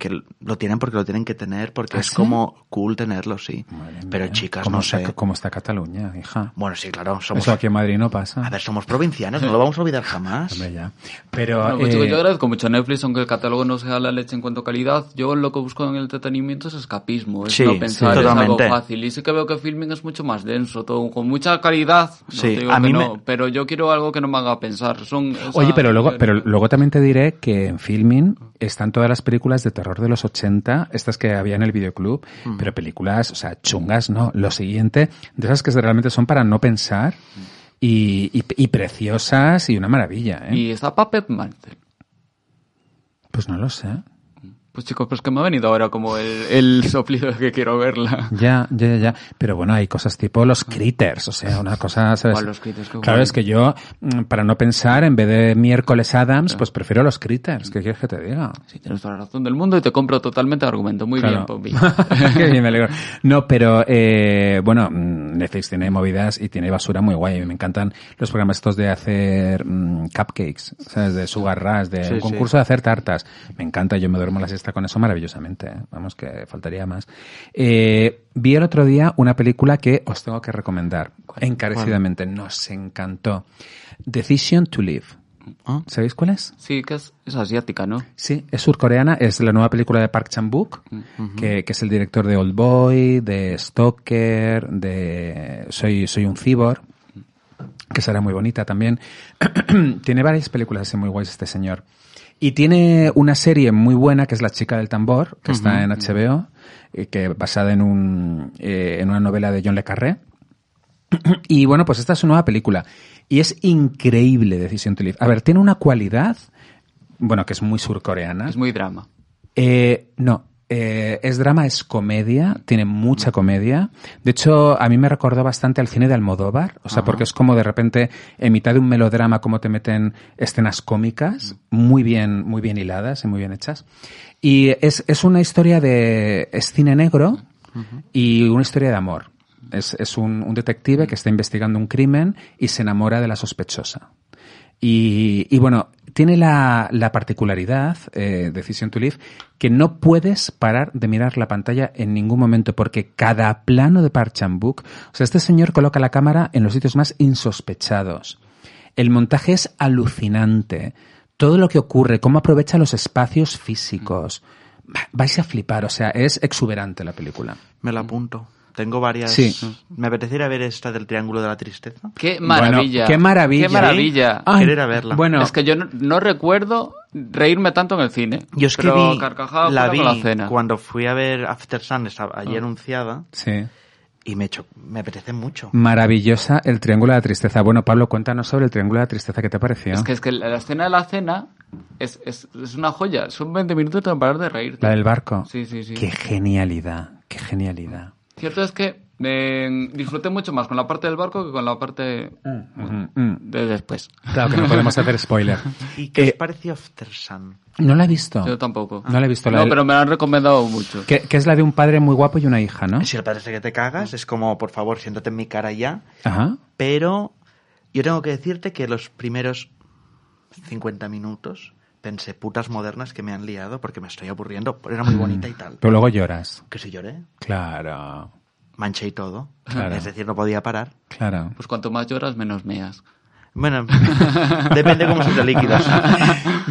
que 0.00 0.20
lo 0.40 0.58
tienen 0.58 0.80
porque 0.80 0.96
lo 0.96 1.04
tienen 1.04 1.24
que 1.24 1.34
tener, 1.36 1.72
porque 1.72 1.98
¿Ah, 1.98 2.00
es 2.00 2.06
sí? 2.08 2.16
como 2.16 2.66
cool 2.68 2.96
tenerlo, 2.96 3.38
sí. 3.38 3.64
Madre 3.70 4.00
Pero 4.10 4.24
mía, 4.24 4.32
chicas, 4.32 4.64
¿Cómo 4.64 4.78
no 4.78 4.80
está, 4.82 4.98
sé. 5.06 5.12
¿Cómo 5.14 5.32
está 5.34 5.48
Cataluña, 5.50 6.12
hija? 6.18 6.52
Bueno, 6.56 6.74
sí, 6.74 6.90
claro, 6.90 7.20
somos... 7.20 7.44
Eso 7.44 7.52
aquí 7.52 7.68
en 7.68 7.72
Madrid 7.74 7.96
no 7.98 8.10
pasa. 8.10 8.44
A 8.44 8.50
ver, 8.50 8.60
somos 8.60 8.84
provincianos, 8.86 9.40
no 9.42 9.52
lo 9.52 9.58
vamos 9.60 9.78
a 9.78 9.82
olvidar 9.82 10.02
jamás. 10.02 10.52
Hombre, 10.54 10.72
ya. 10.72 10.90
Pero... 11.30 11.60
Bueno, 11.62 11.78
pues, 11.78 11.94
eh, 11.94 12.08
yo 12.08 12.16
agradezco 12.16 12.48
mucho 12.48 12.66
a 12.66 12.70
Netflix, 12.70 13.04
aunque 13.04 13.20
el 13.20 13.26
catálogo 13.28 13.64
no 13.64 13.78
sea 13.78 14.00
la 14.00 14.10
leche 14.10 14.34
en 14.34 14.40
cuanto 14.40 14.62
a 14.62 14.64
calidad. 14.64 15.06
Yo 15.14 15.36
lo 15.36 15.52
que 15.52 15.60
busco 15.60 15.86
en 15.88 15.94
el 15.94 16.02
entretenimiento 16.02 16.66
es 16.68 16.74
escapismo, 16.74 17.46
es 17.46 17.52
Sí, 17.52 17.64
no 17.64 17.74
sí, 17.74 17.78
pensar, 17.78 18.16
es 18.16 18.22
totalmente. 18.24 18.64
algo 18.64 18.74
fácil. 18.76 19.04
Y 19.04 19.10
sí 19.10 19.22
que 19.22 19.30
veo 19.32 19.46
que 19.46 19.58
filming 19.58 19.92
es 19.92 20.02
mucho 20.02 20.24
más 20.24 20.42
denso, 20.42 20.84
todo 20.84 21.10
con 21.10 21.28
mucha 21.28 21.60
calidad. 21.60 22.10
No 22.28 22.32
Sí, 22.40 22.56
digo 22.56 22.72
a 22.72 22.76
que 22.76 22.80
mí 22.80 22.92
no, 22.92 23.14
me- 23.14 23.18
pero 23.20 23.46
yo 23.48 23.66
quiero 23.66 23.90
algo 23.92 24.10
que 24.12 24.20
no 24.22 24.28
me 24.28 24.38
haga 24.38 24.58
pensar. 24.58 25.04
Son 25.04 25.36
Oye, 25.54 25.72
pero 25.74 25.92
luego, 25.92 26.12
pero 26.18 26.34
luego 26.34 26.68
también 26.68 26.90
te 26.90 27.00
diré 27.00 27.34
que 27.34 27.66
en 27.68 27.78
filming 27.78 28.36
están 28.60 28.92
todas 28.92 29.08
las 29.08 29.22
películas 29.22 29.62
de 29.62 29.70
terror 29.70 29.89
de 29.98 30.08
los 30.08 30.24
80, 30.24 30.90
estas 30.92 31.16
que 31.18 31.32
había 31.34 31.56
en 31.56 31.62
el 31.62 31.72
videoclub, 31.72 32.24
pero 32.58 32.74
películas, 32.74 33.30
o 33.30 33.34
sea, 33.34 33.58
chungas, 33.62 34.10
¿no? 34.10 34.30
Lo 34.34 34.50
siguiente, 34.50 35.08
de 35.36 35.46
esas 35.46 35.62
que 35.62 35.70
realmente 35.72 36.10
son 36.10 36.26
para 36.26 36.44
no 36.44 36.60
pensar 36.60 37.14
y, 37.80 38.30
y- 38.32 38.44
y 38.62 38.66
preciosas 38.68 39.70
y 39.70 39.76
una 39.78 39.88
maravilla, 39.88 40.42
¿eh? 40.50 40.54
Y 40.56 40.70
está 40.70 40.94
Puppet 40.94 41.28
Master. 41.30 41.78
Pues 43.30 43.48
no 43.48 43.56
lo 43.56 43.70
sé. 43.70 43.88
Pues 44.72 44.86
chicos, 44.86 45.08
pues 45.08 45.20
que 45.20 45.30
me 45.32 45.40
ha 45.40 45.42
venido 45.42 45.68
ahora 45.68 45.88
como 45.88 46.16
el, 46.16 46.44
el 46.50 46.84
soplido 46.88 47.32
de 47.32 47.36
que 47.38 47.52
quiero 47.52 47.76
verla. 47.78 48.28
Ya, 48.30 48.68
ya, 48.70 48.86
ya, 48.88 48.96
ya. 48.96 49.14
Pero 49.36 49.56
bueno, 49.56 49.72
hay 49.74 49.88
cosas 49.88 50.16
tipo 50.16 50.44
los 50.44 50.64
critters, 50.64 51.26
o 51.28 51.32
sea, 51.32 51.58
una 51.60 51.76
cosa, 51.76 52.16
¿sabes? 52.16 52.40
Los 52.42 52.60
critters, 52.60 52.88
claro, 52.88 53.02
guay. 53.12 53.22
es 53.22 53.32
que 53.32 53.42
yo, 53.44 53.74
mm, 54.00 54.22
para 54.24 54.44
no 54.44 54.56
pensar, 54.56 55.02
en 55.04 55.16
vez 55.16 55.26
de 55.26 55.54
miércoles 55.56 56.14
Adams, 56.14 56.54
pues 56.54 56.70
prefiero 56.70 57.02
los 57.02 57.18
critters. 57.18 57.68
¿Qué 57.70 57.80
quieres 57.80 58.00
que 58.00 58.06
te 58.08 58.20
diga? 58.20 58.52
Sí, 58.66 58.78
tienes 58.78 59.00
toda 59.02 59.14
la 59.14 59.20
razón 59.24 59.42
del 59.42 59.54
mundo 59.54 59.76
y 59.76 59.80
te 59.80 59.90
compro 59.90 60.20
totalmente 60.20 60.64
el 60.64 60.68
argumento. 60.68 61.06
Muy 61.06 61.20
bien. 61.20 61.44
Poppy. 61.46 61.72
Qué 62.36 62.46
bien, 62.46 62.62
me 62.62 62.68
alegro. 62.68 62.88
No, 63.24 63.46
pero 63.48 63.84
eh, 63.86 64.60
bueno, 64.62 64.88
mm, 64.90 65.36
Netflix 65.38 65.68
tiene 65.68 65.90
movidas 65.90 66.40
y 66.40 66.48
tiene 66.48 66.70
basura 66.70 67.00
muy 67.00 67.14
guay. 67.16 67.44
Me 67.44 67.54
encantan 67.54 67.92
los 68.18 68.30
programas 68.30 68.58
estos 68.58 68.76
de 68.76 68.88
hacer 68.88 69.64
mm, 69.64 70.08
cupcakes, 70.16 70.76
¿sabes? 70.86 71.14
De 71.14 71.26
sugar 71.26 71.60
rush, 71.62 71.88
de 71.88 72.04
Sí, 72.04 72.14
un 72.14 72.20
sí. 72.20 72.28
concurso 72.28 72.56
de 72.56 72.60
hacer 72.62 72.82
tartas. 72.82 73.26
Me 73.56 73.64
encanta, 73.64 73.96
yo 73.96 74.08
me 74.08 74.18
duermo 74.18 74.38
la 74.38 74.46
siesta 74.60 74.72
con 74.72 74.84
eso 74.84 74.98
maravillosamente. 74.98 75.68
¿eh? 75.68 75.82
Vamos, 75.90 76.14
que 76.14 76.44
faltaría 76.46 76.84
más. 76.86 77.08
Eh, 77.54 78.24
vi 78.34 78.54
el 78.54 78.62
otro 78.62 78.84
día 78.84 79.14
una 79.16 79.34
película 79.34 79.78
que 79.78 80.02
os 80.04 80.22
tengo 80.22 80.40
que 80.40 80.52
recomendar 80.52 81.12
encarecidamente. 81.40 82.26
Nos 82.26 82.70
encantó. 82.70 83.44
Decision 84.04 84.66
to 84.66 84.82
Live. 84.82 85.06
Ah. 85.64 85.82
¿Sabéis 85.86 86.14
cuál 86.14 86.30
es? 86.30 86.52
Sí, 86.58 86.82
que 86.82 86.94
es, 86.94 87.14
es 87.24 87.34
asiática, 87.34 87.86
¿no? 87.86 88.04
Sí, 88.14 88.44
es 88.50 88.60
surcoreana, 88.60 89.14
es 89.14 89.40
la 89.40 89.52
nueva 89.52 89.70
película 89.70 89.98
de 89.98 90.08
Park 90.08 90.28
Chan-wook, 90.28 90.82
que, 91.38 91.64
que 91.64 91.72
es 91.72 91.82
el 91.82 91.88
director 91.88 92.26
de 92.26 92.36
Old 92.36 92.54
Boy, 92.54 93.20
de 93.20 93.56
Stalker, 93.58 94.68
de 94.68 95.66
Soy, 95.70 96.06
Soy 96.06 96.26
un 96.26 96.36
Cibor, 96.36 96.82
que 97.92 98.02
será 98.02 98.20
muy 98.20 98.34
bonita 98.34 98.66
también. 98.66 99.00
tiene 100.04 100.22
varias 100.22 100.50
películas 100.50 100.82
así 100.82 100.98
muy 100.98 101.08
guays 101.08 101.30
este 101.30 101.46
señor. 101.46 101.82
Y 102.42 102.52
tiene 102.52 103.12
una 103.14 103.34
serie 103.34 103.70
muy 103.70 103.94
buena 103.94 104.24
que 104.24 104.34
es 104.34 104.40
La 104.40 104.48
chica 104.48 104.78
del 104.78 104.88
tambor, 104.88 105.38
que 105.42 105.52
está 105.52 105.84
en 105.84 105.90
HBO, 105.90 106.48
eh, 106.94 107.06
que 107.06 107.28
basada 107.28 107.72
en 107.72 107.82
un 107.82 108.52
eh, 108.58 108.96
en 109.00 109.10
una 109.10 109.20
novela 109.20 109.52
de 109.52 109.62
John 109.62 109.74
le 109.74 109.84
Carré. 109.84 110.16
Y 111.48 111.66
bueno, 111.66 111.84
pues 111.84 111.98
esta 111.98 112.14
es 112.14 112.18
su 112.18 112.26
nueva 112.26 112.46
película. 112.46 112.86
Y 113.28 113.40
es 113.40 113.56
increíble 113.60 114.58
Decisión 114.58 114.94
to 114.94 115.04
Live. 115.04 115.18
A 115.20 115.28
ver, 115.28 115.42
tiene 115.42 115.60
una 115.60 115.74
cualidad, 115.74 116.38
bueno, 117.18 117.44
que 117.44 117.52
es 117.52 117.60
muy 117.60 117.78
surcoreana. 117.78 118.48
Es 118.48 118.56
muy 118.56 118.72
drama. 118.72 119.06
Eh, 119.54 120.10
no, 120.16 120.49
eh, 120.72 121.18
es 121.24 121.36
drama, 121.36 121.66
es 121.66 121.82
comedia, 121.82 122.60
tiene 122.64 122.84
mucha 122.84 123.32
comedia. 123.32 123.90
De 124.22 124.30
hecho, 124.30 124.80
a 124.80 124.88
mí 124.88 124.98
me 124.98 125.08
recordó 125.08 125.42
bastante 125.42 125.80
al 125.80 125.88
cine 125.88 126.06
de 126.06 126.14
Almodóvar, 126.14 126.80
o 126.84 126.88
sea, 126.88 127.04
porque 127.04 127.24
es 127.24 127.32
como 127.32 127.56
de 127.56 127.64
repente, 127.64 128.08
en 128.38 128.52
mitad 128.52 128.72
de 128.72 128.78
un 128.78 128.88
melodrama, 128.88 129.40
como 129.40 129.60
te 129.60 129.68
meten 129.68 130.14
escenas 130.36 130.80
cómicas, 130.80 131.56
muy 131.70 132.04
bien, 132.04 132.46
muy 132.46 132.62
bien 132.62 132.78
hiladas 132.78 133.24
y 133.24 133.26
muy 133.26 133.40
bien 133.40 133.52
hechas. 133.52 133.84
Y 134.40 134.68
es, 134.80 135.02
es 135.08 135.24
una 135.24 135.40
historia 135.40 135.80
de, 135.80 136.48
es 136.52 136.72
cine 136.72 136.94
negro 136.94 137.38
y 138.12 138.44
una 138.44 138.62
historia 138.62 138.90
de 138.90 138.96
amor. 138.96 139.32
Es, 139.72 139.96
es 139.98 140.16
un, 140.16 140.44
un 140.44 140.54
detective 140.54 141.08
que 141.08 141.16
está 141.16 141.30
investigando 141.30 141.80
un 141.80 141.88
crimen 141.88 142.36
y 142.58 142.68
se 142.68 142.82
enamora 142.82 143.20
de 143.20 143.26
la 143.26 143.34
sospechosa. 143.34 144.12
Y, 144.80 145.48
y 145.50 145.58
bueno, 145.58 145.88
tiene 146.12 146.36
la, 146.36 146.88
la 146.92 147.12
particularidad, 147.12 147.96
eh, 148.12 148.50
Decision 148.52 148.90
to 148.90 148.98
Live, 149.00 149.16
que 149.58 149.70
no 149.70 149.98
puedes 150.00 150.50
parar 150.50 150.90
de 150.92 151.08
mirar 151.08 151.36
la 151.38 151.48
pantalla 151.48 151.92
en 151.94 152.14
ningún 152.14 152.38
momento, 152.40 152.74
porque 152.74 153.10
cada 153.14 153.62
plano 153.64 154.02
de 154.02 154.10
Park 154.10 154.32
Chan-wook, 154.34 154.80
o 154.82 155.14
sea, 155.14 155.24
este 155.24 155.40
señor 155.40 155.72
coloca 155.72 156.00
la 156.00 156.10
cámara 156.10 156.50
en 156.52 156.62
los 156.64 156.72
sitios 156.72 156.96
más 156.96 157.14
insospechados. 157.18 158.38
El 158.96 159.10
montaje 159.10 159.52
es 159.52 159.74
alucinante. 159.78 160.94
todo 161.36 161.56
lo 161.56 161.68
que 161.68 161.78
ocurre, 161.78 162.20
cómo 162.20 162.38
aprovecha 162.38 162.76
los 162.76 162.92
espacios 162.92 163.58
físicos. 163.58 164.42
Va- 164.86 165.08
Vais 165.12 165.38
a 165.38 165.44
flipar, 165.44 165.86
o 165.86 165.88
sea, 165.88 166.10
es 166.10 166.38
exuberante 166.42 167.02
la 167.02 167.12
película. 167.12 167.56
Me 167.80 167.92
lo 167.92 168.00
apunto. 168.00 168.46
Tengo 168.74 169.00
varias. 169.00 169.32
Sí. 169.32 169.54
Me 169.96 170.06
apetecería 170.06 170.48
ver 170.48 170.62
esta 170.62 170.92
del 170.92 171.06
Triángulo 171.06 171.42
de 171.42 171.48
la 171.48 171.56
Tristeza. 171.56 172.10
¡Qué 172.16 172.38
maravilla! 172.40 173.04
Bueno, 173.04 173.06
qué 173.08 173.18
maravilla. 173.18 173.66
¡Qué 173.66 173.72
maravilla! 173.72 174.42
Ay, 174.46 174.66
ir 174.70 174.80
a 174.80 174.86
verla. 174.86 175.14
Bueno, 175.16 175.42
Es 175.42 175.52
que 175.52 175.64
yo 175.64 175.76
no, 175.76 175.88
no 175.92 176.20
recuerdo 176.20 176.94
reírme 177.12 177.72
tanto 177.72 177.96
en 177.96 178.02
el 178.02 178.10
cine. 178.10 178.46
Yo 178.54 178.68
es 178.68 178.76
que 178.76 178.82
pero 178.84 179.12
vi, 179.12 179.18
carcajada 179.18 179.70
la 179.70 179.88
vi 179.88 179.98
con 179.98 180.06
la 180.06 180.14
cena. 180.22 180.46
cuando 180.48 180.78
fui 180.78 181.06
a 181.06 181.14
ver 181.14 181.44
After 181.46 181.80
Sun, 181.80 182.06
estaba 182.06 182.32
allí 182.38 182.54
Ah. 182.54 182.58
anunciada, 182.58 183.24
sí. 183.32 183.64
y 184.24 184.36
me, 184.36 184.48
cho- 184.48 184.66
me 184.76 185.00
apetece 185.00 185.32
mucho. 185.32 185.70
Maravillosa 185.72 186.60
el 186.64 186.78
Triángulo 186.78 187.12
de 187.12 187.18
la 187.18 187.22
Tristeza. 187.22 187.62
Bueno, 187.62 187.84
Pablo, 187.84 188.08
cuéntanos 188.08 188.46
sobre 188.46 188.66
el 188.66 188.70
Triángulo 188.70 189.00
de 189.00 189.04
la 189.04 189.08
Tristeza. 189.08 189.42
¿Qué 189.42 189.48
te 189.50 189.58
pareció? 189.58 189.94
Es 189.94 190.02
que, 190.02 190.12
es 190.12 190.20
que 190.20 190.30
la 190.30 190.54
escena 190.56 190.84
de 190.84 190.90
la 190.90 191.04
cena 191.04 191.48
es, 191.98 192.20
es, 192.24 192.46
es 192.62 192.74
una 192.76 192.92
joya. 192.92 193.30
Son 193.30 193.52
20 193.52 193.74
minutos 193.74 194.04
no 194.04 194.18
parar 194.18 194.38
de 194.38 194.48
reírte. 194.48 194.86
La 194.86 194.90
del 194.90 195.02
barco. 195.04 195.44
Sí, 195.46 195.64
sí, 195.64 195.82
sí. 195.82 195.94
Qué 195.94 196.10
genialidad, 196.10 197.10
qué 197.28 197.38
genialidad. 197.38 198.12
Cierto 198.40 198.62
es 198.62 198.72
que 198.72 199.02
eh, 199.22 199.88
disfruté 199.92 200.30
mucho 200.30 200.52
más 200.52 200.66
con 200.66 200.76
la 200.78 200.86
parte 200.86 201.06
del 201.06 201.16
barco 201.16 201.44
que 201.46 201.52
con 201.52 201.64
la 201.64 201.78
parte 201.78 202.32
Mm. 202.42 203.50
de 203.50 203.66
después. 203.66 204.08
Claro 204.32 204.50
que 204.50 204.56
no 204.56 204.66
podemos 204.66 204.96
hacer 204.96 205.18
spoiler. 205.18 205.58
¿Y 205.96 206.08
qué 206.08 206.24
Eh, 206.24 206.28
os 206.30 206.32
pareció 206.34 206.72
After 206.72 207.08
Sun? 207.08 207.56
no 207.78 207.94
la 207.94 208.04
he 208.04 208.08
visto. 208.08 208.44
Yo 208.46 208.56
tampoco. 208.58 209.04
No 209.08 209.20
la 209.20 209.26
he 209.26 209.28
visto. 209.28 209.50
La 209.50 209.58
No, 209.58 209.60
del- 209.64 209.68
pero 209.70 209.84
me 209.84 209.92
la 209.94 210.00
han 210.02 210.08
recomendado 210.08 210.64
mucho. 210.66 211.04
que, 211.06 211.20
que 211.20 211.36
es 211.36 211.46
la 211.46 211.54
de 211.54 211.62
un 211.62 211.72
padre 211.72 212.00
muy 212.00 212.14
guapo 212.14 212.38
y 212.38 212.46
una 212.46 212.60
hija, 212.60 212.86
¿no? 212.86 213.04
Si 213.04 213.16
el 213.16 213.22
padre 213.22 213.40
se 213.40 213.52
que 213.52 213.60
te 213.60 213.72
cagas, 213.72 214.14
es 214.14 214.24
como, 214.26 214.56
por 214.58 214.70
favor, 214.70 214.98
siéntate 214.98 215.28
en 215.30 215.36
mi 215.36 215.46
cara 215.46 215.70
ya. 215.72 216.00
Ajá. 216.24 216.56
Pero 216.78 217.34
yo 217.92 218.02
tengo 218.02 218.22
que 218.22 218.30
decirte 218.30 218.72
que 218.72 218.88
los 218.88 219.10
primeros 219.10 219.70
50 220.68 221.08
minutos 221.08 221.74
pensé, 222.00 222.34
putas 222.34 222.70
modernas 222.70 223.12
que 223.12 223.22
me 223.22 223.32
han 223.32 223.46
liado 223.46 223.80
porque 223.80 224.00
me 224.00 224.08
estoy 224.08 224.28
aburriendo. 224.28 224.80
Era 224.90 225.04
muy 225.04 225.14
bonita 225.14 225.48
y 225.48 225.52
tal. 225.52 225.78
Pero 225.80 225.90
luego 225.90 226.08
lloras. 226.08 226.64
Que 226.70 226.78
si 226.78 226.90
lloré, 226.90 227.22
Claro, 227.38 228.32
manché 228.76 229.06
y 229.08 229.12
todo. 229.12 229.48
Claro. 229.64 229.94
Es 229.96 230.04
decir, 230.04 230.26
no 230.26 230.34
podía 230.34 230.62
parar. 230.62 230.92
claro. 231.08 231.52
Pues 231.56 231.66
cuanto 231.68 231.90
más 231.90 232.06
lloras, 232.06 232.36
menos 232.36 232.64
meas. 232.64 233.04
Bueno, 233.52 233.84
depende 234.74 235.06
cómo 235.06 235.22
son 235.22 235.36
de 235.36 235.44
líquidos. 235.44 235.84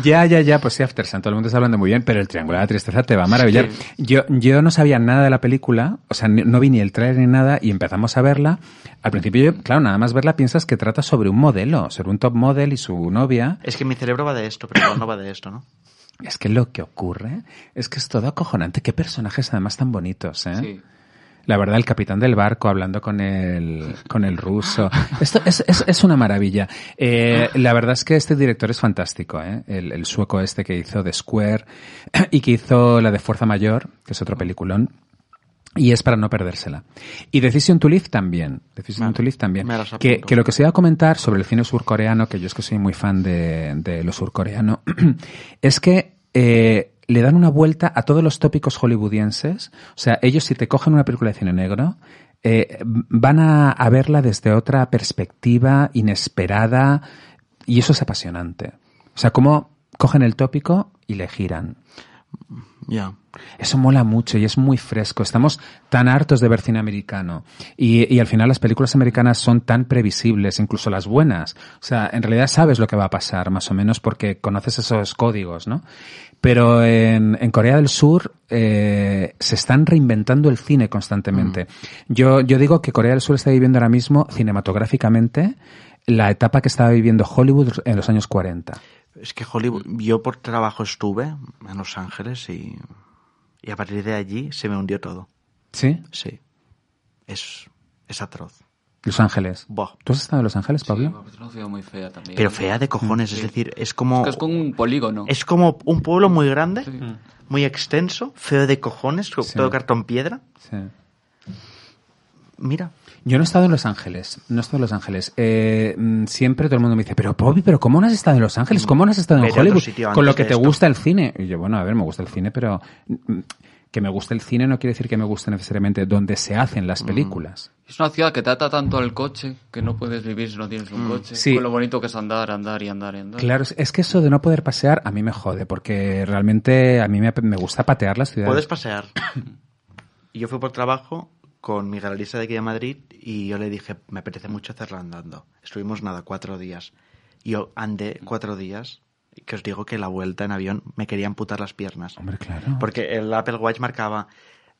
Ya, 0.03 0.25
ya, 0.25 0.39
ya, 0.39 0.61
pues 0.61 0.75
sí, 0.75 0.83
After 0.83 1.05
Sun, 1.05 1.21
todo 1.21 1.31
el 1.31 1.35
mundo 1.35 1.47
está 1.47 1.57
hablando 1.57 1.77
muy 1.77 1.89
bien, 1.89 2.03
pero 2.03 2.21
el 2.21 2.27
Triángulo 2.29 2.57
de 2.57 2.63
la 2.63 2.67
Tristeza 2.67 3.03
te 3.03 3.17
va 3.17 3.25
a 3.25 3.27
maravillar. 3.27 3.67
Yo, 3.97 4.23
yo 4.29 4.61
no 4.61 4.71
sabía 4.71 4.97
nada 4.97 5.23
de 5.23 5.29
la 5.29 5.41
película, 5.41 5.97
o 6.07 6.13
sea, 6.13 6.29
no 6.29 6.59
vi 6.61 6.69
ni 6.69 6.79
el 6.79 6.93
trailer 6.93 7.17
ni 7.17 7.27
nada, 7.27 7.59
y 7.61 7.69
empezamos 7.69 8.15
a 8.15 8.21
verla. 8.21 8.59
Al 9.01 9.11
principio, 9.11 9.43
yo, 9.43 9.61
claro, 9.61 9.81
nada 9.81 9.97
más 9.97 10.13
verla 10.13 10.37
piensas 10.37 10.65
que 10.65 10.77
trata 10.77 11.01
sobre 11.01 11.29
un 11.29 11.37
modelo, 11.37 11.89
sobre 11.89 12.11
un 12.11 12.17
top 12.17 12.33
model 12.33 12.71
y 12.71 12.77
su 12.77 13.11
novia. 13.11 13.57
Es 13.63 13.75
que 13.75 13.83
mi 13.83 13.95
cerebro 13.95 14.23
va 14.23 14.33
de 14.33 14.47
esto, 14.47 14.69
pero 14.69 14.95
no 14.95 15.05
va 15.05 15.17
de 15.17 15.31
esto, 15.31 15.51
¿no? 15.51 15.65
Es 16.23 16.37
que 16.37 16.47
lo 16.47 16.71
que 16.71 16.81
ocurre 16.81 17.43
es 17.75 17.89
que 17.89 17.99
es 17.99 18.07
todo 18.07 18.27
acojonante. 18.27 18.81
Qué 18.81 18.93
personajes 18.93 19.51
además 19.51 19.75
tan 19.75 19.91
bonitos, 19.91 20.45
¿eh? 20.47 20.55
Sí. 20.55 20.81
La 21.45 21.57
verdad, 21.57 21.77
el 21.77 21.85
capitán 21.85 22.19
del 22.19 22.35
barco 22.35 22.69
hablando 22.69 23.01
con 23.01 23.19
el, 23.19 23.95
con 24.07 24.23
el 24.23 24.37
ruso. 24.37 24.89
Esto 25.19 25.41
es, 25.45 25.63
es, 25.67 25.83
es 25.87 26.03
una 26.03 26.15
maravilla. 26.15 26.67
Eh, 26.95 27.49
la 27.55 27.73
verdad 27.73 27.93
es 27.93 28.03
que 28.03 28.15
este 28.15 28.35
director 28.35 28.69
es 28.69 28.79
fantástico, 28.79 29.41
¿eh? 29.41 29.63
El, 29.67 29.91
el 29.91 30.05
sueco 30.05 30.39
este 30.41 30.63
que 30.63 30.77
hizo 30.77 31.03
The 31.03 31.13
Square 31.13 31.65
y 32.31 32.41
que 32.41 32.51
hizo 32.51 33.01
la 33.01 33.11
de 33.11 33.19
Fuerza 33.19 33.45
Mayor, 33.45 33.89
que 34.05 34.13
es 34.13 34.21
otro 34.21 34.37
peliculón. 34.37 34.89
Y 35.75 35.91
es 35.91 36.01
para 36.01 36.17
no 36.17 36.29
perdérsela. 36.29 36.83
Y 37.31 37.39
Decision 37.39 37.79
to 37.79 37.87
Live 37.87 38.09
también. 38.09 38.61
Decision 38.75 39.07
Vale, 39.07 39.15
to 39.15 39.23
Live 39.23 39.37
también. 39.37 39.67
Que, 39.99 40.19
que 40.19 40.35
lo 40.35 40.43
que 40.43 40.51
se 40.51 40.63
iba 40.63 40.69
a 40.69 40.73
comentar 40.73 41.17
sobre 41.17 41.39
el 41.39 41.45
cine 41.45 41.63
surcoreano, 41.63 42.27
que 42.27 42.39
yo 42.39 42.47
es 42.47 42.53
que 42.53 42.63
soy 42.63 42.79
muy 42.79 42.93
fan 42.93 43.21
de, 43.21 43.75
de 43.75 44.03
lo 44.03 44.11
surcoreano, 44.11 44.81
es 45.61 45.79
que 45.79 46.15
eh, 46.33 46.91
le 47.09 47.21
dan 47.21 47.35
una 47.35 47.49
vuelta 47.49 47.91
a 47.93 48.03
todos 48.03 48.23
los 48.23 48.37
tópicos 48.37 48.77
hollywoodienses. 48.77 49.71
O 49.89 49.97
sea, 49.97 50.19
ellos 50.21 50.43
si 50.43 50.53
te 50.53 50.67
cogen 50.67 50.93
una 50.93 51.05
película 51.05 51.31
de 51.31 51.39
cine 51.39 51.51
negro, 51.51 51.97
eh, 52.43 52.77
van 52.85 53.39
a, 53.39 53.71
a 53.71 53.89
verla 53.89 54.21
desde 54.21 54.53
otra 54.53 54.89
perspectiva 54.91 55.89
inesperada 55.93 57.01
y 57.65 57.79
eso 57.79 57.93
es 57.93 58.01
apasionante. 58.03 58.73
O 59.15 59.17
sea, 59.17 59.31
cómo 59.31 59.71
cogen 59.97 60.21
el 60.21 60.35
tópico 60.35 60.91
y 61.07 61.15
le 61.15 61.27
giran. 61.27 61.77
Ya. 62.87 63.13
Eso 63.57 63.77
mola 63.77 64.03
mucho 64.03 64.37
y 64.37 64.45
es 64.45 64.57
muy 64.57 64.77
fresco. 64.77 65.21
Estamos 65.23 65.59
tan 65.89 66.07
hartos 66.07 66.39
de 66.39 66.47
ver 66.47 66.61
cine 66.61 66.79
americano. 66.79 67.43
Y, 67.77 68.11
y 68.13 68.19
al 68.19 68.27
final 68.27 68.47
las 68.47 68.59
películas 68.59 68.95
americanas 68.95 69.37
son 69.37 69.61
tan 69.61 69.85
previsibles, 69.85 70.59
incluso 70.59 70.89
las 70.89 71.05
buenas. 71.05 71.55
O 71.75 71.83
sea, 71.83 72.09
en 72.11 72.23
realidad 72.23 72.47
sabes 72.47 72.79
lo 72.79 72.87
que 72.87 72.95
va 72.95 73.05
a 73.05 73.09
pasar, 73.09 73.51
más 73.51 73.69
o 73.69 73.73
menos, 73.73 73.99
porque 73.99 74.39
conoces 74.39 74.79
esos 74.79 75.13
códigos, 75.13 75.67
¿no? 75.67 75.83
Pero 76.41 76.83
en, 76.83 77.37
en 77.39 77.51
Corea 77.51 77.75
del 77.75 77.89
Sur 77.89 78.33
eh, 78.49 79.35
se 79.39 79.55
están 79.55 79.85
reinventando 79.85 80.49
el 80.49 80.57
cine 80.57 80.89
constantemente. 80.89 81.67
Yo, 82.07 82.41
yo 82.41 82.57
digo 82.57 82.81
que 82.81 82.91
Corea 82.91 83.11
del 83.11 83.21
Sur 83.21 83.35
está 83.35 83.51
viviendo 83.51 83.77
ahora 83.77 83.89
mismo 83.89 84.27
cinematográficamente 84.31 85.55
la 86.05 86.31
etapa 86.31 86.61
que 86.61 86.69
estaba 86.69 86.91
viviendo 86.91 87.25
Hollywood 87.25 87.79
en 87.85 87.95
los 87.95 88.09
años 88.09 88.27
40. 88.27 88.73
Es 89.15 89.33
que 89.33 89.45
Hollywood, 89.51 89.83
yo 89.97 90.23
por 90.23 90.37
trabajo 90.37 90.83
estuve 90.83 91.35
en 91.67 91.77
Los 91.77 91.97
Ángeles 91.97 92.49
y, 92.49 92.77
y 93.61 93.71
a 93.71 93.75
partir 93.75 94.03
de 94.03 94.13
allí 94.13 94.51
se 94.51 94.69
me 94.69 94.77
hundió 94.77 95.01
todo. 95.01 95.27
¿Sí? 95.73 96.01
Sí. 96.11 96.39
Es, 97.27 97.69
es 98.07 98.21
atroz. 98.21 98.63
Los 99.03 99.19
Ángeles. 99.19 99.65
Buah. 99.69 99.91
¿Tú 100.03 100.13
has 100.13 100.21
estado 100.21 100.41
en 100.41 100.43
Los 100.43 100.55
Ángeles, 100.55 100.83
Pablo? 100.83 101.23
una 101.39 101.49
ciudad 101.49 101.67
muy 101.67 101.81
fea 101.81 102.09
también. 102.09 102.35
Pero 102.35 102.51
fea 102.51 102.77
de 102.79 102.87
cojones, 102.89 103.31
es 103.31 103.41
decir, 103.41 103.71
es 103.77 103.93
como, 103.93 104.19
Es 104.19 104.23
que 104.25 104.29
es 104.31 104.37
como 104.37 104.53
un 104.59 104.73
polígono. 104.73 105.25
es 105.27 105.45
como 105.45 105.77
un 105.85 106.01
pueblo 106.01 106.29
muy 106.29 106.49
grande, 106.49 106.83
Sí. 106.83 106.91
muy 107.47 107.63
extenso, 107.63 108.33
feo 108.35 108.67
de 108.67 108.79
cojones, 108.79 109.27
Sí. 109.27 109.53
todo 109.55 109.69
cartón 109.69 110.03
piedra. 110.03 110.41
Sí. 110.69 110.77
Mira, 112.57 112.91
Yo 113.25 113.37
no 113.37 113.43
he 113.43 113.45
estado 113.45 113.65
en 113.65 113.71
Los 113.71 113.85
Ángeles, 113.85 114.39
no 114.47 114.57
he 114.57 114.61
estado 114.61 114.77
en 114.77 114.81
Los 114.81 114.93
Ángeles. 114.93 115.33
Eh, 115.35 115.93
mm, 115.97 116.25
siempre 116.25 116.67
todo 116.67 116.75
el 116.75 116.81
mundo 116.81 116.95
me 116.95 117.03
dice, 117.03 117.15
pero 117.15 117.33
Bobby, 117.37 117.61
¿pero 117.61 117.77
cómo 117.79 117.99
no 117.99 118.07
has 118.07 118.13
estado 118.13 118.37
en 118.37 118.43
Los 118.43 118.57
Ángeles? 118.57 118.85
¿Cómo 118.85 119.05
no 119.05 119.11
has 119.11 119.17
estado 119.17 119.43
en 119.43 119.51
Hollywood? 119.51 119.81
sitio 119.81 120.11
Con 120.13 120.25
lo 120.25 120.33
que 120.33 120.45
te 120.45 120.53
esto". 120.53 120.65
gusta 120.65 120.87
el 120.87 120.95
cine. 120.95 121.33
Y 121.37 121.47
yo, 121.47 121.59
bueno, 121.59 121.77
a 121.77 121.83
ver, 121.83 121.95
me 121.95 122.03
gusta 122.03 122.23
el 122.23 122.29
cine, 122.29 122.49
pero 122.51 122.81
mm, 123.07 123.39
que 123.91 124.01
me 124.01 124.09
guste 124.09 124.33
el 124.35 124.41
cine 124.41 124.67
no 124.67 124.77
quiere 124.77 124.91
decir 124.93 125.07
que 125.09 125.17
me 125.17 125.23
guste 125.25 125.49
necesariamente 125.49 126.05
donde 126.05 126.35
se 126.35 126.55
hacen 126.55 126.85
las 126.85 127.01
películas. 127.03 127.71
Es 127.87 127.99
una 127.99 128.09
ciudad 128.11 128.31
que 128.31 128.43
trata 128.43 128.69
tanto 128.69 128.97
al 128.99 129.13
coche 129.15 129.55
que 129.71 129.81
no 129.81 129.97
puedes 129.97 130.23
vivir 130.23 130.51
si 130.51 130.57
no 130.57 130.69
tienes 130.69 130.91
un 130.91 131.07
coche. 131.09 131.35
Sí. 131.35 131.55
Con 131.55 131.63
lo 131.63 131.71
bonito 131.71 131.99
que 131.99 132.05
es 132.07 132.15
andar, 132.15 132.51
andar 132.51 132.83
y 132.83 132.87
andar 132.89 133.15
y 133.15 133.19
andar. 133.19 133.39
Claro, 133.41 133.63
es- 133.75 133.91
que 133.91 134.01
eso 134.01 134.21
de 134.21 134.29
no 134.29 134.41
poder 134.43 134.61
pasear 134.61 135.01
a 135.05 135.11
mí 135.11 135.23
me 135.23 135.31
jode, 135.31 135.65
porque 135.65 136.23
realmente 136.25 137.01
a 137.01 137.07
mí 137.07 137.19
me, 137.19 137.33
me 137.41 137.57
gusta 137.57 137.83
patear 137.83 138.17
las 138.19 138.29
ciudades. 138.31 138.51
puedes 138.51 138.67
pasear. 138.67 139.05
Yo 140.33 140.47
fui 140.47 140.59
por 140.59 140.71
trabajo 140.71 141.31
con 141.59 141.89
mi 141.89 141.99
galerista 141.99 142.37
de 142.37 142.43
aquí 142.45 142.53
de 142.53 142.61
Madrid 142.61 142.97
y 143.11 143.47
yo 143.47 143.57
le 143.57 143.69
dije, 143.69 143.97
me 144.09 144.19
apetece 144.19 144.47
mucho 144.47 144.71
hacerlo 144.73 144.97
andando. 144.97 145.45
Estuvimos 145.63 146.03
nada, 146.03 146.21
cuatro 146.21 146.57
días. 146.57 146.93
Y 147.43 147.51
yo 147.51 147.71
andé 147.75 148.19
cuatro 148.23 148.55
días, 148.55 149.01
que 149.45 149.55
os 149.55 149.63
digo 149.63 149.85
que 149.85 149.97
la 149.97 150.07
vuelta 150.07 150.45
en 150.45 150.51
avión 150.51 150.83
me 150.95 151.07
quería 151.07 151.27
amputar 151.27 151.59
las 151.59 151.73
piernas. 151.73 152.17
Hombre, 152.17 152.37
claro. 152.37 152.77
Porque 152.79 153.15
el 153.15 153.33
Apple 153.33 153.55
Watch 153.57 153.79
marcaba 153.79 154.27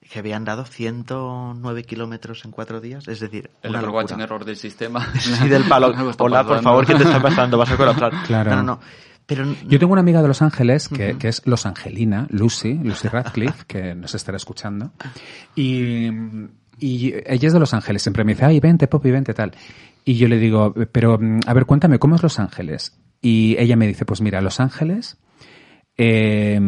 que 0.10 0.20
habían 0.20 0.46
dado 0.46 0.66
109 0.66 1.84
kilómetros 1.84 2.46
en 2.46 2.52
cuatro 2.52 2.80
días. 2.82 3.08
Es 3.08 3.20
decir, 3.20 3.50
El 3.62 3.72
una 3.72 3.80
Apple 3.80 3.88
locura. 3.88 4.04
Watch 4.04 4.12
en 4.14 4.22
error 4.22 4.46
del 4.46 4.56
sistema. 4.56 5.06
Sí, 5.20 5.48
del 5.50 5.64
palo. 5.66 5.88
Hola, 6.20 6.44
por 6.46 6.62
favor, 6.62 6.86
¿qué 6.86 6.96
te 6.96 7.04
está 7.04 7.22
pasando? 7.22 7.58
Vas 7.58 7.72
a 7.72 7.78
colapsar. 7.78 8.12
Claro. 8.26 8.52
No, 8.52 8.56
no, 8.58 8.64
no. 8.64 8.80
Pero 9.26 9.46
Yo 9.68 9.78
tengo 9.78 9.92
una 9.94 10.02
amiga 10.02 10.24
de 10.24 10.28
Los 10.28 10.42
Ángeles 10.42 10.90
que, 10.90 11.16
que 11.20 11.28
es 11.28 11.44
Los 11.46 11.68
Angelina, 11.68 12.26
Lucy, 12.32 12.74
Lucy 12.74 13.08
Radcliffe, 13.10 13.64
que 13.68 13.94
nos 13.94 14.16
estará 14.16 14.38
escuchando. 14.38 14.92
Y, 15.56 16.08
y 16.80 17.14
ella 17.28 17.48
es 17.48 17.54
de 17.54 17.60
Los 17.60 17.76
Ángeles. 17.76 18.02
Siempre 18.02 18.24
me 18.24 18.34
dice, 18.34 18.46
ay, 18.46 18.60
vente, 18.60 18.88
Poppy, 18.88 19.12
vente, 19.12 19.36
tal. 19.36 19.52
Y 20.04 20.16
yo 20.16 20.28
le 20.28 20.40
digo, 20.40 20.74
pero, 20.92 21.20
mm, 21.20 21.42
a 21.46 21.54
ver, 21.54 21.68
cuéntame, 21.68 22.00
¿cómo 22.00 22.16
es 22.16 22.24
Los 22.24 22.40
Ángeles? 22.40 22.98
Y 23.22 23.56
ella 23.60 23.76
me 23.76 23.88
dice, 23.88 24.06
pues 24.06 24.22
mira, 24.22 24.42
Los 24.42 24.60
Ángeles, 24.60 25.18
eh, 25.98 26.60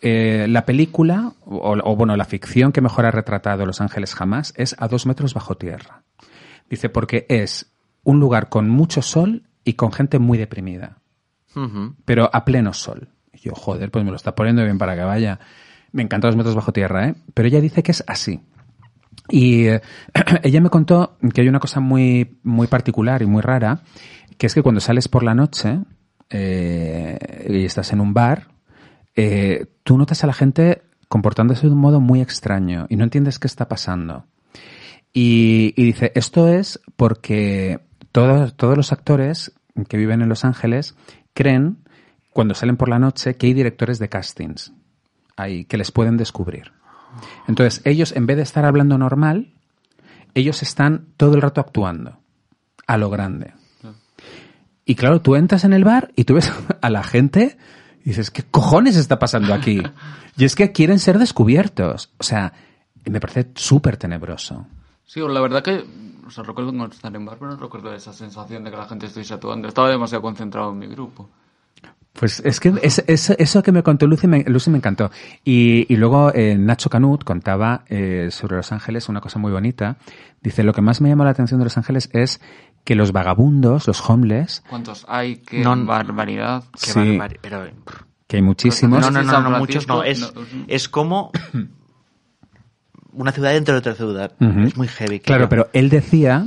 eh, 0.00 0.46
la 0.48 0.64
película, 0.66 1.32
o, 1.40 1.76
o, 1.82 1.96
bueno, 1.96 2.16
la 2.16 2.24
ficción 2.24 2.72
que 2.72 2.80
mejor 2.80 3.06
ha 3.06 3.10
retratado 3.10 3.66
Los 3.66 3.80
Ángeles 3.80 4.14
jamás 4.14 4.52
es 4.56 4.76
a 4.78 4.88
dos 4.88 5.06
metros 5.06 5.34
bajo 5.34 5.56
tierra. 5.56 6.04
Dice, 6.70 6.88
porque 6.88 7.26
es 7.28 7.72
un 8.02 8.20
lugar 8.20 8.48
con 8.48 8.68
mucho 8.68 9.02
sol 9.02 9.42
y 9.64 9.74
con 9.74 9.92
gente 9.92 10.18
muy 10.18 10.38
deprimida 10.38 10.98
pero 12.04 12.30
a 12.32 12.44
pleno 12.44 12.72
sol. 12.72 13.08
Y 13.32 13.38
yo, 13.38 13.52
joder, 13.54 13.90
pues 13.90 14.04
me 14.04 14.10
lo 14.10 14.16
está 14.16 14.34
poniendo 14.34 14.64
bien 14.64 14.78
para 14.78 14.94
que 14.94 15.02
vaya. 15.02 15.38
Me 15.92 16.02
encantan 16.02 16.28
los 16.28 16.36
metros 16.36 16.54
bajo 16.54 16.72
tierra, 16.72 17.08
¿eh? 17.08 17.14
Pero 17.34 17.48
ella 17.48 17.60
dice 17.60 17.82
que 17.82 17.92
es 17.92 18.04
así. 18.06 18.40
Y 19.28 19.66
eh, 19.68 19.80
ella 20.42 20.60
me 20.60 20.70
contó 20.70 21.16
que 21.32 21.40
hay 21.40 21.48
una 21.48 21.60
cosa 21.60 21.80
muy, 21.80 22.38
muy 22.42 22.66
particular 22.66 23.22
y 23.22 23.26
muy 23.26 23.42
rara, 23.42 23.80
que 24.38 24.46
es 24.46 24.54
que 24.54 24.62
cuando 24.62 24.80
sales 24.80 25.08
por 25.08 25.22
la 25.22 25.34
noche 25.34 25.80
eh, 26.30 27.46
y 27.48 27.64
estás 27.64 27.92
en 27.92 28.00
un 28.00 28.14
bar, 28.14 28.48
eh, 29.16 29.66
tú 29.82 29.96
notas 29.96 30.24
a 30.24 30.26
la 30.26 30.32
gente 30.32 30.82
comportándose 31.08 31.66
de 31.66 31.72
un 31.72 31.78
modo 31.78 32.00
muy 32.00 32.20
extraño 32.20 32.86
y 32.88 32.96
no 32.96 33.04
entiendes 33.04 33.38
qué 33.38 33.46
está 33.46 33.68
pasando. 33.68 34.26
Y, 35.12 35.72
dice, 35.80 36.10
esto 36.16 36.48
es 36.48 36.80
porque 36.96 37.80
todos, 38.10 38.56
todos 38.56 38.76
los 38.76 38.92
actores 38.92 39.52
que 39.88 39.96
viven 39.96 40.22
en 40.22 40.28
Los 40.28 40.44
Ángeles 40.44 40.96
creen 41.34 41.78
cuando 42.30 42.54
salen 42.54 42.76
por 42.76 42.88
la 42.88 42.98
noche, 42.98 43.36
que 43.36 43.46
hay 43.46 43.54
directores 43.54 44.00
de 44.00 44.08
castings 44.08 44.72
ahí 45.36 45.64
que 45.64 45.76
les 45.76 45.92
pueden 45.92 46.16
descubrir. 46.16 46.72
Entonces, 47.46 47.80
ellos, 47.84 48.12
en 48.16 48.26
vez 48.26 48.36
de 48.36 48.42
estar 48.42 48.64
hablando 48.64 48.98
normal, 48.98 49.54
ellos 50.34 50.62
están 50.62 51.06
todo 51.16 51.34
el 51.36 51.42
rato 51.42 51.60
actuando 51.60 52.18
a 52.86 52.96
lo 52.98 53.08
grande. 53.08 53.54
Y 54.84 54.94
claro, 54.96 55.20
tú 55.20 55.34
entras 55.36 55.64
en 55.64 55.72
el 55.72 55.84
bar 55.84 56.12
y 56.16 56.24
tú 56.24 56.34
ves 56.34 56.52
a 56.82 56.90
la 56.90 57.02
gente 57.02 57.56
y 58.04 58.10
dices, 58.10 58.30
¿qué 58.30 58.42
cojones 58.42 58.96
está 58.96 59.18
pasando 59.18 59.54
aquí? 59.54 59.82
Y 60.36 60.44
es 60.44 60.56
que 60.56 60.72
quieren 60.72 60.98
ser 60.98 61.20
descubiertos. 61.20 62.10
O 62.18 62.24
sea, 62.24 62.52
me 63.04 63.20
parece 63.20 63.52
súper 63.54 63.96
tenebroso. 63.96 64.66
Sí, 65.06 65.20
la 65.20 65.40
verdad 65.40 65.62
que, 65.62 65.84
o 66.26 66.30
sea, 66.30 66.42
recuerdo 66.42 66.72
no 66.72 66.86
estar 66.86 67.14
en 67.14 67.24
bar, 67.24 67.36
pero 67.38 67.52
no 67.52 67.56
recuerdo 67.56 67.94
esa 67.94 68.12
sensación 68.12 68.64
de 68.64 68.72
que 68.72 68.76
la 68.76 68.86
gente 68.88 69.06
estoy 69.06 69.24
actuando. 69.30 69.68
Estaba 69.68 69.88
demasiado 69.90 70.22
concentrado 70.22 70.72
en 70.72 70.78
mi 70.80 70.88
grupo. 70.88 71.30
Pues 72.14 72.40
es 72.44 72.58
que 72.58 72.72
es, 72.82 73.02
es- 73.06 73.30
eso 73.30 73.62
que 73.62 73.70
me 73.70 73.84
contó 73.84 74.08
Lucy 74.08 74.26
me, 74.26 74.42
Lucy 74.44 74.70
me 74.70 74.78
encantó. 74.78 75.12
Y, 75.44 75.86
y 75.92 75.96
luego 75.96 76.32
eh, 76.34 76.56
Nacho 76.58 76.90
Canut 76.90 77.22
contaba 77.22 77.84
eh, 77.88 78.28
sobre 78.32 78.56
Los 78.56 78.72
Ángeles 78.72 79.08
una 79.08 79.20
cosa 79.20 79.38
muy 79.38 79.52
bonita. 79.52 79.98
Dice, 80.42 80.64
lo 80.64 80.72
que 80.72 80.80
más 80.80 81.00
me 81.00 81.08
llamó 81.10 81.22
la 81.22 81.30
atención 81.30 81.60
de 81.60 81.64
Los 81.64 81.76
Ángeles 81.78 82.10
es 82.12 82.40
que 82.84 82.94
los 82.94 83.12
vagabundos, 83.12 83.86
los 83.86 84.08
homeless, 84.08 84.62
¿Cuántos 84.68 85.04
hay? 85.08 85.36
¡Qué 85.36 85.60
No- 85.60 85.74
barbaridad! 85.84 86.64
Qué 86.72 86.90
Sí. 86.90 86.98
barbaridad, 87.18 87.40
Pero, 87.42 87.64
que 88.26 88.36
hay 88.36 88.42
muchísimos. 88.42 89.00
no, 89.00 89.10
no, 89.10 89.22
no, 89.22 89.40
no, 89.50 89.58
muchos 89.58 89.88
no. 89.88 90.02
Es, 90.02 90.32
es 90.68 90.88
como 90.88 91.30
una 93.12 93.32
ciudad 93.32 93.52
dentro 93.52 93.74
de 93.74 93.78
otra 93.78 93.94
ciudad. 93.94 94.32
Es 94.40 94.76
muy 94.76 94.88
heavy. 94.88 95.20
Claro, 95.20 95.48
pero 95.48 95.68
él 95.72 95.88
decía 95.88 96.46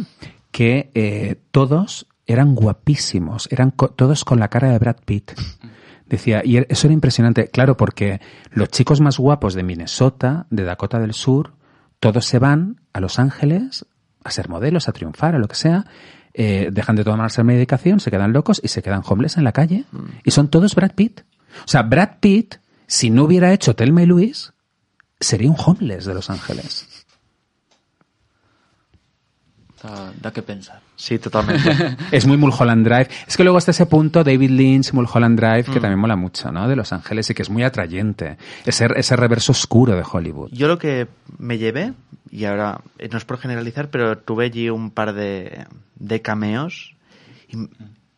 que 0.51 0.91
eh, 0.93 1.41
todos 1.51 2.07
eran 2.25 2.55
guapísimos, 2.55 3.47
eran 3.51 3.71
co- 3.71 3.89
todos 3.89 4.25
con 4.25 4.39
la 4.39 4.49
cara 4.49 4.69
de 4.71 4.79
Brad 4.79 4.97
Pitt. 5.05 5.31
Decía, 6.05 6.41
y 6.43 6.57
eso 6.69 6.87
era 6.87 6.93
impresionante, 6.93 7.49
claro, 7.49 7.75
porque 7.77 8.21
los 8.51 8.69
chicos 8.69 9.01
más 9.01 9.17
guapos 9.17 9.53
de 9.53 9.63
Minnesota, 9.63 10.45
de 10.49 10.63
Dakota 10.63 10.99
del 10.99 11.13
Sur, 11.13 11.53
todos 11.99 12.25
se 12.25 12.39
van 12.39 12.81
a 12.93 12.99
Los 12.99 13.19
Ángeles 13.19 13.85
a 14.23 14.31
ser 14.31 14.49
modelos, 14.49 14.87
a 14.89 14.93
triunfar, 14.93 15.35
a 15.35 15.39
lo 15.39 15.47
que 15.47 15.55
sea, 15.55 15.85
eh, 16.39 16.69
dejan 16.71 16.95
de 16.95 17.03
tomarse 17.03 17.43
medicación, 17.43 17.99
se 17.99 18.11
quedan 18.11 18.31
locos 18.31 18.61
y 18.63 18.67
se 18.67 18.83
quedan 18.83 19.01
homeless 19.03 19.37
en 19.37 19.43
la 19.43 19.53
calle. 19.53 19.85
Y 20.23 20.29
son 20.29 20.49
todos 20.49 20.75
Brad 20.75 20.91
Pitt. 20.91 21.21
O 21.65 21.67
sea, 21.67 21.81
Brad 21.81 22.19
Pitt, 22.19 22.57
si 22.85 23.09
no 23.09 23.23
hubiera 23.23 23.51
hecho 23.53 23.75
Telma 23.75 24.03
y 24.03 24.05
Luis, 24.05 24.53
sería 25.19 25.49
un 25.49 25.55
homeless 25.57 26.05
de 26.05 26.13
Los 26.13 26.29
Ángeles. 26.29 27.05
Da, 29.81 30.13
da 30.21 30.31
que 30.31 30.43
pensar. 30.43 30.79
Sí, 30.95 31.17
totalmente. 31.17 31.71
Es 32.11 32.27
muy 32.27 32.37
Mulholland 32.37 32.85
Drive. 32.85 33.07
Es 33.27 33.35
que 33.35 33.43
luego 33.43 33.57
está 33.57 33.71
ese 33.71 33.87
punto, 33.87 34.23
David 34.23 34.51
Lynch, 34.51 34.93
Mulholland 34.93 35.39
Drive, 35.39 35.63
que 35.63 35.79
también 35.79 35.97
mola 35.97 36.15
mucho, 36.15 36.51
¿no? 36.51 36.67
De 36.67 36.75
Los 36.75 36.93
Ángeles 36.93 37.27
y 37.31 37.33
que 37.33 37.41
es 37.41 37.49
muy 37.49 37.63
atrayente. 37.63 38.37
Ese, 38.63 38.87
ese 38.95 39.15
reverso 39.15 39.53
oscuro 39.53 39.95
de 39.95 40.03
Hollywood. 40.07 40.49
Yo 40.51 40.67
lo 40.67 40.77
que 40.77 41.07
me 41.39 41.57
llevé, 41.57 41.93
y 42.29 42.45
ahora 42.45 42.81
eh, 42.99 43.09
no 43.11 43.17
es 43.17 43.25
por 43.25 43.39
generalizar, 43.39 43.89
pero 43.89 44.19
tuve 44.19 44.45
allí 44.45 44.69
un 44.69 44.91
par 44.91 45.13
de, 45.13 45.65
de 45.99 46.21
cameos 46.21 46.95
y, 47.47 47.57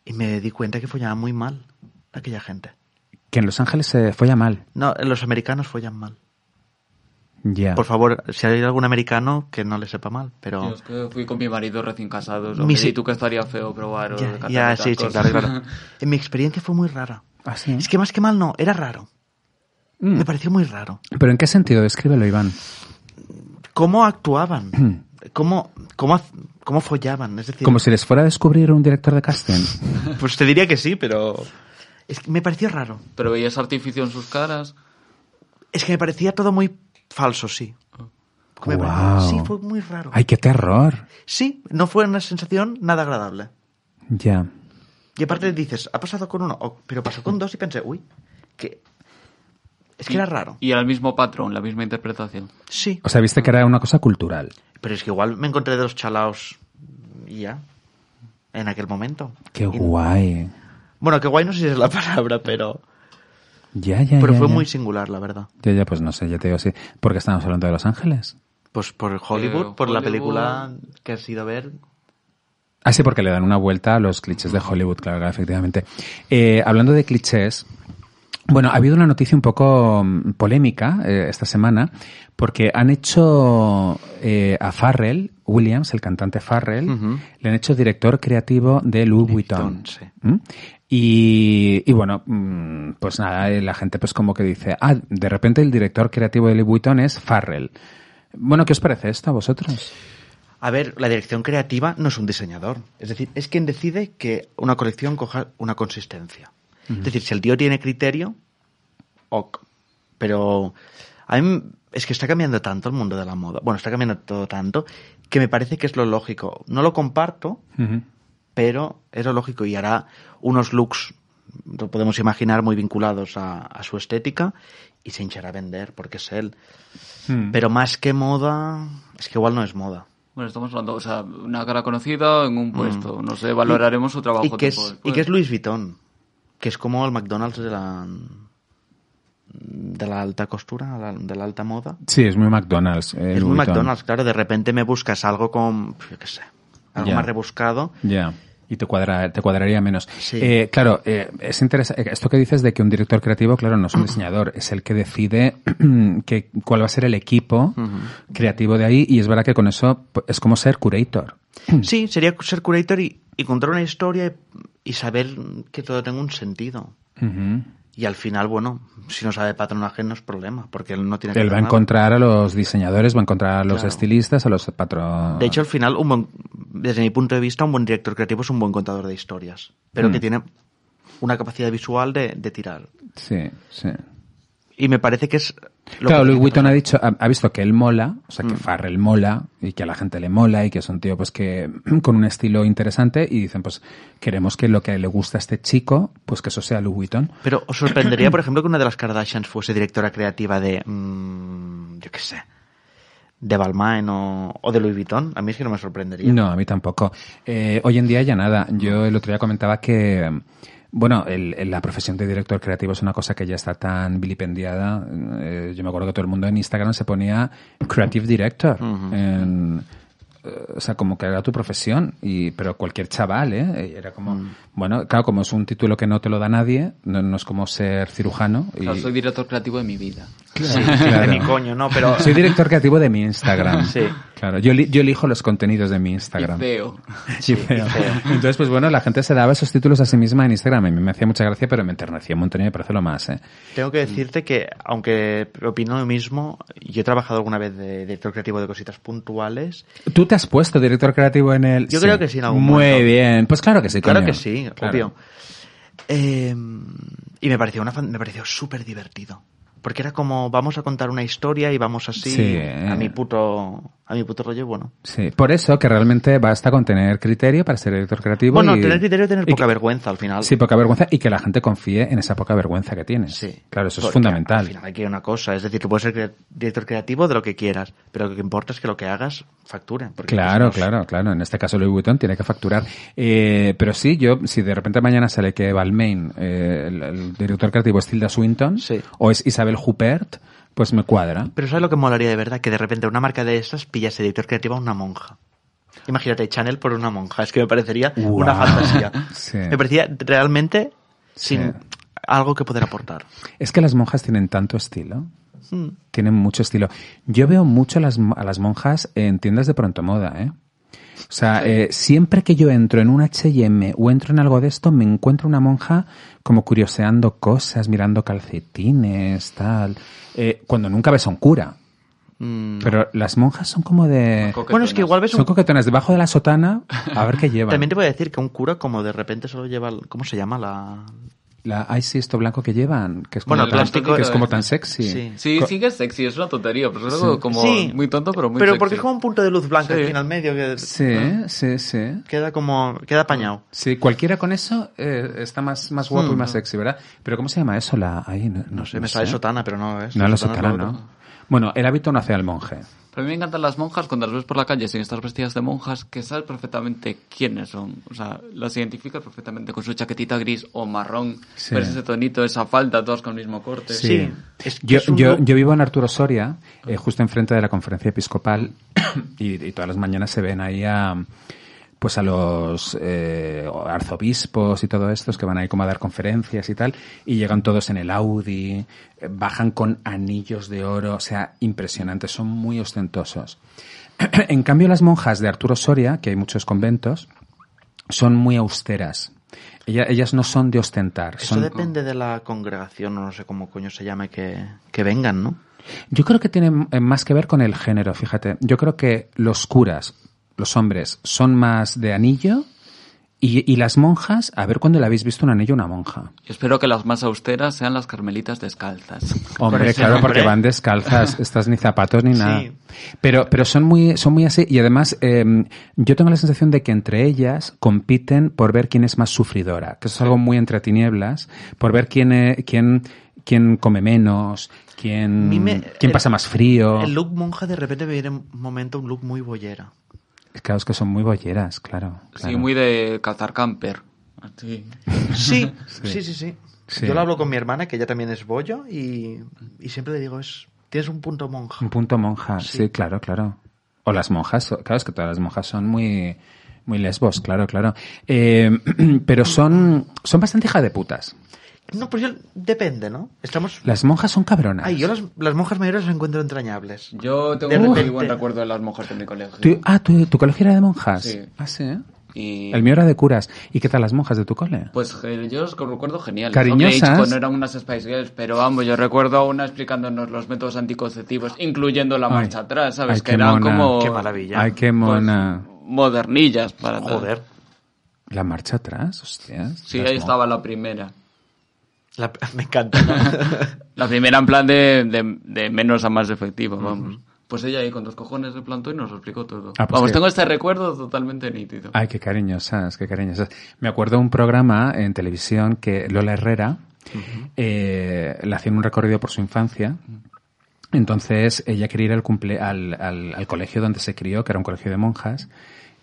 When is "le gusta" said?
194.98-195.38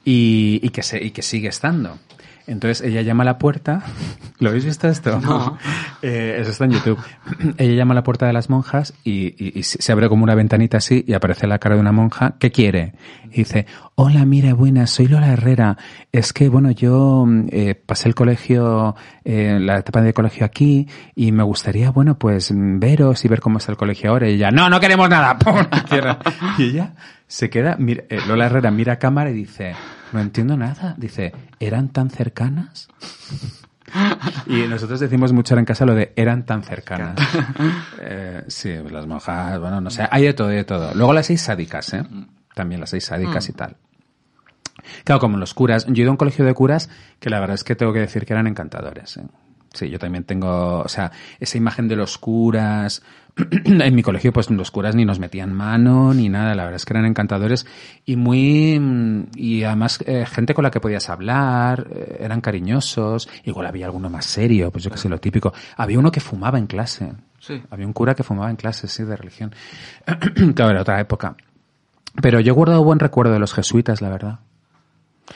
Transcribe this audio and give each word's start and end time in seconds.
y, 0.05 0.61
y 0.63 0.69
que, 0.71 0.83
se, 0.83 1.03
y 1.03 1.11
que 1.11 1.23
sigue 1.23 1.49
estando. 1.49 1.99
Entonces 2.47 2.87
ella 2.87 3.03
llama 3.03 3.23
a 3.23 3.27
la 3.27 3.39
puerta. 3.39 3.83
¿Lo 4.39 4.51
habéis 4.51 4.65
visto 4.67 4.87
esto? 4.89 5.19
No. 5.21 5.59
eso 6.03 6.51
está 6.51 6.65
en 6.67 6.73
YouTube. 6.73 6.99
ella 7.59 7.75
llama 7.75 7.93
a 7.93 7.97
la 7.97 8.03
puerta 8.03 8.27
de 8.27 8.33
las 8.33 8.51
monjas 8.51 8.95
y, 9.03 9.35
y- 9.43 9.59
y 9.59 9.63
se 9.63 9.91
abre 9.93 10.09
como 10.09 10.23
una 10.25 10.35
ventanita 10.35 10.77
así 10.77 11.05
y 11.09 11.15
aparece 11.15 11.47
la 11.47 11.59
cara 11.59 11.75
de 11.75 11.81
una 11.81 11.93
monja. 11.93 12.35
¿Qué 12.39 12.51
quiere? 12.53 12.93
Y 13.33 13.39
dice, 13.39 13.67
hola, 13.97 14.25
mira, 14.25 14.55
buenas, 14.55 14.91
soy 14.91 15.09
Lola 15.09 15.33
Herrera. 15.33 15.77
Es 16.13 16.33
que, 16.33 16.49
bueno, 16.49 16.71
yo 16.71 17.25
mm, 17.27 17.47
eh, 17.51 17.75
pasé 17.75 18.09
el 18.09 18.15
colegio, 18.15 18.95
eh, 19.25 19.59
la 19.61 19.79
etapa 19.79 20.03
de 20.03 20.13
colegio 20.15 20.47
aquí 20.47 20.87
y 21.15 21.33
me 21.33 21.43
gustaría, 21.43 21.91
bueno, 21.91 22.17
pues 22.19 22.53
mm, 22.53 22.79
veros 22.79 23.25
y 23.25 23.29
ver 23.29 23.41
cómo 23.41 23.59
está 23.59 23.73
el 23.73 23.79
colegio 23.79 24.11
ahora. 24.11 24.29
Y 24.29 24.35
ella, 24.35 24.51
no, 24.51 24.71
no 24.71 24.79
queremos 24.81 25.09
nada. 25.09 25.37
Y 26.59 26.63
ella 26.65 26.95
se 27.27 27.51
queda, 27.51 27.77
mira, 27.79 28.05
eh, 28.09 28.19
Lola 28.29 28.47
Herrera 28.47 28.71
mira 28.71 28.93
a 28.95 28.99
cámara 28.99 29.31
y 29.31 29.35
dice, 29.35 29.75
no 30.13 30.21
entiendo 30.21 30.57
nada. 30.57 30.95
Dice, 30.97 31.33
¿eran 31.61 31.89
tan 31.89 32.11
cercanas? 32.11 32.89
Y 34.47 34.67
nosotros 34.69 35.01
decimos 35.01 35.33
mucho 35.33 35.55
ahora 35.55 35.61
en 35.61 35.67
casa 35.67 35.87
lo 35.87 35.95
de 35.95 36.13
eran 36.17 36.45
tan 36.45 36.63
cercanas. 36.63 37.17
Eh, 38.01 38.45
sí, 38.49 38.75
pues 38.81 38.93
las 38.93 39.07
monjas, 39.07 39.59
bueno, 39.59 39.81
no 39.81 39.91
sé, 39.91 40.07
hay 40.11 40.25
de 40.25 40.35
todo, 40.35 40.49
hay 40.49 40.57
de 40.57 40.65
todo. 40.65 40.95
Luego 40.95 41.13
las 41.13 41.27
seis 41.27 41.41
sádicas, 41.41 41.93
¿eh? 41.95 42.05
También 42.55 42.81
las 42.81 42.91
seis 42.91 43.05
sádicas 43.05 43.49
y 43.49 43.53
tal. 43.53 43.77
Claro, 45.05 45.21
como 45.21 45.39
los 45.39 45.55
curas. 45.55 45.87
Yo 45.87 45.95
he 45.95 46.01
ido 46.01 46.11
a 46.11 46.13
un 46.13 46.17
colegio 46.17 46.45
de 46.45 46.55
curas 46.55 46.89
que 47.19 47.31
la 47.31 47.41
verdad 47.41 47.55
es 47.55 47.65
que 47.65 47.75
tengo 47.75 47.93
que 47.93 48.01
decir 48.01 48.25
que 48.27 48.33
eran 48.33 48.47
encantadores. 48.47 49.17
¿eh? 49.17 49.27
Sí, 49.73 49.91
yo 49.91 49.99
también 49.99 50.25
tengo, 50.25 50.81
o 50.81 50.89
sea, 50.89 51.11
esa 51.41 51.59
imagen 51.59 51.89
de 51.89 51.97
los 51.97 52.19
curas. 52.19 53.03
en 53.65 53.95
mi 53.95 54.03
colegio, 54.03 54.33
pues 54.33 54.51
los 54.51 54.71
curas 54.71 54.95
ni 54.95 55.05
nos 55.05 55.19
metían 55.19 55.53
mano 55.53 56.15
ni 56.15 56.29
nada. 56.29 56.55
La 56.55 56.65
verdad 56.65 56.77
es 56.77 56.85
que 56.87 56.95
eran 56.95 57.05
encantadores 57.05 57.67
y 58.05 58.17
muy, 58.17 58.79
mm, 58.81 59.27
y 59.35 59.63
además 59.63 60.03
eh, 60.07 60.25
gente 60.27 60.55
con 60.55 60.65
la 60.65 60.71
que 60.71 60.81
podías 60.81 61.11
hablar, 61.11 61.87
eh, 61.91 62.17
eran 62.21 62.41
cariñosos. 62.41 63.29
Igual 63.45 63.67
había 63.67 63.87
alguno 63.87 64.09
más 64.09 64.25
serio, 64.25 64.71
pues 64.71 64.85
yo 64.85 64.91
que 64.91 64.97
sé, 64.97 65.09
lo 65.09 65.19
típico. 65.19 65.53
Había 65.77 65.99
uno 65.99 66.11
que 66.11 66.21
fumaba 66.21 66.59
en 66.59 66.67
clase. 66.67 67.13
Sí. 67.39 67.63
Había 67.71 67.87
un 67.87 67.93
cura 67.93 68.15
que 68.15 68.23
fumaba 68.23 68.49
en 68.49 68.57
clase, 68.57 68.89
sí, 68.89 69.05
de 69.05 69.17
religión. 69.17 69.55
claro, 70.55 70.71
era 70.71 70.81
otra 70.81 71.01
época. 71.01 71.37
Pero 72.23 72.41
yo 72.41 72.53
he 72.53 72.57
guardado 72.57 72.83
buen 72.83 72.99
recuerdo 72.99 73.35
de 73.35 73.39
los 73.39 73.53
jesuitas, 73.53 74.01
la 74.01 74.09
verdad. 74.09 74.39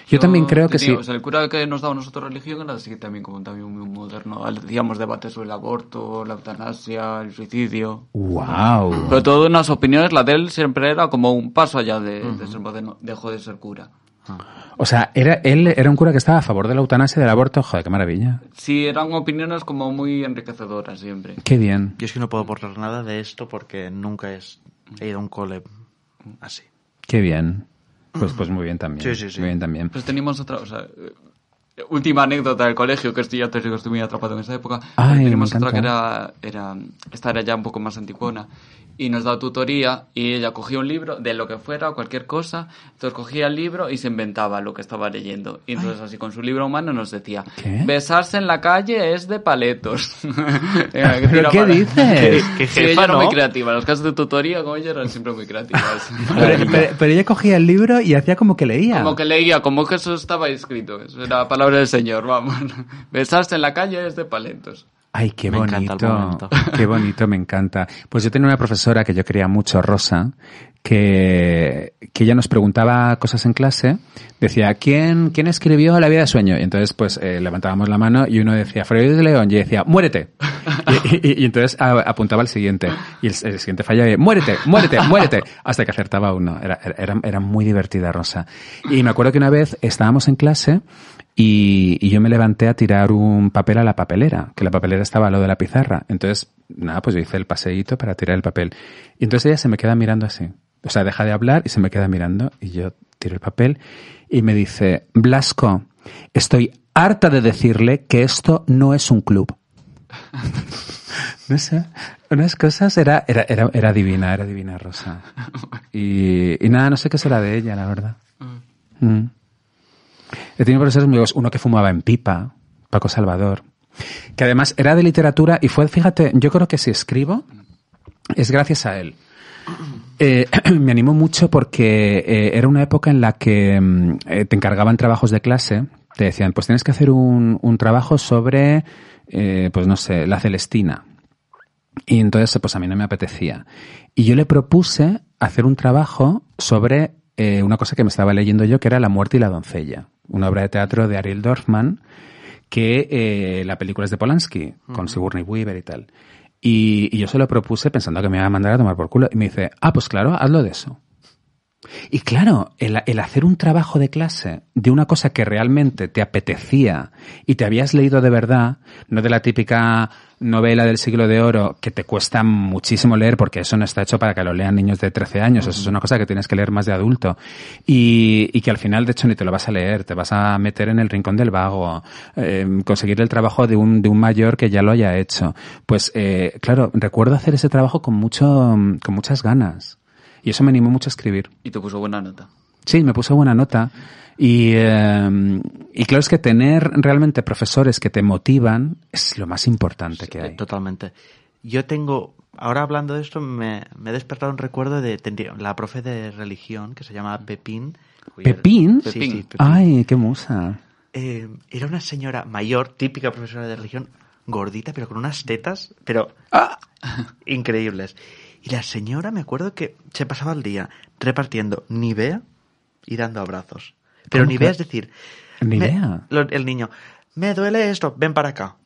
Yo, 0.08 0.18
también 0.18 0.44
creo 0.46 0.68
que 0.68 0.78
tenía- 0.78 0.94
sí. 0.94 1.00
O 1.00 1.02
sea, 1.02 1.14
el 1.14 1.22
cura 1.22 1.48
que 1.48 1.66
nos 1.66 1.80
daba 1.80 1.92
a 1.92 1.96
nosotros 1.96 2.24
religión 2.24 2.62
era 2.62 2.74
así 2.74 2.96
también 2.96 3.22
como 3.24 3.42
también 3.42 3.70
muy 3.76 3.88
moderno. 3.88 4.44
Decíamos 4.52 4.98
debates 4.98 5.32
sobre 5.32 5.46
el 5.46 5.52
aborto, 5.52 6.24
la 6.24 6.34
eutanasia, 6.34 7.20
el 7.22 7.32
suicidio. 7.32 8.06
¡Wow! 8.12 9.06
Pero 9.08 9.22
todas 9.22 9.48
unas 9.48 9.68
opiniones, 9.70 10.12
la 10.12 10.22
de 10.24 10.32
él 10.32 10.50
siempre 10.50 10.90
era 10.90 11.08
como 11.08 11.32
un 11.32 11.52
paso 11.52 11.78
allá 11.78 11.98
de, 12.00 12.20
de 12.20 12.46
ser 12.46 12.60
moderno. 12.60 12.98
Dejó 13.00 13.30
de 13.30 13.38
ser 13.40 13.56
cura. 13.56 13.90
O 14.76 14.86
sea, 14.86 15.10
era, 15.14 15.34
él 15.42 15.66
era 15.76 15.90
un 15.90 15.96
cura 15.96 16.12
que 16.12 16.18
estaba 16.18 16.38
a 16.38 16.42
favor 16.42 16.68
de 16.68 16.74
la 16.74 16.80
eutanasia 16.80 17.18
y 17.18 17.22
del 17.22 17.30
aborto. 17.30 17.62
Joder, 17.62 17.82
qué 17.82 17.90
maravilla. 17.90 18.40
Sí, 18.52 18.86
eran 18.86 19.12
opiniones 19.12 19.64
como 19.64 19.90
muy 19.90 20.24
enriquecedoras 20.24 21.00
siempre. 21.00 21.34
Qué 21.42 21.58
bien. 21.58 21.96
Yo 21.98 22.06
es 22.06 22.12
que 22.12 22.20
no 22.20 22.28
puedo 22.28 22.44
borrar 22.44 22.78
nada 22.78 23.02
de 23.02 23.18
esto 23.18 23.48
porque 23.48 23.90
nunca 23.90 24.32
he 24.32 25.08
ido 25.08 25.18
a 25.18 25.20
un 25.20 25.28
cole 25.28 25.62
así. 26.40 26.62
Qué 27.00 27.20
bien. 27.20 27.66
Pues, 28.12 28.32
pues 28.32 28.50
muy 28.50 28.64
bien 28.64 28.78
también. 28.78 29.02
Sí, 29.02 29.20
sí, 29.20 29.30
sí. 29.30 29.40
Muy 29.40 29.48
bien 29.48 29.60
también. 29.60 29.88
Pues 29.88 30.04
teníamos 30.04 30.40
otra, 30.40 30.56
o 30.56 30.66
sea, 30.66 30.80
eh, 30.96 31.12
última 31.88 32.24
anécdota 32.24 32.66
del 32.66 32.74
colegio, 32.74 33.14
que 33.14 33.20
estoy 33.20 33.38
ya 33.38 33.50
te 33.50 33.60
digo, 33.60 33.76
estoy 33.76 33.90
muy 33.90 34.00
atrapado 34.00 34.34
en 34.34 34.40
esa 34.40 34.54
época. 34.54 34.80
Ay, 34.96 35.34
me 35.34 35.44
otra 35.44 35.72
que 35.72 35.78
era, 35.78 36.32
era, 36.42 36.76
esta 37.12 37.30
era 37.30 37.42
ya 37.42 37.54
un 37.54 37.62
poco 37.62 37.80
más 37.80 37.96
anticuona. 37.96 38.46
Y 39.02 39.08
nos 39.08 39.24
daba 39.24 39.38
tutoría 39.38 40.04
y 40.12 40.34
ella 40.34 40.50
cogía 40.50 40.78
un 40.78 40.86
libro 40.86 41.16
de 41.16 41.32
lo 41.32 41.48
que 41.48 41.56
fuera, 41.56 41.92
cualquier 41.92 42.26
cosa. 42.26 42.68
Entonces 42.92 43.14
cogía 43.14 43.46
el 43.46 43.54
libro 43.56 43.88
y 43.88 43.96
se 43.96 44.08
inventaba 44.08 44.60
lo 44.60 44.74
que 44.74 44.82
estaba 44.82 45.08
leyendo. 45.08 45.60
Y 45.66 45.72
entonces 45.72 46.02
así 46.02 46.18
con 46.18 46.32
su 46.32 46.42
libro 46.42 46.66
humano 46.66 46.92
nos 46.92 47.10
decía, 47.10 47.42
¿Qué? 47.56 47.80
besarse 47.86 48.36
en 48.36 48.46
la 48.46 48.60
calle 48.60 49.14
es 49.14 49.26
de 49.26 49.40
paletos. 49.40 50.12
Era 50.92 51.18
¿Pero 51.30 51.50
qué 51.50 51.64
dices? 51.64 52.44
Qué 52.58 52.66
Sí, 52.66 52.80
jefa, 52.80 52.90
ella 52.90 53.04
era 53.04 53.12
¿no? 53.14 53.20
muy 53.22 53.28
creativa. 53.32 53.72
Los 53.72 53.86
casos 53.86 54.04
de 54.04 54.12
tutoría 54.12 54.62
con 54.62 54.78
ella 54.78 54.90
eran 54.90 55.08
siempre 55.08 55.32
muy 55.32 55.46
creativas. 55.46 56.10
Pero, 56.38 56.70
pero- 56.70 56.94
pero 56.98 57.12
ella 57.12 57.24
cogía 57.24 57.56
el 57.56 57.66
libro 57.66 58.02
y 58.02 58.12
hacía 58.12 58.36
como 58.36 58.54
que 58.54 58.66
leía. 58.66 59.02
Como 59.02 59.16
que 59.16 59.24
leía, 59.24 59.60
como 59.62 59.86
que 59.86 59.94
eso 59.94 60.12
estaba 60.12 60.48
escrito. 60.48 61.00
Eso 61.00 61.22
era 61.24 61.48
palabra 61.48 61.78
del 61.78 61.86
Señor, 61.88 62.26
vamos. 62.26 62.54
Besarse 63.10 63.54
en 63.54 63.62
la 63.62 63.72
calle 63.72 64.06
es 64.06 64.14
de 64.14 64.26
paletos. 64.26 64.86
Ay, 65.12 65.32
qué 65.32 65.50
Me 65.50 65.58
bonito. 65.58 66.38
Qué 66.76 66.86
bonito, 66.86 67.26
me 67.26 67.36
encanta. 67.36 67.86
Pues 68.08 68.22
yo 68.24 68.30
tenía 68.30 68.46
una 68.46 68.56
profesora 68.56 69.02
que 69.02 69.12
yo 69.12 69.24
quería 69.24 69.48
mucho, 69.48 69.82
Rosa, 69.82 70.30
que, 70.84 71.94
que 72.12 72.24
ella 72.24 72.34
nos 72.34 72.48
preguntaba 72.48 73.16
cosas 73.16 73.44
en 73.46 73.52
clase. 73.52 73.98
Decía, 74.40 74.74
¿quién, 74.74 75.30
quién 75.30 75.46
escribió 75.48 75.98
La 76.00 76.08
vida 76.08 76.20
de 76.20 76.26
sueño? 76.26 76.56
Y 76.58 76.62
entonces, 76.62 76.92
pues, 76.94 77.18
eh, 77.22 77.40
levantábamos 77.40 77.88
la 77.88 77.98
mano 77.98 78.24
y 78.28 78.38
uno 78.40 78.52
decía, 78.54 78.84
Freud 78.84 79.16
de 79.16 79.22
León, 79.22 79.50
y 79.50 79.54
ella 79.56 79.64
decía, 79.64 79.84
muérete. 79.84 80.28
Y, 81.04 81.28
y- 81.28 81.42
y 81.42 81.44
entonces 81.46 81.80
a- 81.80 82.00
apuntaba 82.00 82.42
al 82.42 82.48
siguiente. 82.48 82.88
Y 83.22 83.28
el, 83.28 83.32
el 83.44 83.58
siguiente 83.58 83.82
fallaba 83.82 84.10
y, 84.10 84.16
muérete, 84.16 84.56
muérete, 84.66 85.00
muérete. 85.08 85.42
Hasta 85.64 85.84
que 85.84 85.90
acertaba 85.90 86.34
uno. 86.34 86.58
Era, 86.62 86.78
era, 86.96 87.18
era 87.22 87.40
muy 87.40 87.64
divertida, 87.64 88.12
Rosa. 88.12 88.46
Y 88.90 89.02
me 89.02 89.10
acuerdo 89.10 89.32
que 89.32 89.38
una 89.38 89.48
vez 89.50 89.78
estábamos 89.80 90.28
en 90.28 90.36
clase 90.36 90.80
y, 91.34 91.98
y 92.00 92.10
yo 92.10 92.20
me 92.20 92.28
levanté 92.28 92.68
a 92.68 92.74
tirar 92.74 93.12
un 93.12 93.50
papel 93.50 93.78
a 93.78 93.84
la 93.84 93.96
papelera, 93.96 94.52
que 94.54 94.64
la 94.64 94.70
papelera 94.70 95.02
estaba 95.02 95.26
al 95.26 95.32
lado 95.32 95.42
de 95.42 95.48
la 95.48 95.58
pizarra. 95.58 96.04
Entonces, 96.08 96.50
nada, 96.68 97.00
pues 97.02 97.14
yo 97.14 97.20
hice 97.20 97.36
el 97.36 97.46
paseíto 97.46 97.96
para 97.96 98.14
tirar 98.14 98.36
el 98.36 98.42
papel. 98.42 98.74
Y 99.18 99.24
entonces 99.24 99.46
ella 99.46 99.56
se 99.56 99.68
me 99.68 99.76
queda 99.76 99.94
mirando 99.94 100.26
así. 100.26 100.50
O 100.82 100.90
sea, 100.90 101.04
deja 101.04 101.24
de 101.24 101.32
hablar 101.32 101.62
y 101.64 101.68
se 101.68 101.80
me 101.80 101.90
queda 101.90 102.08
mirando 102.08 102.52
y 102.60 102.70
yo 102.70 102.92
tiro 103.18 103.34
el 103.34 103.40
papel 103.40 103.78
y 104.28 104.42
me 104.42 104.54
dice, 104.54 105.06
Blasco, 105.12 105.82
estoy 106.32 106.72
harta 106.94 107.30
de 107.30 107.40
decirle 107.40 108.06
que 108.06 108.22
esto 108.22 108.64
no 108.66 108.94
es 108.94 109.10
un 109.10 109.20
club. 109.20 109.54
No 111.48 111.58
sé, 111.58 111.84
unas 112.30 112.54
cosas 112.54 112.96
era, 112.96 113.24
era, 113.26 113.44
era, 113.48 113.68
era 113.72 113.92
divina, 113.92 114.32
era 114.32 114.46
divina 114.46 114.78
Rosa. 114.78 115.20
Y, 115.92 116.64
y 116.64 116.68
nada, 116.68 116.90
no 116.90 116.96
sé 116.96 117.10
qué 117.10 117.18
será 117.18 117.40
de 117.40 117.56
ella, 117.56 117.74
la 117.74 117.86
verdad. 117.86 118.16
Mm. 119.00 119.24
He 120.58 120.64
tenido 120.64 120.80
profesores 120.80 121.06
amigos, 121.06 121.32
uno 121.34 121.50
que 121.50 121.58
fumaba 121.58 121.90
en 121.90 122.02
pipa, 122.02 122.54
Paco 122.88 123.08
Salvador, 123.08 123.62
que 124.36 124.44
además 124.44 124.74
era 124.76 124.94
de 124.94 125.02
literatura 125.02 125.58
y 125.60 125.68
fue, 125.68 125.86
fíjate, 125.88 126.32
yo 126.34 126.50
creo 126.50 126.68
que 126.68 126.78
si 126.78 126.90
escribo 126.90 127.44
es 128.36 128.50
gracias 128.50 128.86
a 128.86 128.98
él. 128.98 129.14
Eh, 130.18 130.46
me 130.78 130.92
animó 130.92 131.14
mucho 131.14 131.50
porque 131.50 132.18
eh, 132.18 132.50
era 132.54 132.68
una 132.68 132.82
época 132.82 133.10
en 133.10 133.20
la 133.20 133.32
que 133.32 133.80
mm, 133.80 134.18
eh, 134.26 134.44
te 134.44 134.56
encargaban 134.56 134.96
trabajos 134.96 135.30
de 135.30 135.40
clase, 135.40 135.86
te 136.16 136.24
decían, 136.24 136.52
pues 136.52 136.66
tienes 136.66 136.84
que 136.84 136.90
hacer 136.90 137.10
un, 137.10 137.58
un 137.62 137.78
trabajo 137.78 138.18
sobre, 138.18 138.84
pues 139.72 139.86
no 139.86 139.96
sé, 139.96 140.26
la 140.26 140.40
Celestina. 140.40 141.04
Y 142.04 142.20
entonces, 142.20 142.58
pues 142.60 142.74
a 142.74 142.80
mí 142.80 142.88
no 142.88 142.96
me 142.96 143.04
apetecía. 143.04 143.64
Y 144.14 144.24
yo 144.24 144.34
le 144.34 144.44
propuse 144.44 145.20
hacer 145.38 145.64
un 145.64 145.76
trabajo 145.76 146.42
sobre 146.58 147.12
una 147.62 147.78
cosa 147.78 147.96
que 147.96 148.04
me 148.04 148.08
estaba 148.08 148.34
leyendo 148.34 148.64
yo, 148.64 148.80
que 148.80 148.88
era 148.88 149.00
La 149.00 149.08
muerte 149.08 149.38
y 149.38 149.40
la 149.40 149.48
doncella, 149.48 150.08
una 150.30 150.48
obra 150.48 150.62
de 150.62 150.68
teatro 150.68 151.08
de 151.08 151.16
Ariel 151.16 151.42
Dorfman, 151.42 152.00
que 152.68 153.08
eh, 153.10 153.64
la 153.64 153.78
película 153.78 154.04
es 154.04 154.10
de 154.10 154.16
Polanski, 154.16 154.74
con 154.92 155.08
Sigourney 155.08 155.42
Weaver 155.42 155.76
y 155.76 155.82
tal. 155.82 156.06
Y, 156.60 157.08
y 157.12 157.18
yo 157.18 157.26
se 157.26 157.38
lo 157.38 157.48
propuse 157.48 157.90
pensando 157.90 158.22
que 158.22 158.28
me 158.28 158.38
iba 158.38 158.46
a 158.46 158.50
mandar 158.50 158.74
a 158.74 158.78
tomar 158.78 158.96
por 158.96 159.08
culo. 159.08 159.28
Y 159.30 159.36
me 159.36 159.46
dice, 159.46 159.70
ah, 159.80 159.92
pues 159.92 160.08
claro, 160.08 160.34
hazlo 160.34 160.62
de 160.62 160.70
eso. 160.70 160.98
Y 162.10 162.20
claro, 162.20 162.72
el, 162.78 163.02
el 163.06 163.18
hacer 163.20 163.44
un 163.44 163.56
trabajo 163.56 163.98
de 163.98 164.10
clase 164.10 164.62
de 164.74 164.90
una 164.90 165.06
cosa 165.06 165.30
que 165.30 165.44
realmente 165.44 166.08
te 166.08 166.22
apetecía 166.22 167.12
y 167.46 167.56
te 167.56 167.64
habías 167.64 167.94
leído 167.94 168.20
de 168.20 168.30
verdad, 168.30 168.78
no 169.08 169.22
de 169.22 169.30
la 169.30 169.40
típica 169.40 170.10
novela 170.40 170.86
del 170.86 170.96
siglo 170.96 171.28
de 171.28 171.40
oro 171.42 171.76
que 171.80 171.90
te 171.90 172.04
cuesta 172.04 172.42
muchísimo 172.42 173.16
leer 173.16 173.36
porque 173.36 173.60
eso 173.60 173.76
no 173.76 173.84
está 173.84 174.02
hecho 174.02 174.18
para 174.18 174.34
que 174.34 174.42
lo 174.42 174.54
lean 174.54 174.74
niños 174.74 174.98
de 174.98 175.10
13 175.10 175.40
años, 175.42 175.66
eso 175.66 175.80
es 175.80 175.86
una 175.86 176.00
cosa 176.00 176.18
que 176.18 176.24
tienes 176.24 176.48
que 176.48 176.56
leer 176.56 176.70
más 176.70 176.86
de 176.86 176.94
adulto 176.94 177.36
y, 177.86 178.48
y 178.52 178.60
que 178.62 178.70
al 178.70 178.78
final 178.78 179.04
de 179.04 179.12
hecho 179.12 179.28
ni 179.28 179.34
te 179.34 179.44
lo 179.44 179.52
vas 179.52 179.68
a 179.68 179.72
leer, 179.72 180.04
te 180.04 180.14
vas 180.14 180.32
a 180.32 180.58
meter 180.58 180.88
en 180.88 180.98
el 180.98 181.10
rincón 181.10 181.36
del 181.36 181.50
vago, 181.50 182.02
eh, 182.36 182.66
conseguir 182.84 183.20
el 183.20 183.28
trabajo 183.28 183.66
de 183.66 183.76
un, 183.76 184.00
de 184.00 184.08
un 184.08 184.18
mayor 184.18 184.56
que 184.56 184.70
ya 184.70 184.82
lo 184.82 184.92
haya 184.92 185.18
hecho. 185.18 185.54
Pues 185.84 186.10
eh, 186.14 186.56
claro, 186.60 186.90
recuerdo 186.94 187.34
hacer 187.34 187.54
ese 187.54 187.68
trabajo 187.68 188.00
con 188.00 188.14
mucho, 188.14 188.46
con 189.04 189.14
muchas 189.14 189.42
ganas. 189.42 189.99
Y 190.42 190.50
eso 190.50 190.64
me 190.64 190.70
animó 190.70 190.90
mucho 190.90 191.08
a 191.08 191.12
escribir. 191.12 191.50
Y 191.64 191.70
te 191.70 191.80
puso 191.80 191.98
buena 191.98 192.20
nota. 192.20 192.48
Sí, 192.84 193.02
me 193.04 193.12
puso 193.12 193.34
buena 193.36 193.54
nota. 193.54 193.90
Y, 194.38 194.72
eh, 194.74 195.60
y 195.92 196.04
claro, 196.06 196.20
es 196.20 196.28
que 196.28 196.38
tener 196.38 196.90
realmente 196.94 197.42
profesores 197.42 198.00
que 198.00 198.08
te 198.10 198.22
motivan 198.22 198.96
es 199.12 199.36
lo 199.38 199.46
más 199.46 199.66
importante 199.66 200.28
que 200.28 200.40
hay. 200.40 200.56
Totalmente. 200.56 201.12
Yo 201.62 201.84
tengo, 201.84 202.34
ahora 202.56 202.80
hablando 202.82 203.12
de 203.14 203.20
esto, 203.20 203.40
me, 203.42 203.84
me 203.98 204.10
he 204.10 204.12
despertado 204.14 204.50
un 204.50 204.56
recuerdo 204.56 205.02
de 205.02 205.18
tendría- 205.18 205.52
la 205.58 205.76
profe 205.76 206.00
de 206.00 206.30
religión 206.30 206.94
que 206.94 207.04
se 207.04 207.12
llama 207.12 207.38
Pepín. 207.40 207.98
¿Pepín? 208.42 209.02
Sí, 209.04 209.10
sí, 209.10 209.18
Pepín. 209.18 209.42
Pepín. 209.42 209.58
Ay, 209.58 210.04
qué 210.06 210.16
musa. 210.16 210.80
Eh, 211.12 211.48
era 211.70 211.86
una 211.86 212.00
señora 212.00 212.46
mayor, 212.46 212.88
típica 212.88 213.30
profesora 213.32 213.66
de 213.66 213.76
religión, 213.76 214.08
gordita, 214.46 214.94
pero 214.94 215.06
con 215.06 215.18
unas 215.18 215.44
tetas, 215.44 215.94
pero 216.04 216.28
increíbles. 217.46 218.16
Y 218.62 218.70
la 218.70 218.82
señora, 218.82 219.30
me 219.30 219.40
acuerdo 219.40 219.74
que 219.74 219.96
se 220.12 220.26
pasaba 220.26 220.52
el 220.52 220.62
día 220.62 220.88
repartiendo 221.18 221.84
Nivea 221.88 222.42
y 223.06 223.16
dando 223.16 223.40
abrazos. 223.40 223.94
Pero 224.28 224.44
¿Cómo 224.44 224.52
Nivea 224.52 224.68
que- 224.68 224.72
es 224.72 224.78
decir, 224.78 225.10
Nivea? 225.60 226.08
me- 226.30 226.36
lo- 226.36 226.48
el 226.48 226.64
niño, 226.64 226.90
me 227.34 227.54
duele 227.54 227.90
esto, 227.90 228.14
ven 228.16 228.34
para 228.34 228.50
acá. 228.50 228.76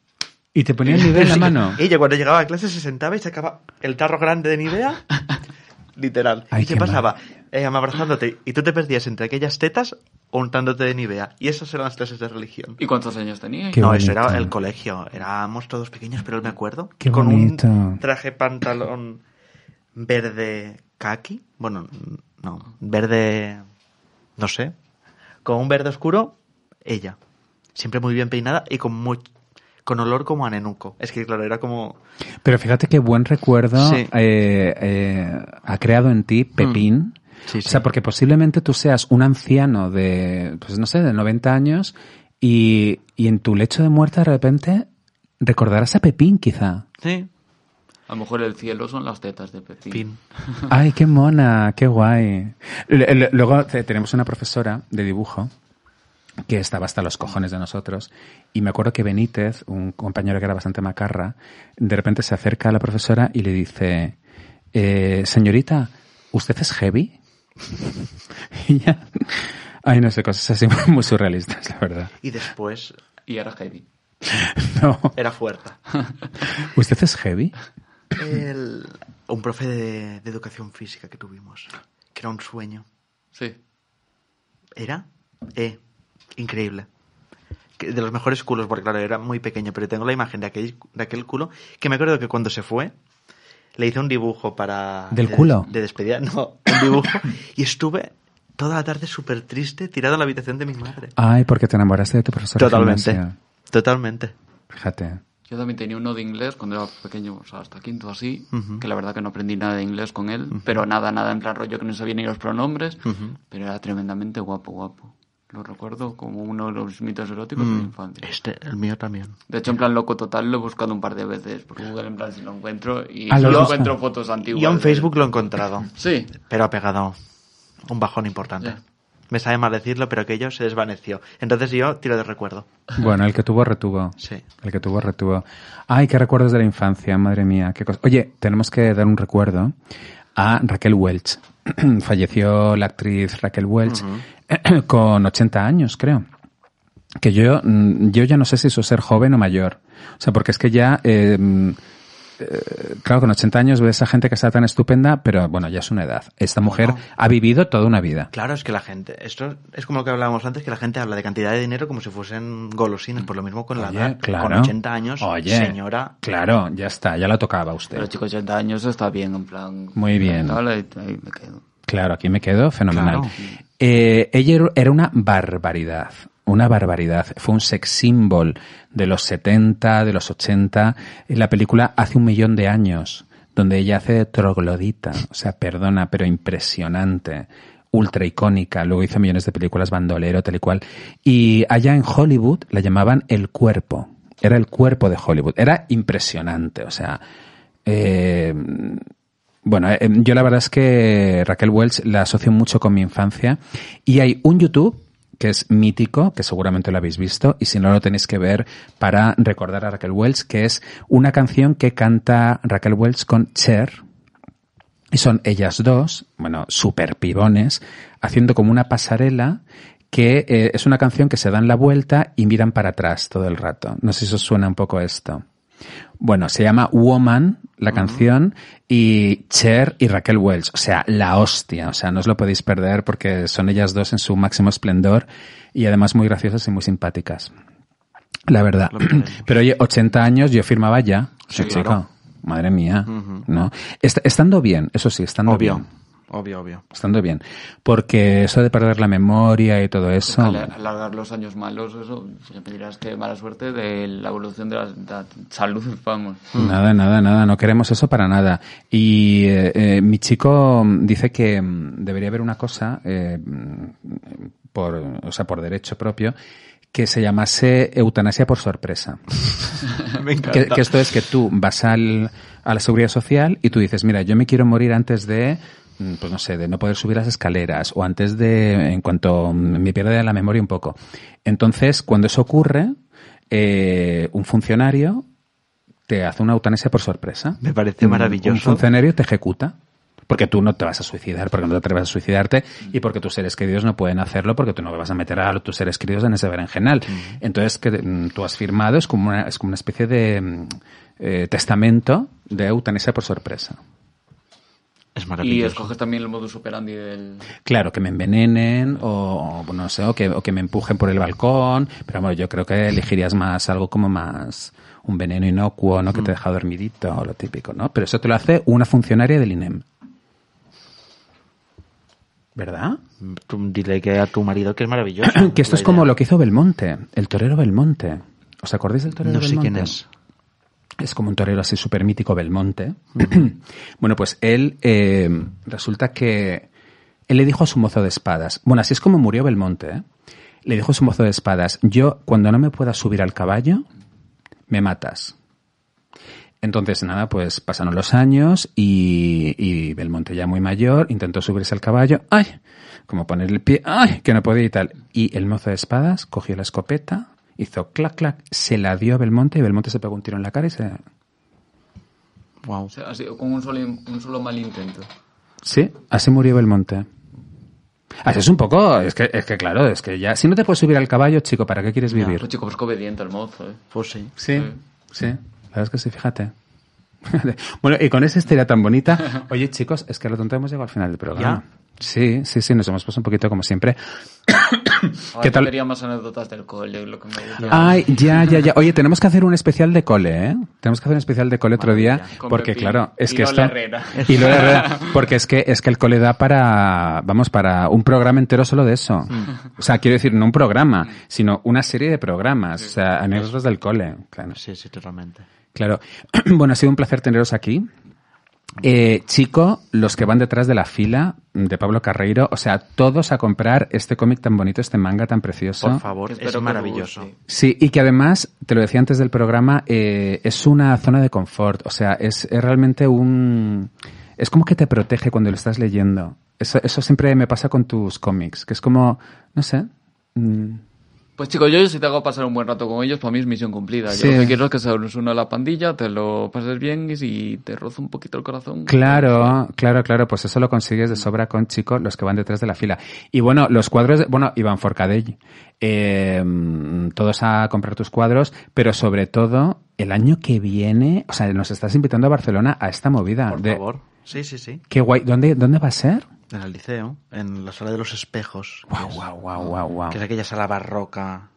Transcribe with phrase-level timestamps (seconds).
[0.52, 1.74] ¿Y te ponía el nivel en la mano?
[1.78, 5.04] Ella cuando llegaba a clase se sentaba y sacaba el tarro grande de Nivea,
[5.96, 6.46] literal.
[6.50, 7.16] Ay, y se qué pasaba
[7.52, 9.96] eh, abrazándote y tú te perdías entre aquellas tetas
[10.30, 11.30] o untándote de Nivea.
[11.38, 12.76] Y esas eran las clases de religión.
[12.78, 13.70] ¿Y cuántos años tenía?
[13.72, 15.08] Qué no, eso era el colegio.
[15.12, 16.90] Éramos todos pequeños, pero me acuerdo.
[16.98, 17.66] Qué con bonito.
[17.66, 19.20] un traje pantalón
[19.94, 21.42] verde kaki.
[21.58, 21.86] Bueno,
[22.42, 23.58] no, verde.
[24.36, 24.72] No sé.
[25.42, 26.36] Con un verde oscuro,
[26.84, 27.16] ella.
[27.74, 29.18] Siempre muy bien peinada y con muy,
[29.84, 30.96] con olor como a nenuco.
[30.98, 31.96] Es que, claro, era como.
[32.42, 34.06] Pero fíjate qué buen recuerdo Sí.
[34.12, 37.14] eh, eh, ha creado en ti Pepín.
[37.46, 41.52] Sí, O sea, porque posiblemente tú seas un anciano de, pues no sé, de 90
[41.54, 41.94] años
[42.40, 44.86] y, y en tu lecho de muerte de repente
[45.40, 46.86] recordarás a Pepín quizá.
[47.02, 47.28] Sí.
[48.14, 49.92] A lo mejor el cielo son las tetas de Pepín.
[49.92, 50.18] Fin.
[50.70, 52.54] Ay, qué mona, qué guay.
[52.86, 55.50] Luego te- tenemos una profesora de dibujo
[56.46, 58.12] que estaba hasta los cojones de nosotros
[58.52, 61.34] y me acuerdo que Benítez, un compañero que era bastante macarra,
[61.76, 64.16] de repente se acerca a la profesora y le dice,
[64.72, 65.88] eh, señorita,
[66.30, 67.18] ¿usted es heavy?
[68.68, 69.08] y ya,
[69.82, 72.10] ay, no sé, cosas así muy surrealistas, la verdad.
[72.22, 72.94] Y después
[73.26, 73.88] Y era heavy.
[74.80, 75.70] No, era fuerte.
[76.76, 77.52] ¿usted es heavy?
[78.20, 78.86] El-
[79.28, 81.66] un profe de, de educación física que tuvimos,
[82.12, 82.84] que era un sueño.
[83.32, 83.54] Sí.
[84.76, 85.06] Era
[85.56, 85.78] eh,
[86.36, 86.86] increíble.
[87.78, 90.46] Que- De los mejores culos, porque claro, era muy pequeño, pero tengo la imagen de
[90.46, 91.50] aquel, de aquel culo,
[91.80, 92.92] que me acuerdo que cuando se fue,
[93.76, 95.08] le hice un dibujo para...
[95.10, 95.66] ¿Del de- culo?
[95.68, 97.08] De despedida, no, un dibujo,
[97.56, 98.12] y estuve
[98.56, 101.08] toda la tarde súper triste, tirado en la habitación de mi madre.
[101.16, 103.20] Ay, porque te enamoraste de tu profesor Totalmente,
[103.70, 104.32] totalmente.
[104.68, 105.18] Fíjate.
[105.54, 108.46] Yo también tenía uno de inglés cuando era pequeño, o sea, hasta quinto así,
[108.80, 111.38] que la verdad que no aprendí nada de inglés con él, pero nada, nada en
[111.38, 112.98] plan rollo que no sabía ni los pronombres,
[113.48, 115.14] pero era tremendamente guapo, guapo.
[115.50, 118.28] Lo recuerdo como uno de los mitos eróticos de mi Mm, infancia.
[118.28, 119.28] Este, el mío también.
[119.46, 122.08] De hecho, en plan loco total lo he buscado un par de veces por Google,
[122.08, 123.62] en plan si lo encuentro, y lo solo buscado.
[123.62, 124.60] encuentro fotos antiguas.
[124.60, 127.14] Yo en Facebook lo he encontrado, Sí, pero ha pegado
[127.88, 128.66] un bajón importante.
[128.66, 128.82] Ya.
[129.30, 131.20] Me sabe mal decirlo, pero aquello se desvaneció.
[131.40, 132.66] Entonces yo tiro de recuerdo.
[132.98, 134.10] Bueno, el que tuvo retuvo.
[134.16, 134.36] Sí.
[134.62, 135.44] El que tuvo retuvo.
[135.86, 137.72] Ay, qué recuerdos de la infancia, madre mía.
[137.74, 138.00] Qué cosa.
[138.02, 139.72] Oye, tenemos que dar un recuerdo
[140.36, 141.38] a Raquel Welch.
[142.00, 144.02] Falleció la actriz Raquel Welch
[144.86, 146.24] con 80 años, creo.
[147.20, 149.78] Que yo, mm, yo ya no sé si eso es ser joven o mayor.
[150.18, 151.70] O sea, porque es que ya, eh, mm,
[152.40, 155.78] eh, claro, con 80 años ves a gente que está tan estupenda, pero bueno, ya
[155.80, 156.24] es una edad.
[156.36, 156.98] Esta mujer No.
[157.16, 158.28] ha vivido toda una vida.
[158.32, 161.00] Claro, es que la gente, esto es como lo que hablábamos antes, que la gente
[161.00, 164.18] habla de cantidad de dinero como si fuesen golosinas, por lo mismo con la edad.
[164.20, 164.44] claro.
[164.44, 166.12] Con 80 años, Oye, señora.
[166.20, 167.96] Claro, ya está, ya la tocaba usted.
[167.96, 169.88] pero chicos, 80 años está bien, en plan...
[169.94, 170.46] Muy bien.
[170.46, 171.62] Tal, ahí, ahí me quedo.
[171.86, 173.20] Claro, aquí me quedo fenomenal.
[173.20, 173.30] Claro.
[173.78, 176.10] Eh, ella era- era una barbaridad,
[176.44, 177.26] una barbaridad.
[177.36, 178.54] Fue un sex symbol
[178.90, 180.96] de los 70, de los 80.
[181.28, 185.12] En la película hace un millón de años, donde ella hace troglodita.
[185.30, 187.48] O sea, perdona, pero impresionante.
[187.90, 188.84] Ultra icónica.
[188.84, 190.80] Luego hizo millones de películas, bandolero, tal y cual.
[191.22, 194.08] Y allá en Hollywood la llamaban el cuerpo.
[194.40, 195.54] Era el cuerpo de Hollywood.
[195.56, 196.82] Era impresionante.
[196.82, 197.20] O sea,
[197.84, 198.52] eh,
[199.62, 203.58] bueno, eh, yo la verdad es que Raquel Welch la asocio mucho con mi infancia
[204.04, 205.03] y hay un YouTube
[205.38, 208.66] que es mítico, que seguramente lo habéis visto, y si no lo tenéis que ver
[208.98, 214.04] para recordar a Raquel Welch, que es una canción que canta Raquel Welch con Cher,
[215.10, 217.82] y son ellas dos, bueno, super pibones,
[218.20, 219.60] haciendo como una pasarela
[220.10, 223.46] que eh, es una canción que se dan la vuelta y miran para atrás todo
[223.48, 223.96] el rato.
[224.00, 225.42] No sé si os suena un poco esto.
[226.18, 228.54] Bueno, se llama Woman, la canción,
[228.88, 230.70] y Cher y Raquel Welch.
[230.72, 231.88] O sea, la hostia.
[231.88, 235.26] O sea, no os lo podéis perder porque son ellas dos en su máximo esplendor
[235.72, 237.52] y además muy graciosas y muy simpáticas.
[238.46, 238.90] La verdad.
[239.46, 241.30] Pero oye, 80 años yo firmaba ya.
[241.48, 241.82] Sí, chico.
[241.82, 242.08] claro.
[242.42, 243.04] Madre mía.
[243.46, 243.70] ¿No?
[244.02, 245.76] Est- estando bien, eso sí, estando Obvio.
[245.76, 245.86] bien.
[246.36, 246.82] Obvio, obvio.
[246.92, 247.40] Estando bien.
[247.82, 250.42] Porque eso de perder la memoria y todo eso.
[250.42, 254.68] Al- Alargar los años malos, eso, ya me dirás que mala suerte de la evolución
[254.68, 256.36] de la, de la salud, vamos.
[256.54, 258.60] Nada, nada, nada, no queremos eso para nada.
[258.90, 263.84] Y eh, eh, mi chico mm, dice que mm, debería haber una cosa, eh, mm,
[264.72, 266.34] por, o sea, por derecho propio,
[266.90, 269.18] que se llamase eutanasia por sorpresa.
[270.24, 270.50] Me encanta.
[270.52, 272.30] Que, que esto es que tú vas al,
[272.62, 275.83] a la seguridad social y tú dices, mira, yo me quiero morir antes de, mm,
[276.20, 279.92] pues no sé, de no poder subir las escaleras o antes de, en cuanto me
[279.92, 280.96] pierda la memoria un poco.
[281.44, 282.92] Entonces, cuando eso ocurre,
[283.50, 285.24] eh, un funcionario
[286.06, 287.56] te hace una eutanasia por sorpresa.
[287.60, 288.52] Me parece maravilloso.
[288.52, 289.74] Un funcionario te ejecuta.
[290.26, 292.64] Porque tú no te vas a suicidar, porque no te atreves a suicidarte
[292.94, 295.60] y porque tus seres queridos no pueden hacerlo porque tú no vas a meter a
[295.60, 297.02] tus seres queridos en ese berenjenal.
[297.40, 300.68] Entonces, que mm, tú has firmado es como una, es como una especie de mm,
[301.18, 303.76] eh, testamento de eutanasia por sorpresa.
[305.14, 305.66] Es Y maravilloso.
[305.68, 307.38] escoges también el modus operandi del...
[307.62, 311.08] Claro, que me envenenen o, o no sé, o que, o que me empujen por
[311.08, 314.72] el balcón, pero bueno, yo creo que elegirías más algo como más
[315.04, 316.12] un veneno inocuo, ¿no?
[316.12, 317.92] Que te deja dormidito, o lo típico, ¿no?
[317.92, 319.82] Pero eso te lo hace una funcionaria del INEM.
[322.54, 322.98] ¿Verdad?
[323.46, 325.30] Tú dile que a tu marido que es maravilloso.
[325.54, 328.20] que esto es como lo que hizo Belmonte, el torero Belmonte.
[328.62, 329.70] ¿Os acordáis del torero No sé Belmonte?
[329.70, 330.06] quién es.
[330.98, 332.94] Es como un torero así súper mítico, Belmonte.
[334.00, 335.28] bueno, pues él eh,
[335.66, 336.68] resulta que
[337.28, 340.02] él le dijo a su mozo de espadas, bueno, así es como murió Belmonte, ¿eh?
[340.62, 343.84] le dijo a su mozo de espadas, yo cuando no me pueda subir al caballo,
[344.68, 345.36] me matas.
[346.60, 351.82] Entonces, nada, pues pasaron los años y, y Belmonte ya muy mayor intentó subirse al
[351.82, 352.22] caballo.
[352.30, 352.46] ¡Ay!
[353.04, 353.82] Como poner el pie.
[353.84, 354.22] ¡Ay!
[354.22, 354.94] Que no podía y tal.
[355.12, 359.18] Y el mozo de espadas cogió la escopeta, hizo clac, clac, se la dio a
[359.18, 360.90] Belmonte y Belmonte se pegó un tiro en la cara y se...
[362.66, 362.86] Wow.
[362.86, 365.00] O sea, así, con un solo, un solo mal intento.
[365.62, 367.04] Sí, así murió Belmonte.
[368.22, 370.64] Así es un poco, es que, es que claro, es que ya, si no te
[370.64, 372.38] puedes subir al caballo, chico, ¿para qué quieres vivir?
[372.38, 373.74] Pues chico, pues que obediente el mozo, ¿eh?
[373.92, 374.28] Pues sí.
[374.36, 374.62] Sí,
[375.10, 375.36] sí, la
[375.68, 376.52] verdad es que sí, fíjate.
[377.82, 380.70] bueno, y con esa historia tan bonita, oye chicos, es que a lo tonto hemos
[380.70, 381.64] llegado al final del programa.
[381.98, 383.96] Sí, sí, sí, nos hemos puesto un poquito como siempre.
[385.42, 385.64] ¿Qué tal?
[385.64, 387.68] quería más anécdotas del cole, lo que me gusta.
[387.70, 388.72] Ay, ya, ya, ya.
[388.76, 390.56] Oye, tenemos que hacer un especial de cole, ¿eh?
[390.80, 393.36] Tenemos que hacer un especial de cole otro día, Con porque Pepín claro, es y
[393.36, 394.04] que esto Herrera.
[394.28, 398.02] y Lola Herrera, porque es que es que el cole da para, vamos, para un
[398.02, 399.26] programa entero solo de eso.
[399.78, 403.62] O sea, quiero decir, no un programa, sino una serie de programas, o sea, anécdotas
[403.62, 404.54] del cole, claro.
[404.56, 405.42] Sí, sí, totalmente.
[405.72, 406.00] Claro.
[406.46, 407.84] Bueno, ha sido un placer teneros aquí.
[408.82, 413.32] Eh, chico, los que van detrás de la fila de Pablo Carreiro, o sea, todos
[413.32, 415.88] a comprar este cómic tan bonito, este manga tan precioso.
[415.88, 417.28] Por favor, es maravilloso.
[417.46, 421.30] Sí, y que además, te lo decía antes del programa, eh, es una zona de
[421.30, 421.86] confort.
[421.86, 423.90] O sea, es, es realmente un...
[424.36, 426.36] Es como que te protege cuando lo estás leyendo.
[426.58, 429.18] Eso, eso siempre me pasa con tus cómics, que es como,
[429.54, 429.84] no sé.
[430.34, 430.74] mm,
[431.36, 433.46] Pues chicos, yo si te hago pasar un buen rato con ellos, para mí es
[433.46, 434.10] misión cumplida.
[434.10, 434.24] Sí.
[434.28, 437.16] Yo lo que quiero es que se una la pandilla, te lo pases bien y
[437.16, 438.84] si te roza un poquito el corazón.
[438.84, 442.60] Claro, claro, claro, pues eso lo consigues de sobra con chicos, los que van detrás
[442.60, 442.98] de la fila.
[443.32, 445.36] Y bueno, los cuadros, de- bueno, Iván Forcadell,
[445.80, 446.44] eh,
[447.14, 451.72] todos a comprar tus cuadros, pero sobre todo, el año que viene, o sea, nos
[451.72, 453.50] estás invitando a Barcelona a esta movida.
[453.50, 454.00] Por de, favor.
[454.22, 454.80] Sí, sí, sí.
[454.88, 456.26] Qué guay, ¿dónde, dónde va a ser?
[456.52, 458.82] En el liceo, en la sala de los espejos.
[458.82, 460.10] que Guau, es- guau, guau, guau, guau.
[460.10, 461.48] Que es aquella sala barroca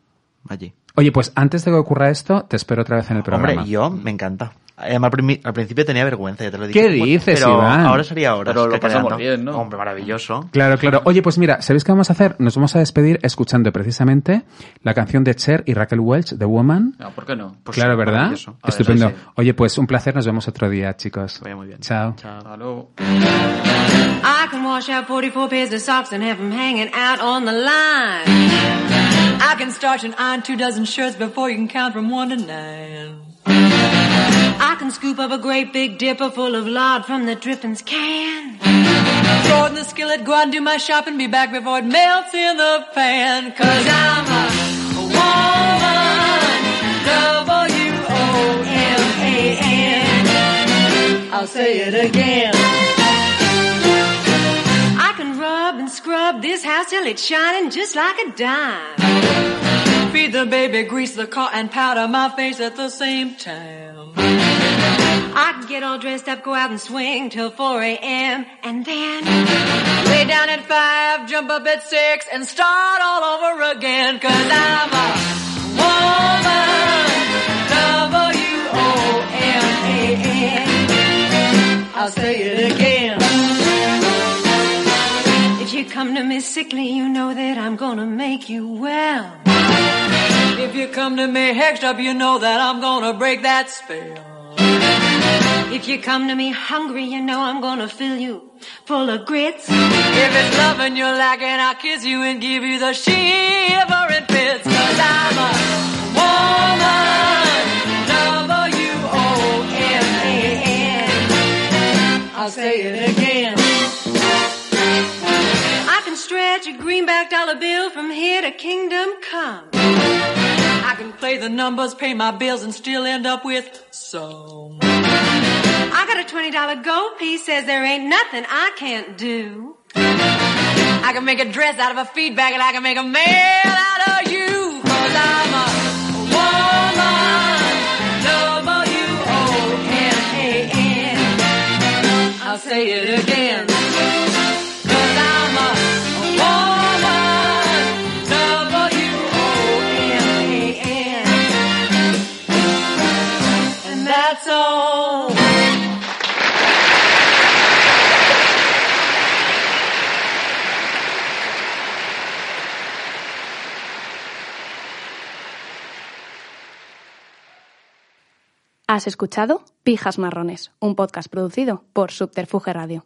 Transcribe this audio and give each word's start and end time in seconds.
allí. 0.49 0.73
Oye, 0.95 1.11
pues 1.11 1.31
antes 1.35 1.64
de 1.65 1.72
que 1.72 1.77
ocurra 1.77 2.09
esto, 2.09 2.45
te 2.45 2.55
espero 2.55 2.81
otra 2.81 2.95
vez 2.97 3.11
en 3.11 3.18
el 3.18 3.23
programa. 3.23 3.51
Hombre, 3.53 3.69
yo 3.69 3.89
me 3.91 4.09
encanta. 4.11 4.53
Además, 4.80 5.12
al 5.44 5.54
principio 5.54 5.86
tenía 5.86 6.04
vergüenza, 6.04 6.44
ya 6.44 6.52
te 6.52 6.58
lo 6.60 6.68
dije. 6.68 6.80
¿Qué 6.80 6.90
dices, 6.90 7.40
pero 7.41 7.56
Iván? 7.56 7.80
ahora 7.82 8.04
sería 8.04 8.30
ahora. 8.30 8.54
Pero 8.54 8.68
lo 8.68 8.80
pasamos 8.80 9.18
bien, 9.18 9.44
¿no? 9.44 9.58
Hombre, 9.58 9.76
maravilloso. 9.76 10.48
Claro, 10.52 10.78
claro. 10.78 11.02
Oye, 11.06 11.24
pues 11.24 11.40
mira, 11.40 11.64
¿sabéis 11.64 11.84
qué 11.84 11.91
vamos 11.91 12.12
a 12.12 12.14
hacer? 12.14 12.36
Nos 12.38 12.56
vamos 12.56 12.76
a 12.76 12.80
despedir 12.80 13.20
escuchando 13.24 13.72
precisamente 13.72 14.44
la 14.84 14.94
canción 14.94 15.24
de 15.24 15.34
Cher 15.34 15.64
y 15.66 15.74
Raquel 15.74 15.99
Welch, 15.99 16.38
The 16.38 16.45
Woman. 16.45 16.94
Ah, 16.99 17.10
¿Por 17.10 17.26
qué 17.26 17.36
no? 17.36 17.56
Pues 17.64 17.76
claro, 17.76 17.94
sí, 17.94 17.98
¿verdad? 17.98 18.30
ver, 18.30 18.40
Estupendo. 18.68 19.10
sí, 19.10 19.16
sí. 19.18 19.22
Oye, 19.36 19.54
pues 19.56 19.78
un 19.80 19.88
placer. 19.88 20.14
Nos 20.16 20.28
vemos 20.28 20.48
otro 20.48 20.70
día, 20.70 20.95
chicos. 20.95 21.40
Vaya 21.44 21.56
muy 21.56 21.66
bien. 21.68 21.80
Chao. 21.80 22.12
Hasta 22.12 22.56
luego. 22.56 22.91
I 22.99 24.48
can 24.52 24.64
wash 24.64 24.90
out 24.90 25.08
44 25.08 25.49
pairs 25.49 25.74
of 25.74 25.82
socks 25.82 26.14
and 26.14 26.24
have 26.24 26.38
them 26.38 26.52
hanging 26.52 26.90
out 26.94 27.20
on 27.20 27.45
the 27.45 27.52
line. 27.52 28.28
I 29.40 29.56
can 29.58 29.72
starch 29.72 30.04
and 30.04 30.14
iron 30.20 30.44
two 30.44 30.56
dozen 30.56 30.86
shirts 30.86 31.16
before 31.18 31.49
you 31.49 31.56
can 31.58 31.68
count 31.68 31.94
from 31.94 32.12
one 32.12 32.30
to 32.30 32.36
nine. 32.38 33.27
I 33.49 34.76
can 34.78 34.91
scoop 34.91 35.19
up 35.19 35.32
a 35.32 35.38
great 35.38 35.72
big 35.72 35.98
dipper 35.98 36.30
full 36.30 36.56
of 36.56 36.68
lard 36.68 37.06
from 37.06 37.26
the 37.26 37.36
drippings 37.36 37.82
can. 37.82 38.57
Throw 38.57 39.65
it 39.65 39.69
in 39.69 39.76
the 39.76 39.84
skillet, 39.84 40.26
go 40.26 40.34
out 40.34 40.44
and 40.44 40.52
do 40.52 40.60
my 40.61 40.78
shopping, 40.78 41.18
be 41.18 41.28
back 41.28 41.52
before 41.52 41.80
it 41.80 41.86
melts 41.86 42.34
in 42.34 42.57
the 42.57 42.86
pan. 42.94 43.53
Cause 43.53 43.88
I'm 43.90 44.26
a 44.26 44.49
woman, 44.98 45.14
W-O-M-A-N. 51.07 51.34
I'll 51.34 51.48
say 51.48 51.80
it 51.80 51.94
again. 51.94 52.97
Scrub 56.28 56.41
this 56.41 56.64
house 56.64 56.90
till 56.90 57.06
it's 57.06 57.24
shining 57.24 57.70
just 57.70 57.95
like 57.95 58.18
a 58.20 58.32
dime. 58.36 60.12
Feed 60.12 60.34
the 60.34 60.45
baby, 60.45 60.84
grease 60.84 61.16
the 61.16 61.26
car, 61.28 61.49
and 61.54 61.72
powder 61.72 62.08
my 62.08 62.30
face 62.30 62.60
at 62.60 62.76
the 62.76 62.90
same 62.90 63.36
time. 63.36 64.12
I 64.18 65.54
can 65.58 65.68
get 65.70 65.84
all 65.84 65.99
dressed 65.99 66.28
up, 66.28 66.44
go 66.44 66.54
out 66.54 66.70
and 66.72 66.82
swing 66.82 67.30
till 67.30 67.49
4 67.52 67.82
a.m. 67.82 68.45
and 68.64 68.84
then 68.84 69.24
lay 70.12 70.26
down 70.26 70.49
at 70.49 70.66
5, 70.66 71.30
jump 71.30 71.49
up 71.49 71.66
at 71.66 71.84
6, 71.84 72.28
and 72.34 72.45
start 72.45 73.02
all 73.02 73.24
over 73.24 73.78
again. 73.78 74.20
Cause 74.20 74.32
I'm 74.34 74.91
a 75.06 75.08
woman, 75.80 76.68
W-O-M-A-N. 78.68 79.48
I'll 81.95 82.12
say 82.12 82.41
it 82.41 82.72
again. 82.74 82.97
If 85.88 85.93
you 85.93 85.99
come 86.03 86.15
to 86.15 86.23
me 86.23 86.39
sickly, 86.41 86.89
you 86.89 87.07
know 87.07 87.34
that 87.34 87.57
I'm 87.57 87.77
gonna 87.77 88.05
make 88.05 88.49
you 88.49 88.68
well. 88.68 89.39
If 90.59 90.76
you 90.76 90.89
come 90.89 91.15
to 91.15 91.26
me 91.26 91.53
hexed 91.53 91.85
up, 91.85 91.97
you 91.97 92.14
know 92.14 92.39
that 92.39 92.59
I'm 92.59 92.81
gonna 92.81 93.14
break 93.14 93.43
that 93.43 93.69
spell. 93.69 94.18
If 95.72 95.88
you 95.88 96.01
come 96.01 96.27
to 96.27 96.35
me 96.35 96.51
hungry, 96.51 97.05
you 97.05 97.22
know 97.22 97.39
I'm 97.39 97.61
gonna 97.61 97.88
fill 97.88 98.18
you 98.18 98.51
full 98.84 99.09
of 99.09 99.26
grits. 99.26 99.69
If 99.69 100.31
it's 100.39 100.57
loving 100.57 100.97
you're 100.97 101.18
lacking, 101.26 101.47
I'll 101.47 101.76
kiss 101.76 102.03
you 102.03 102.22
and 102.22 102.41
give 102.41 102.64
you 102.64 102.80
the 102.80 102.91
shivering 102.93 104.26
fits. 104.27 104.65
Cause 104.65 104.99
I'm 105.15 105.38
a 105.47 105.51
woman, 106.19 107.64
W-O-M-A-N. 108.27 109.11
I'll 112.35 112.49
say 112.49 112.81
it 112.81 113.09
again. 113.11 113.66
A 116.68 116.77
greenback 116.77 117.30
dollar 117.30 117.56
bill 117.56 117.89
from 117.89 118.10
here 118.11 118.41
to 118.41 118.52
kingdom 118.52 119.07
come. 119.31 119.69
I 119.73 120.95
can 120.98 121.14
play 121.14 121.38
the 121.38 121.48
numbers, 121.48 121.94
pay 121.95 122.14
my 122.14 122.31
bills, 122.31 122.64
and 122.64 122.73
still 122.73 123.06
end 123.06 123.26
up 123.26 123.45
with 123.45 123.85
some. 123.91 124.80
I 124.81 126.03
got 126.07 126.19
a 126.19 126.26
$20 126.26 126.84
gold 126.84 127.18
piece, 127.19 127.45
says 127.45 127.65
there 127.65 127.85
ain't 127.85 128.06
nothing 128.10 128.44
I 128.49 128.72
can't 128.77 129.18
do. 129.18 129.77
I 129.95 131.11
can 131.14 131.23
make 131.23 131.39
a 131.39 131.49
dress 131.49 131.80
out 131.80 131.91
of 131.91 131.99
a 131.99 132.06
feedback, 132.06 132.52
and 132.52 132.61
I 132.61 132.73
can 132.73 132.84
make 132.84 132.98
a 132.98 133.03
man 133.03 133.65
out 133.65 134.26
of 134.26 134.31
you. 134.31 134.81
Cause 134.81 135.15
I'm 135.15 135.53
a 135.53 135.68
woman, 136.35 136.98
W-O-M-A-N. 141.15 142.41
I'll 142.41 142.57
say 142.57 142.89
it 142.91 143.23
again. 143.23 143.86
Has 168.90 169.08
escuchado 169.08 169.64
Pijas 169.84 170.18
Marrones, 170.18 170.72
un 170.82 170.95
podcast 170.95 171.30
producido 171.30 171.86
por 171.94 172.12
Subterfuge 172.12 172.74
Radio. 172.74 173.06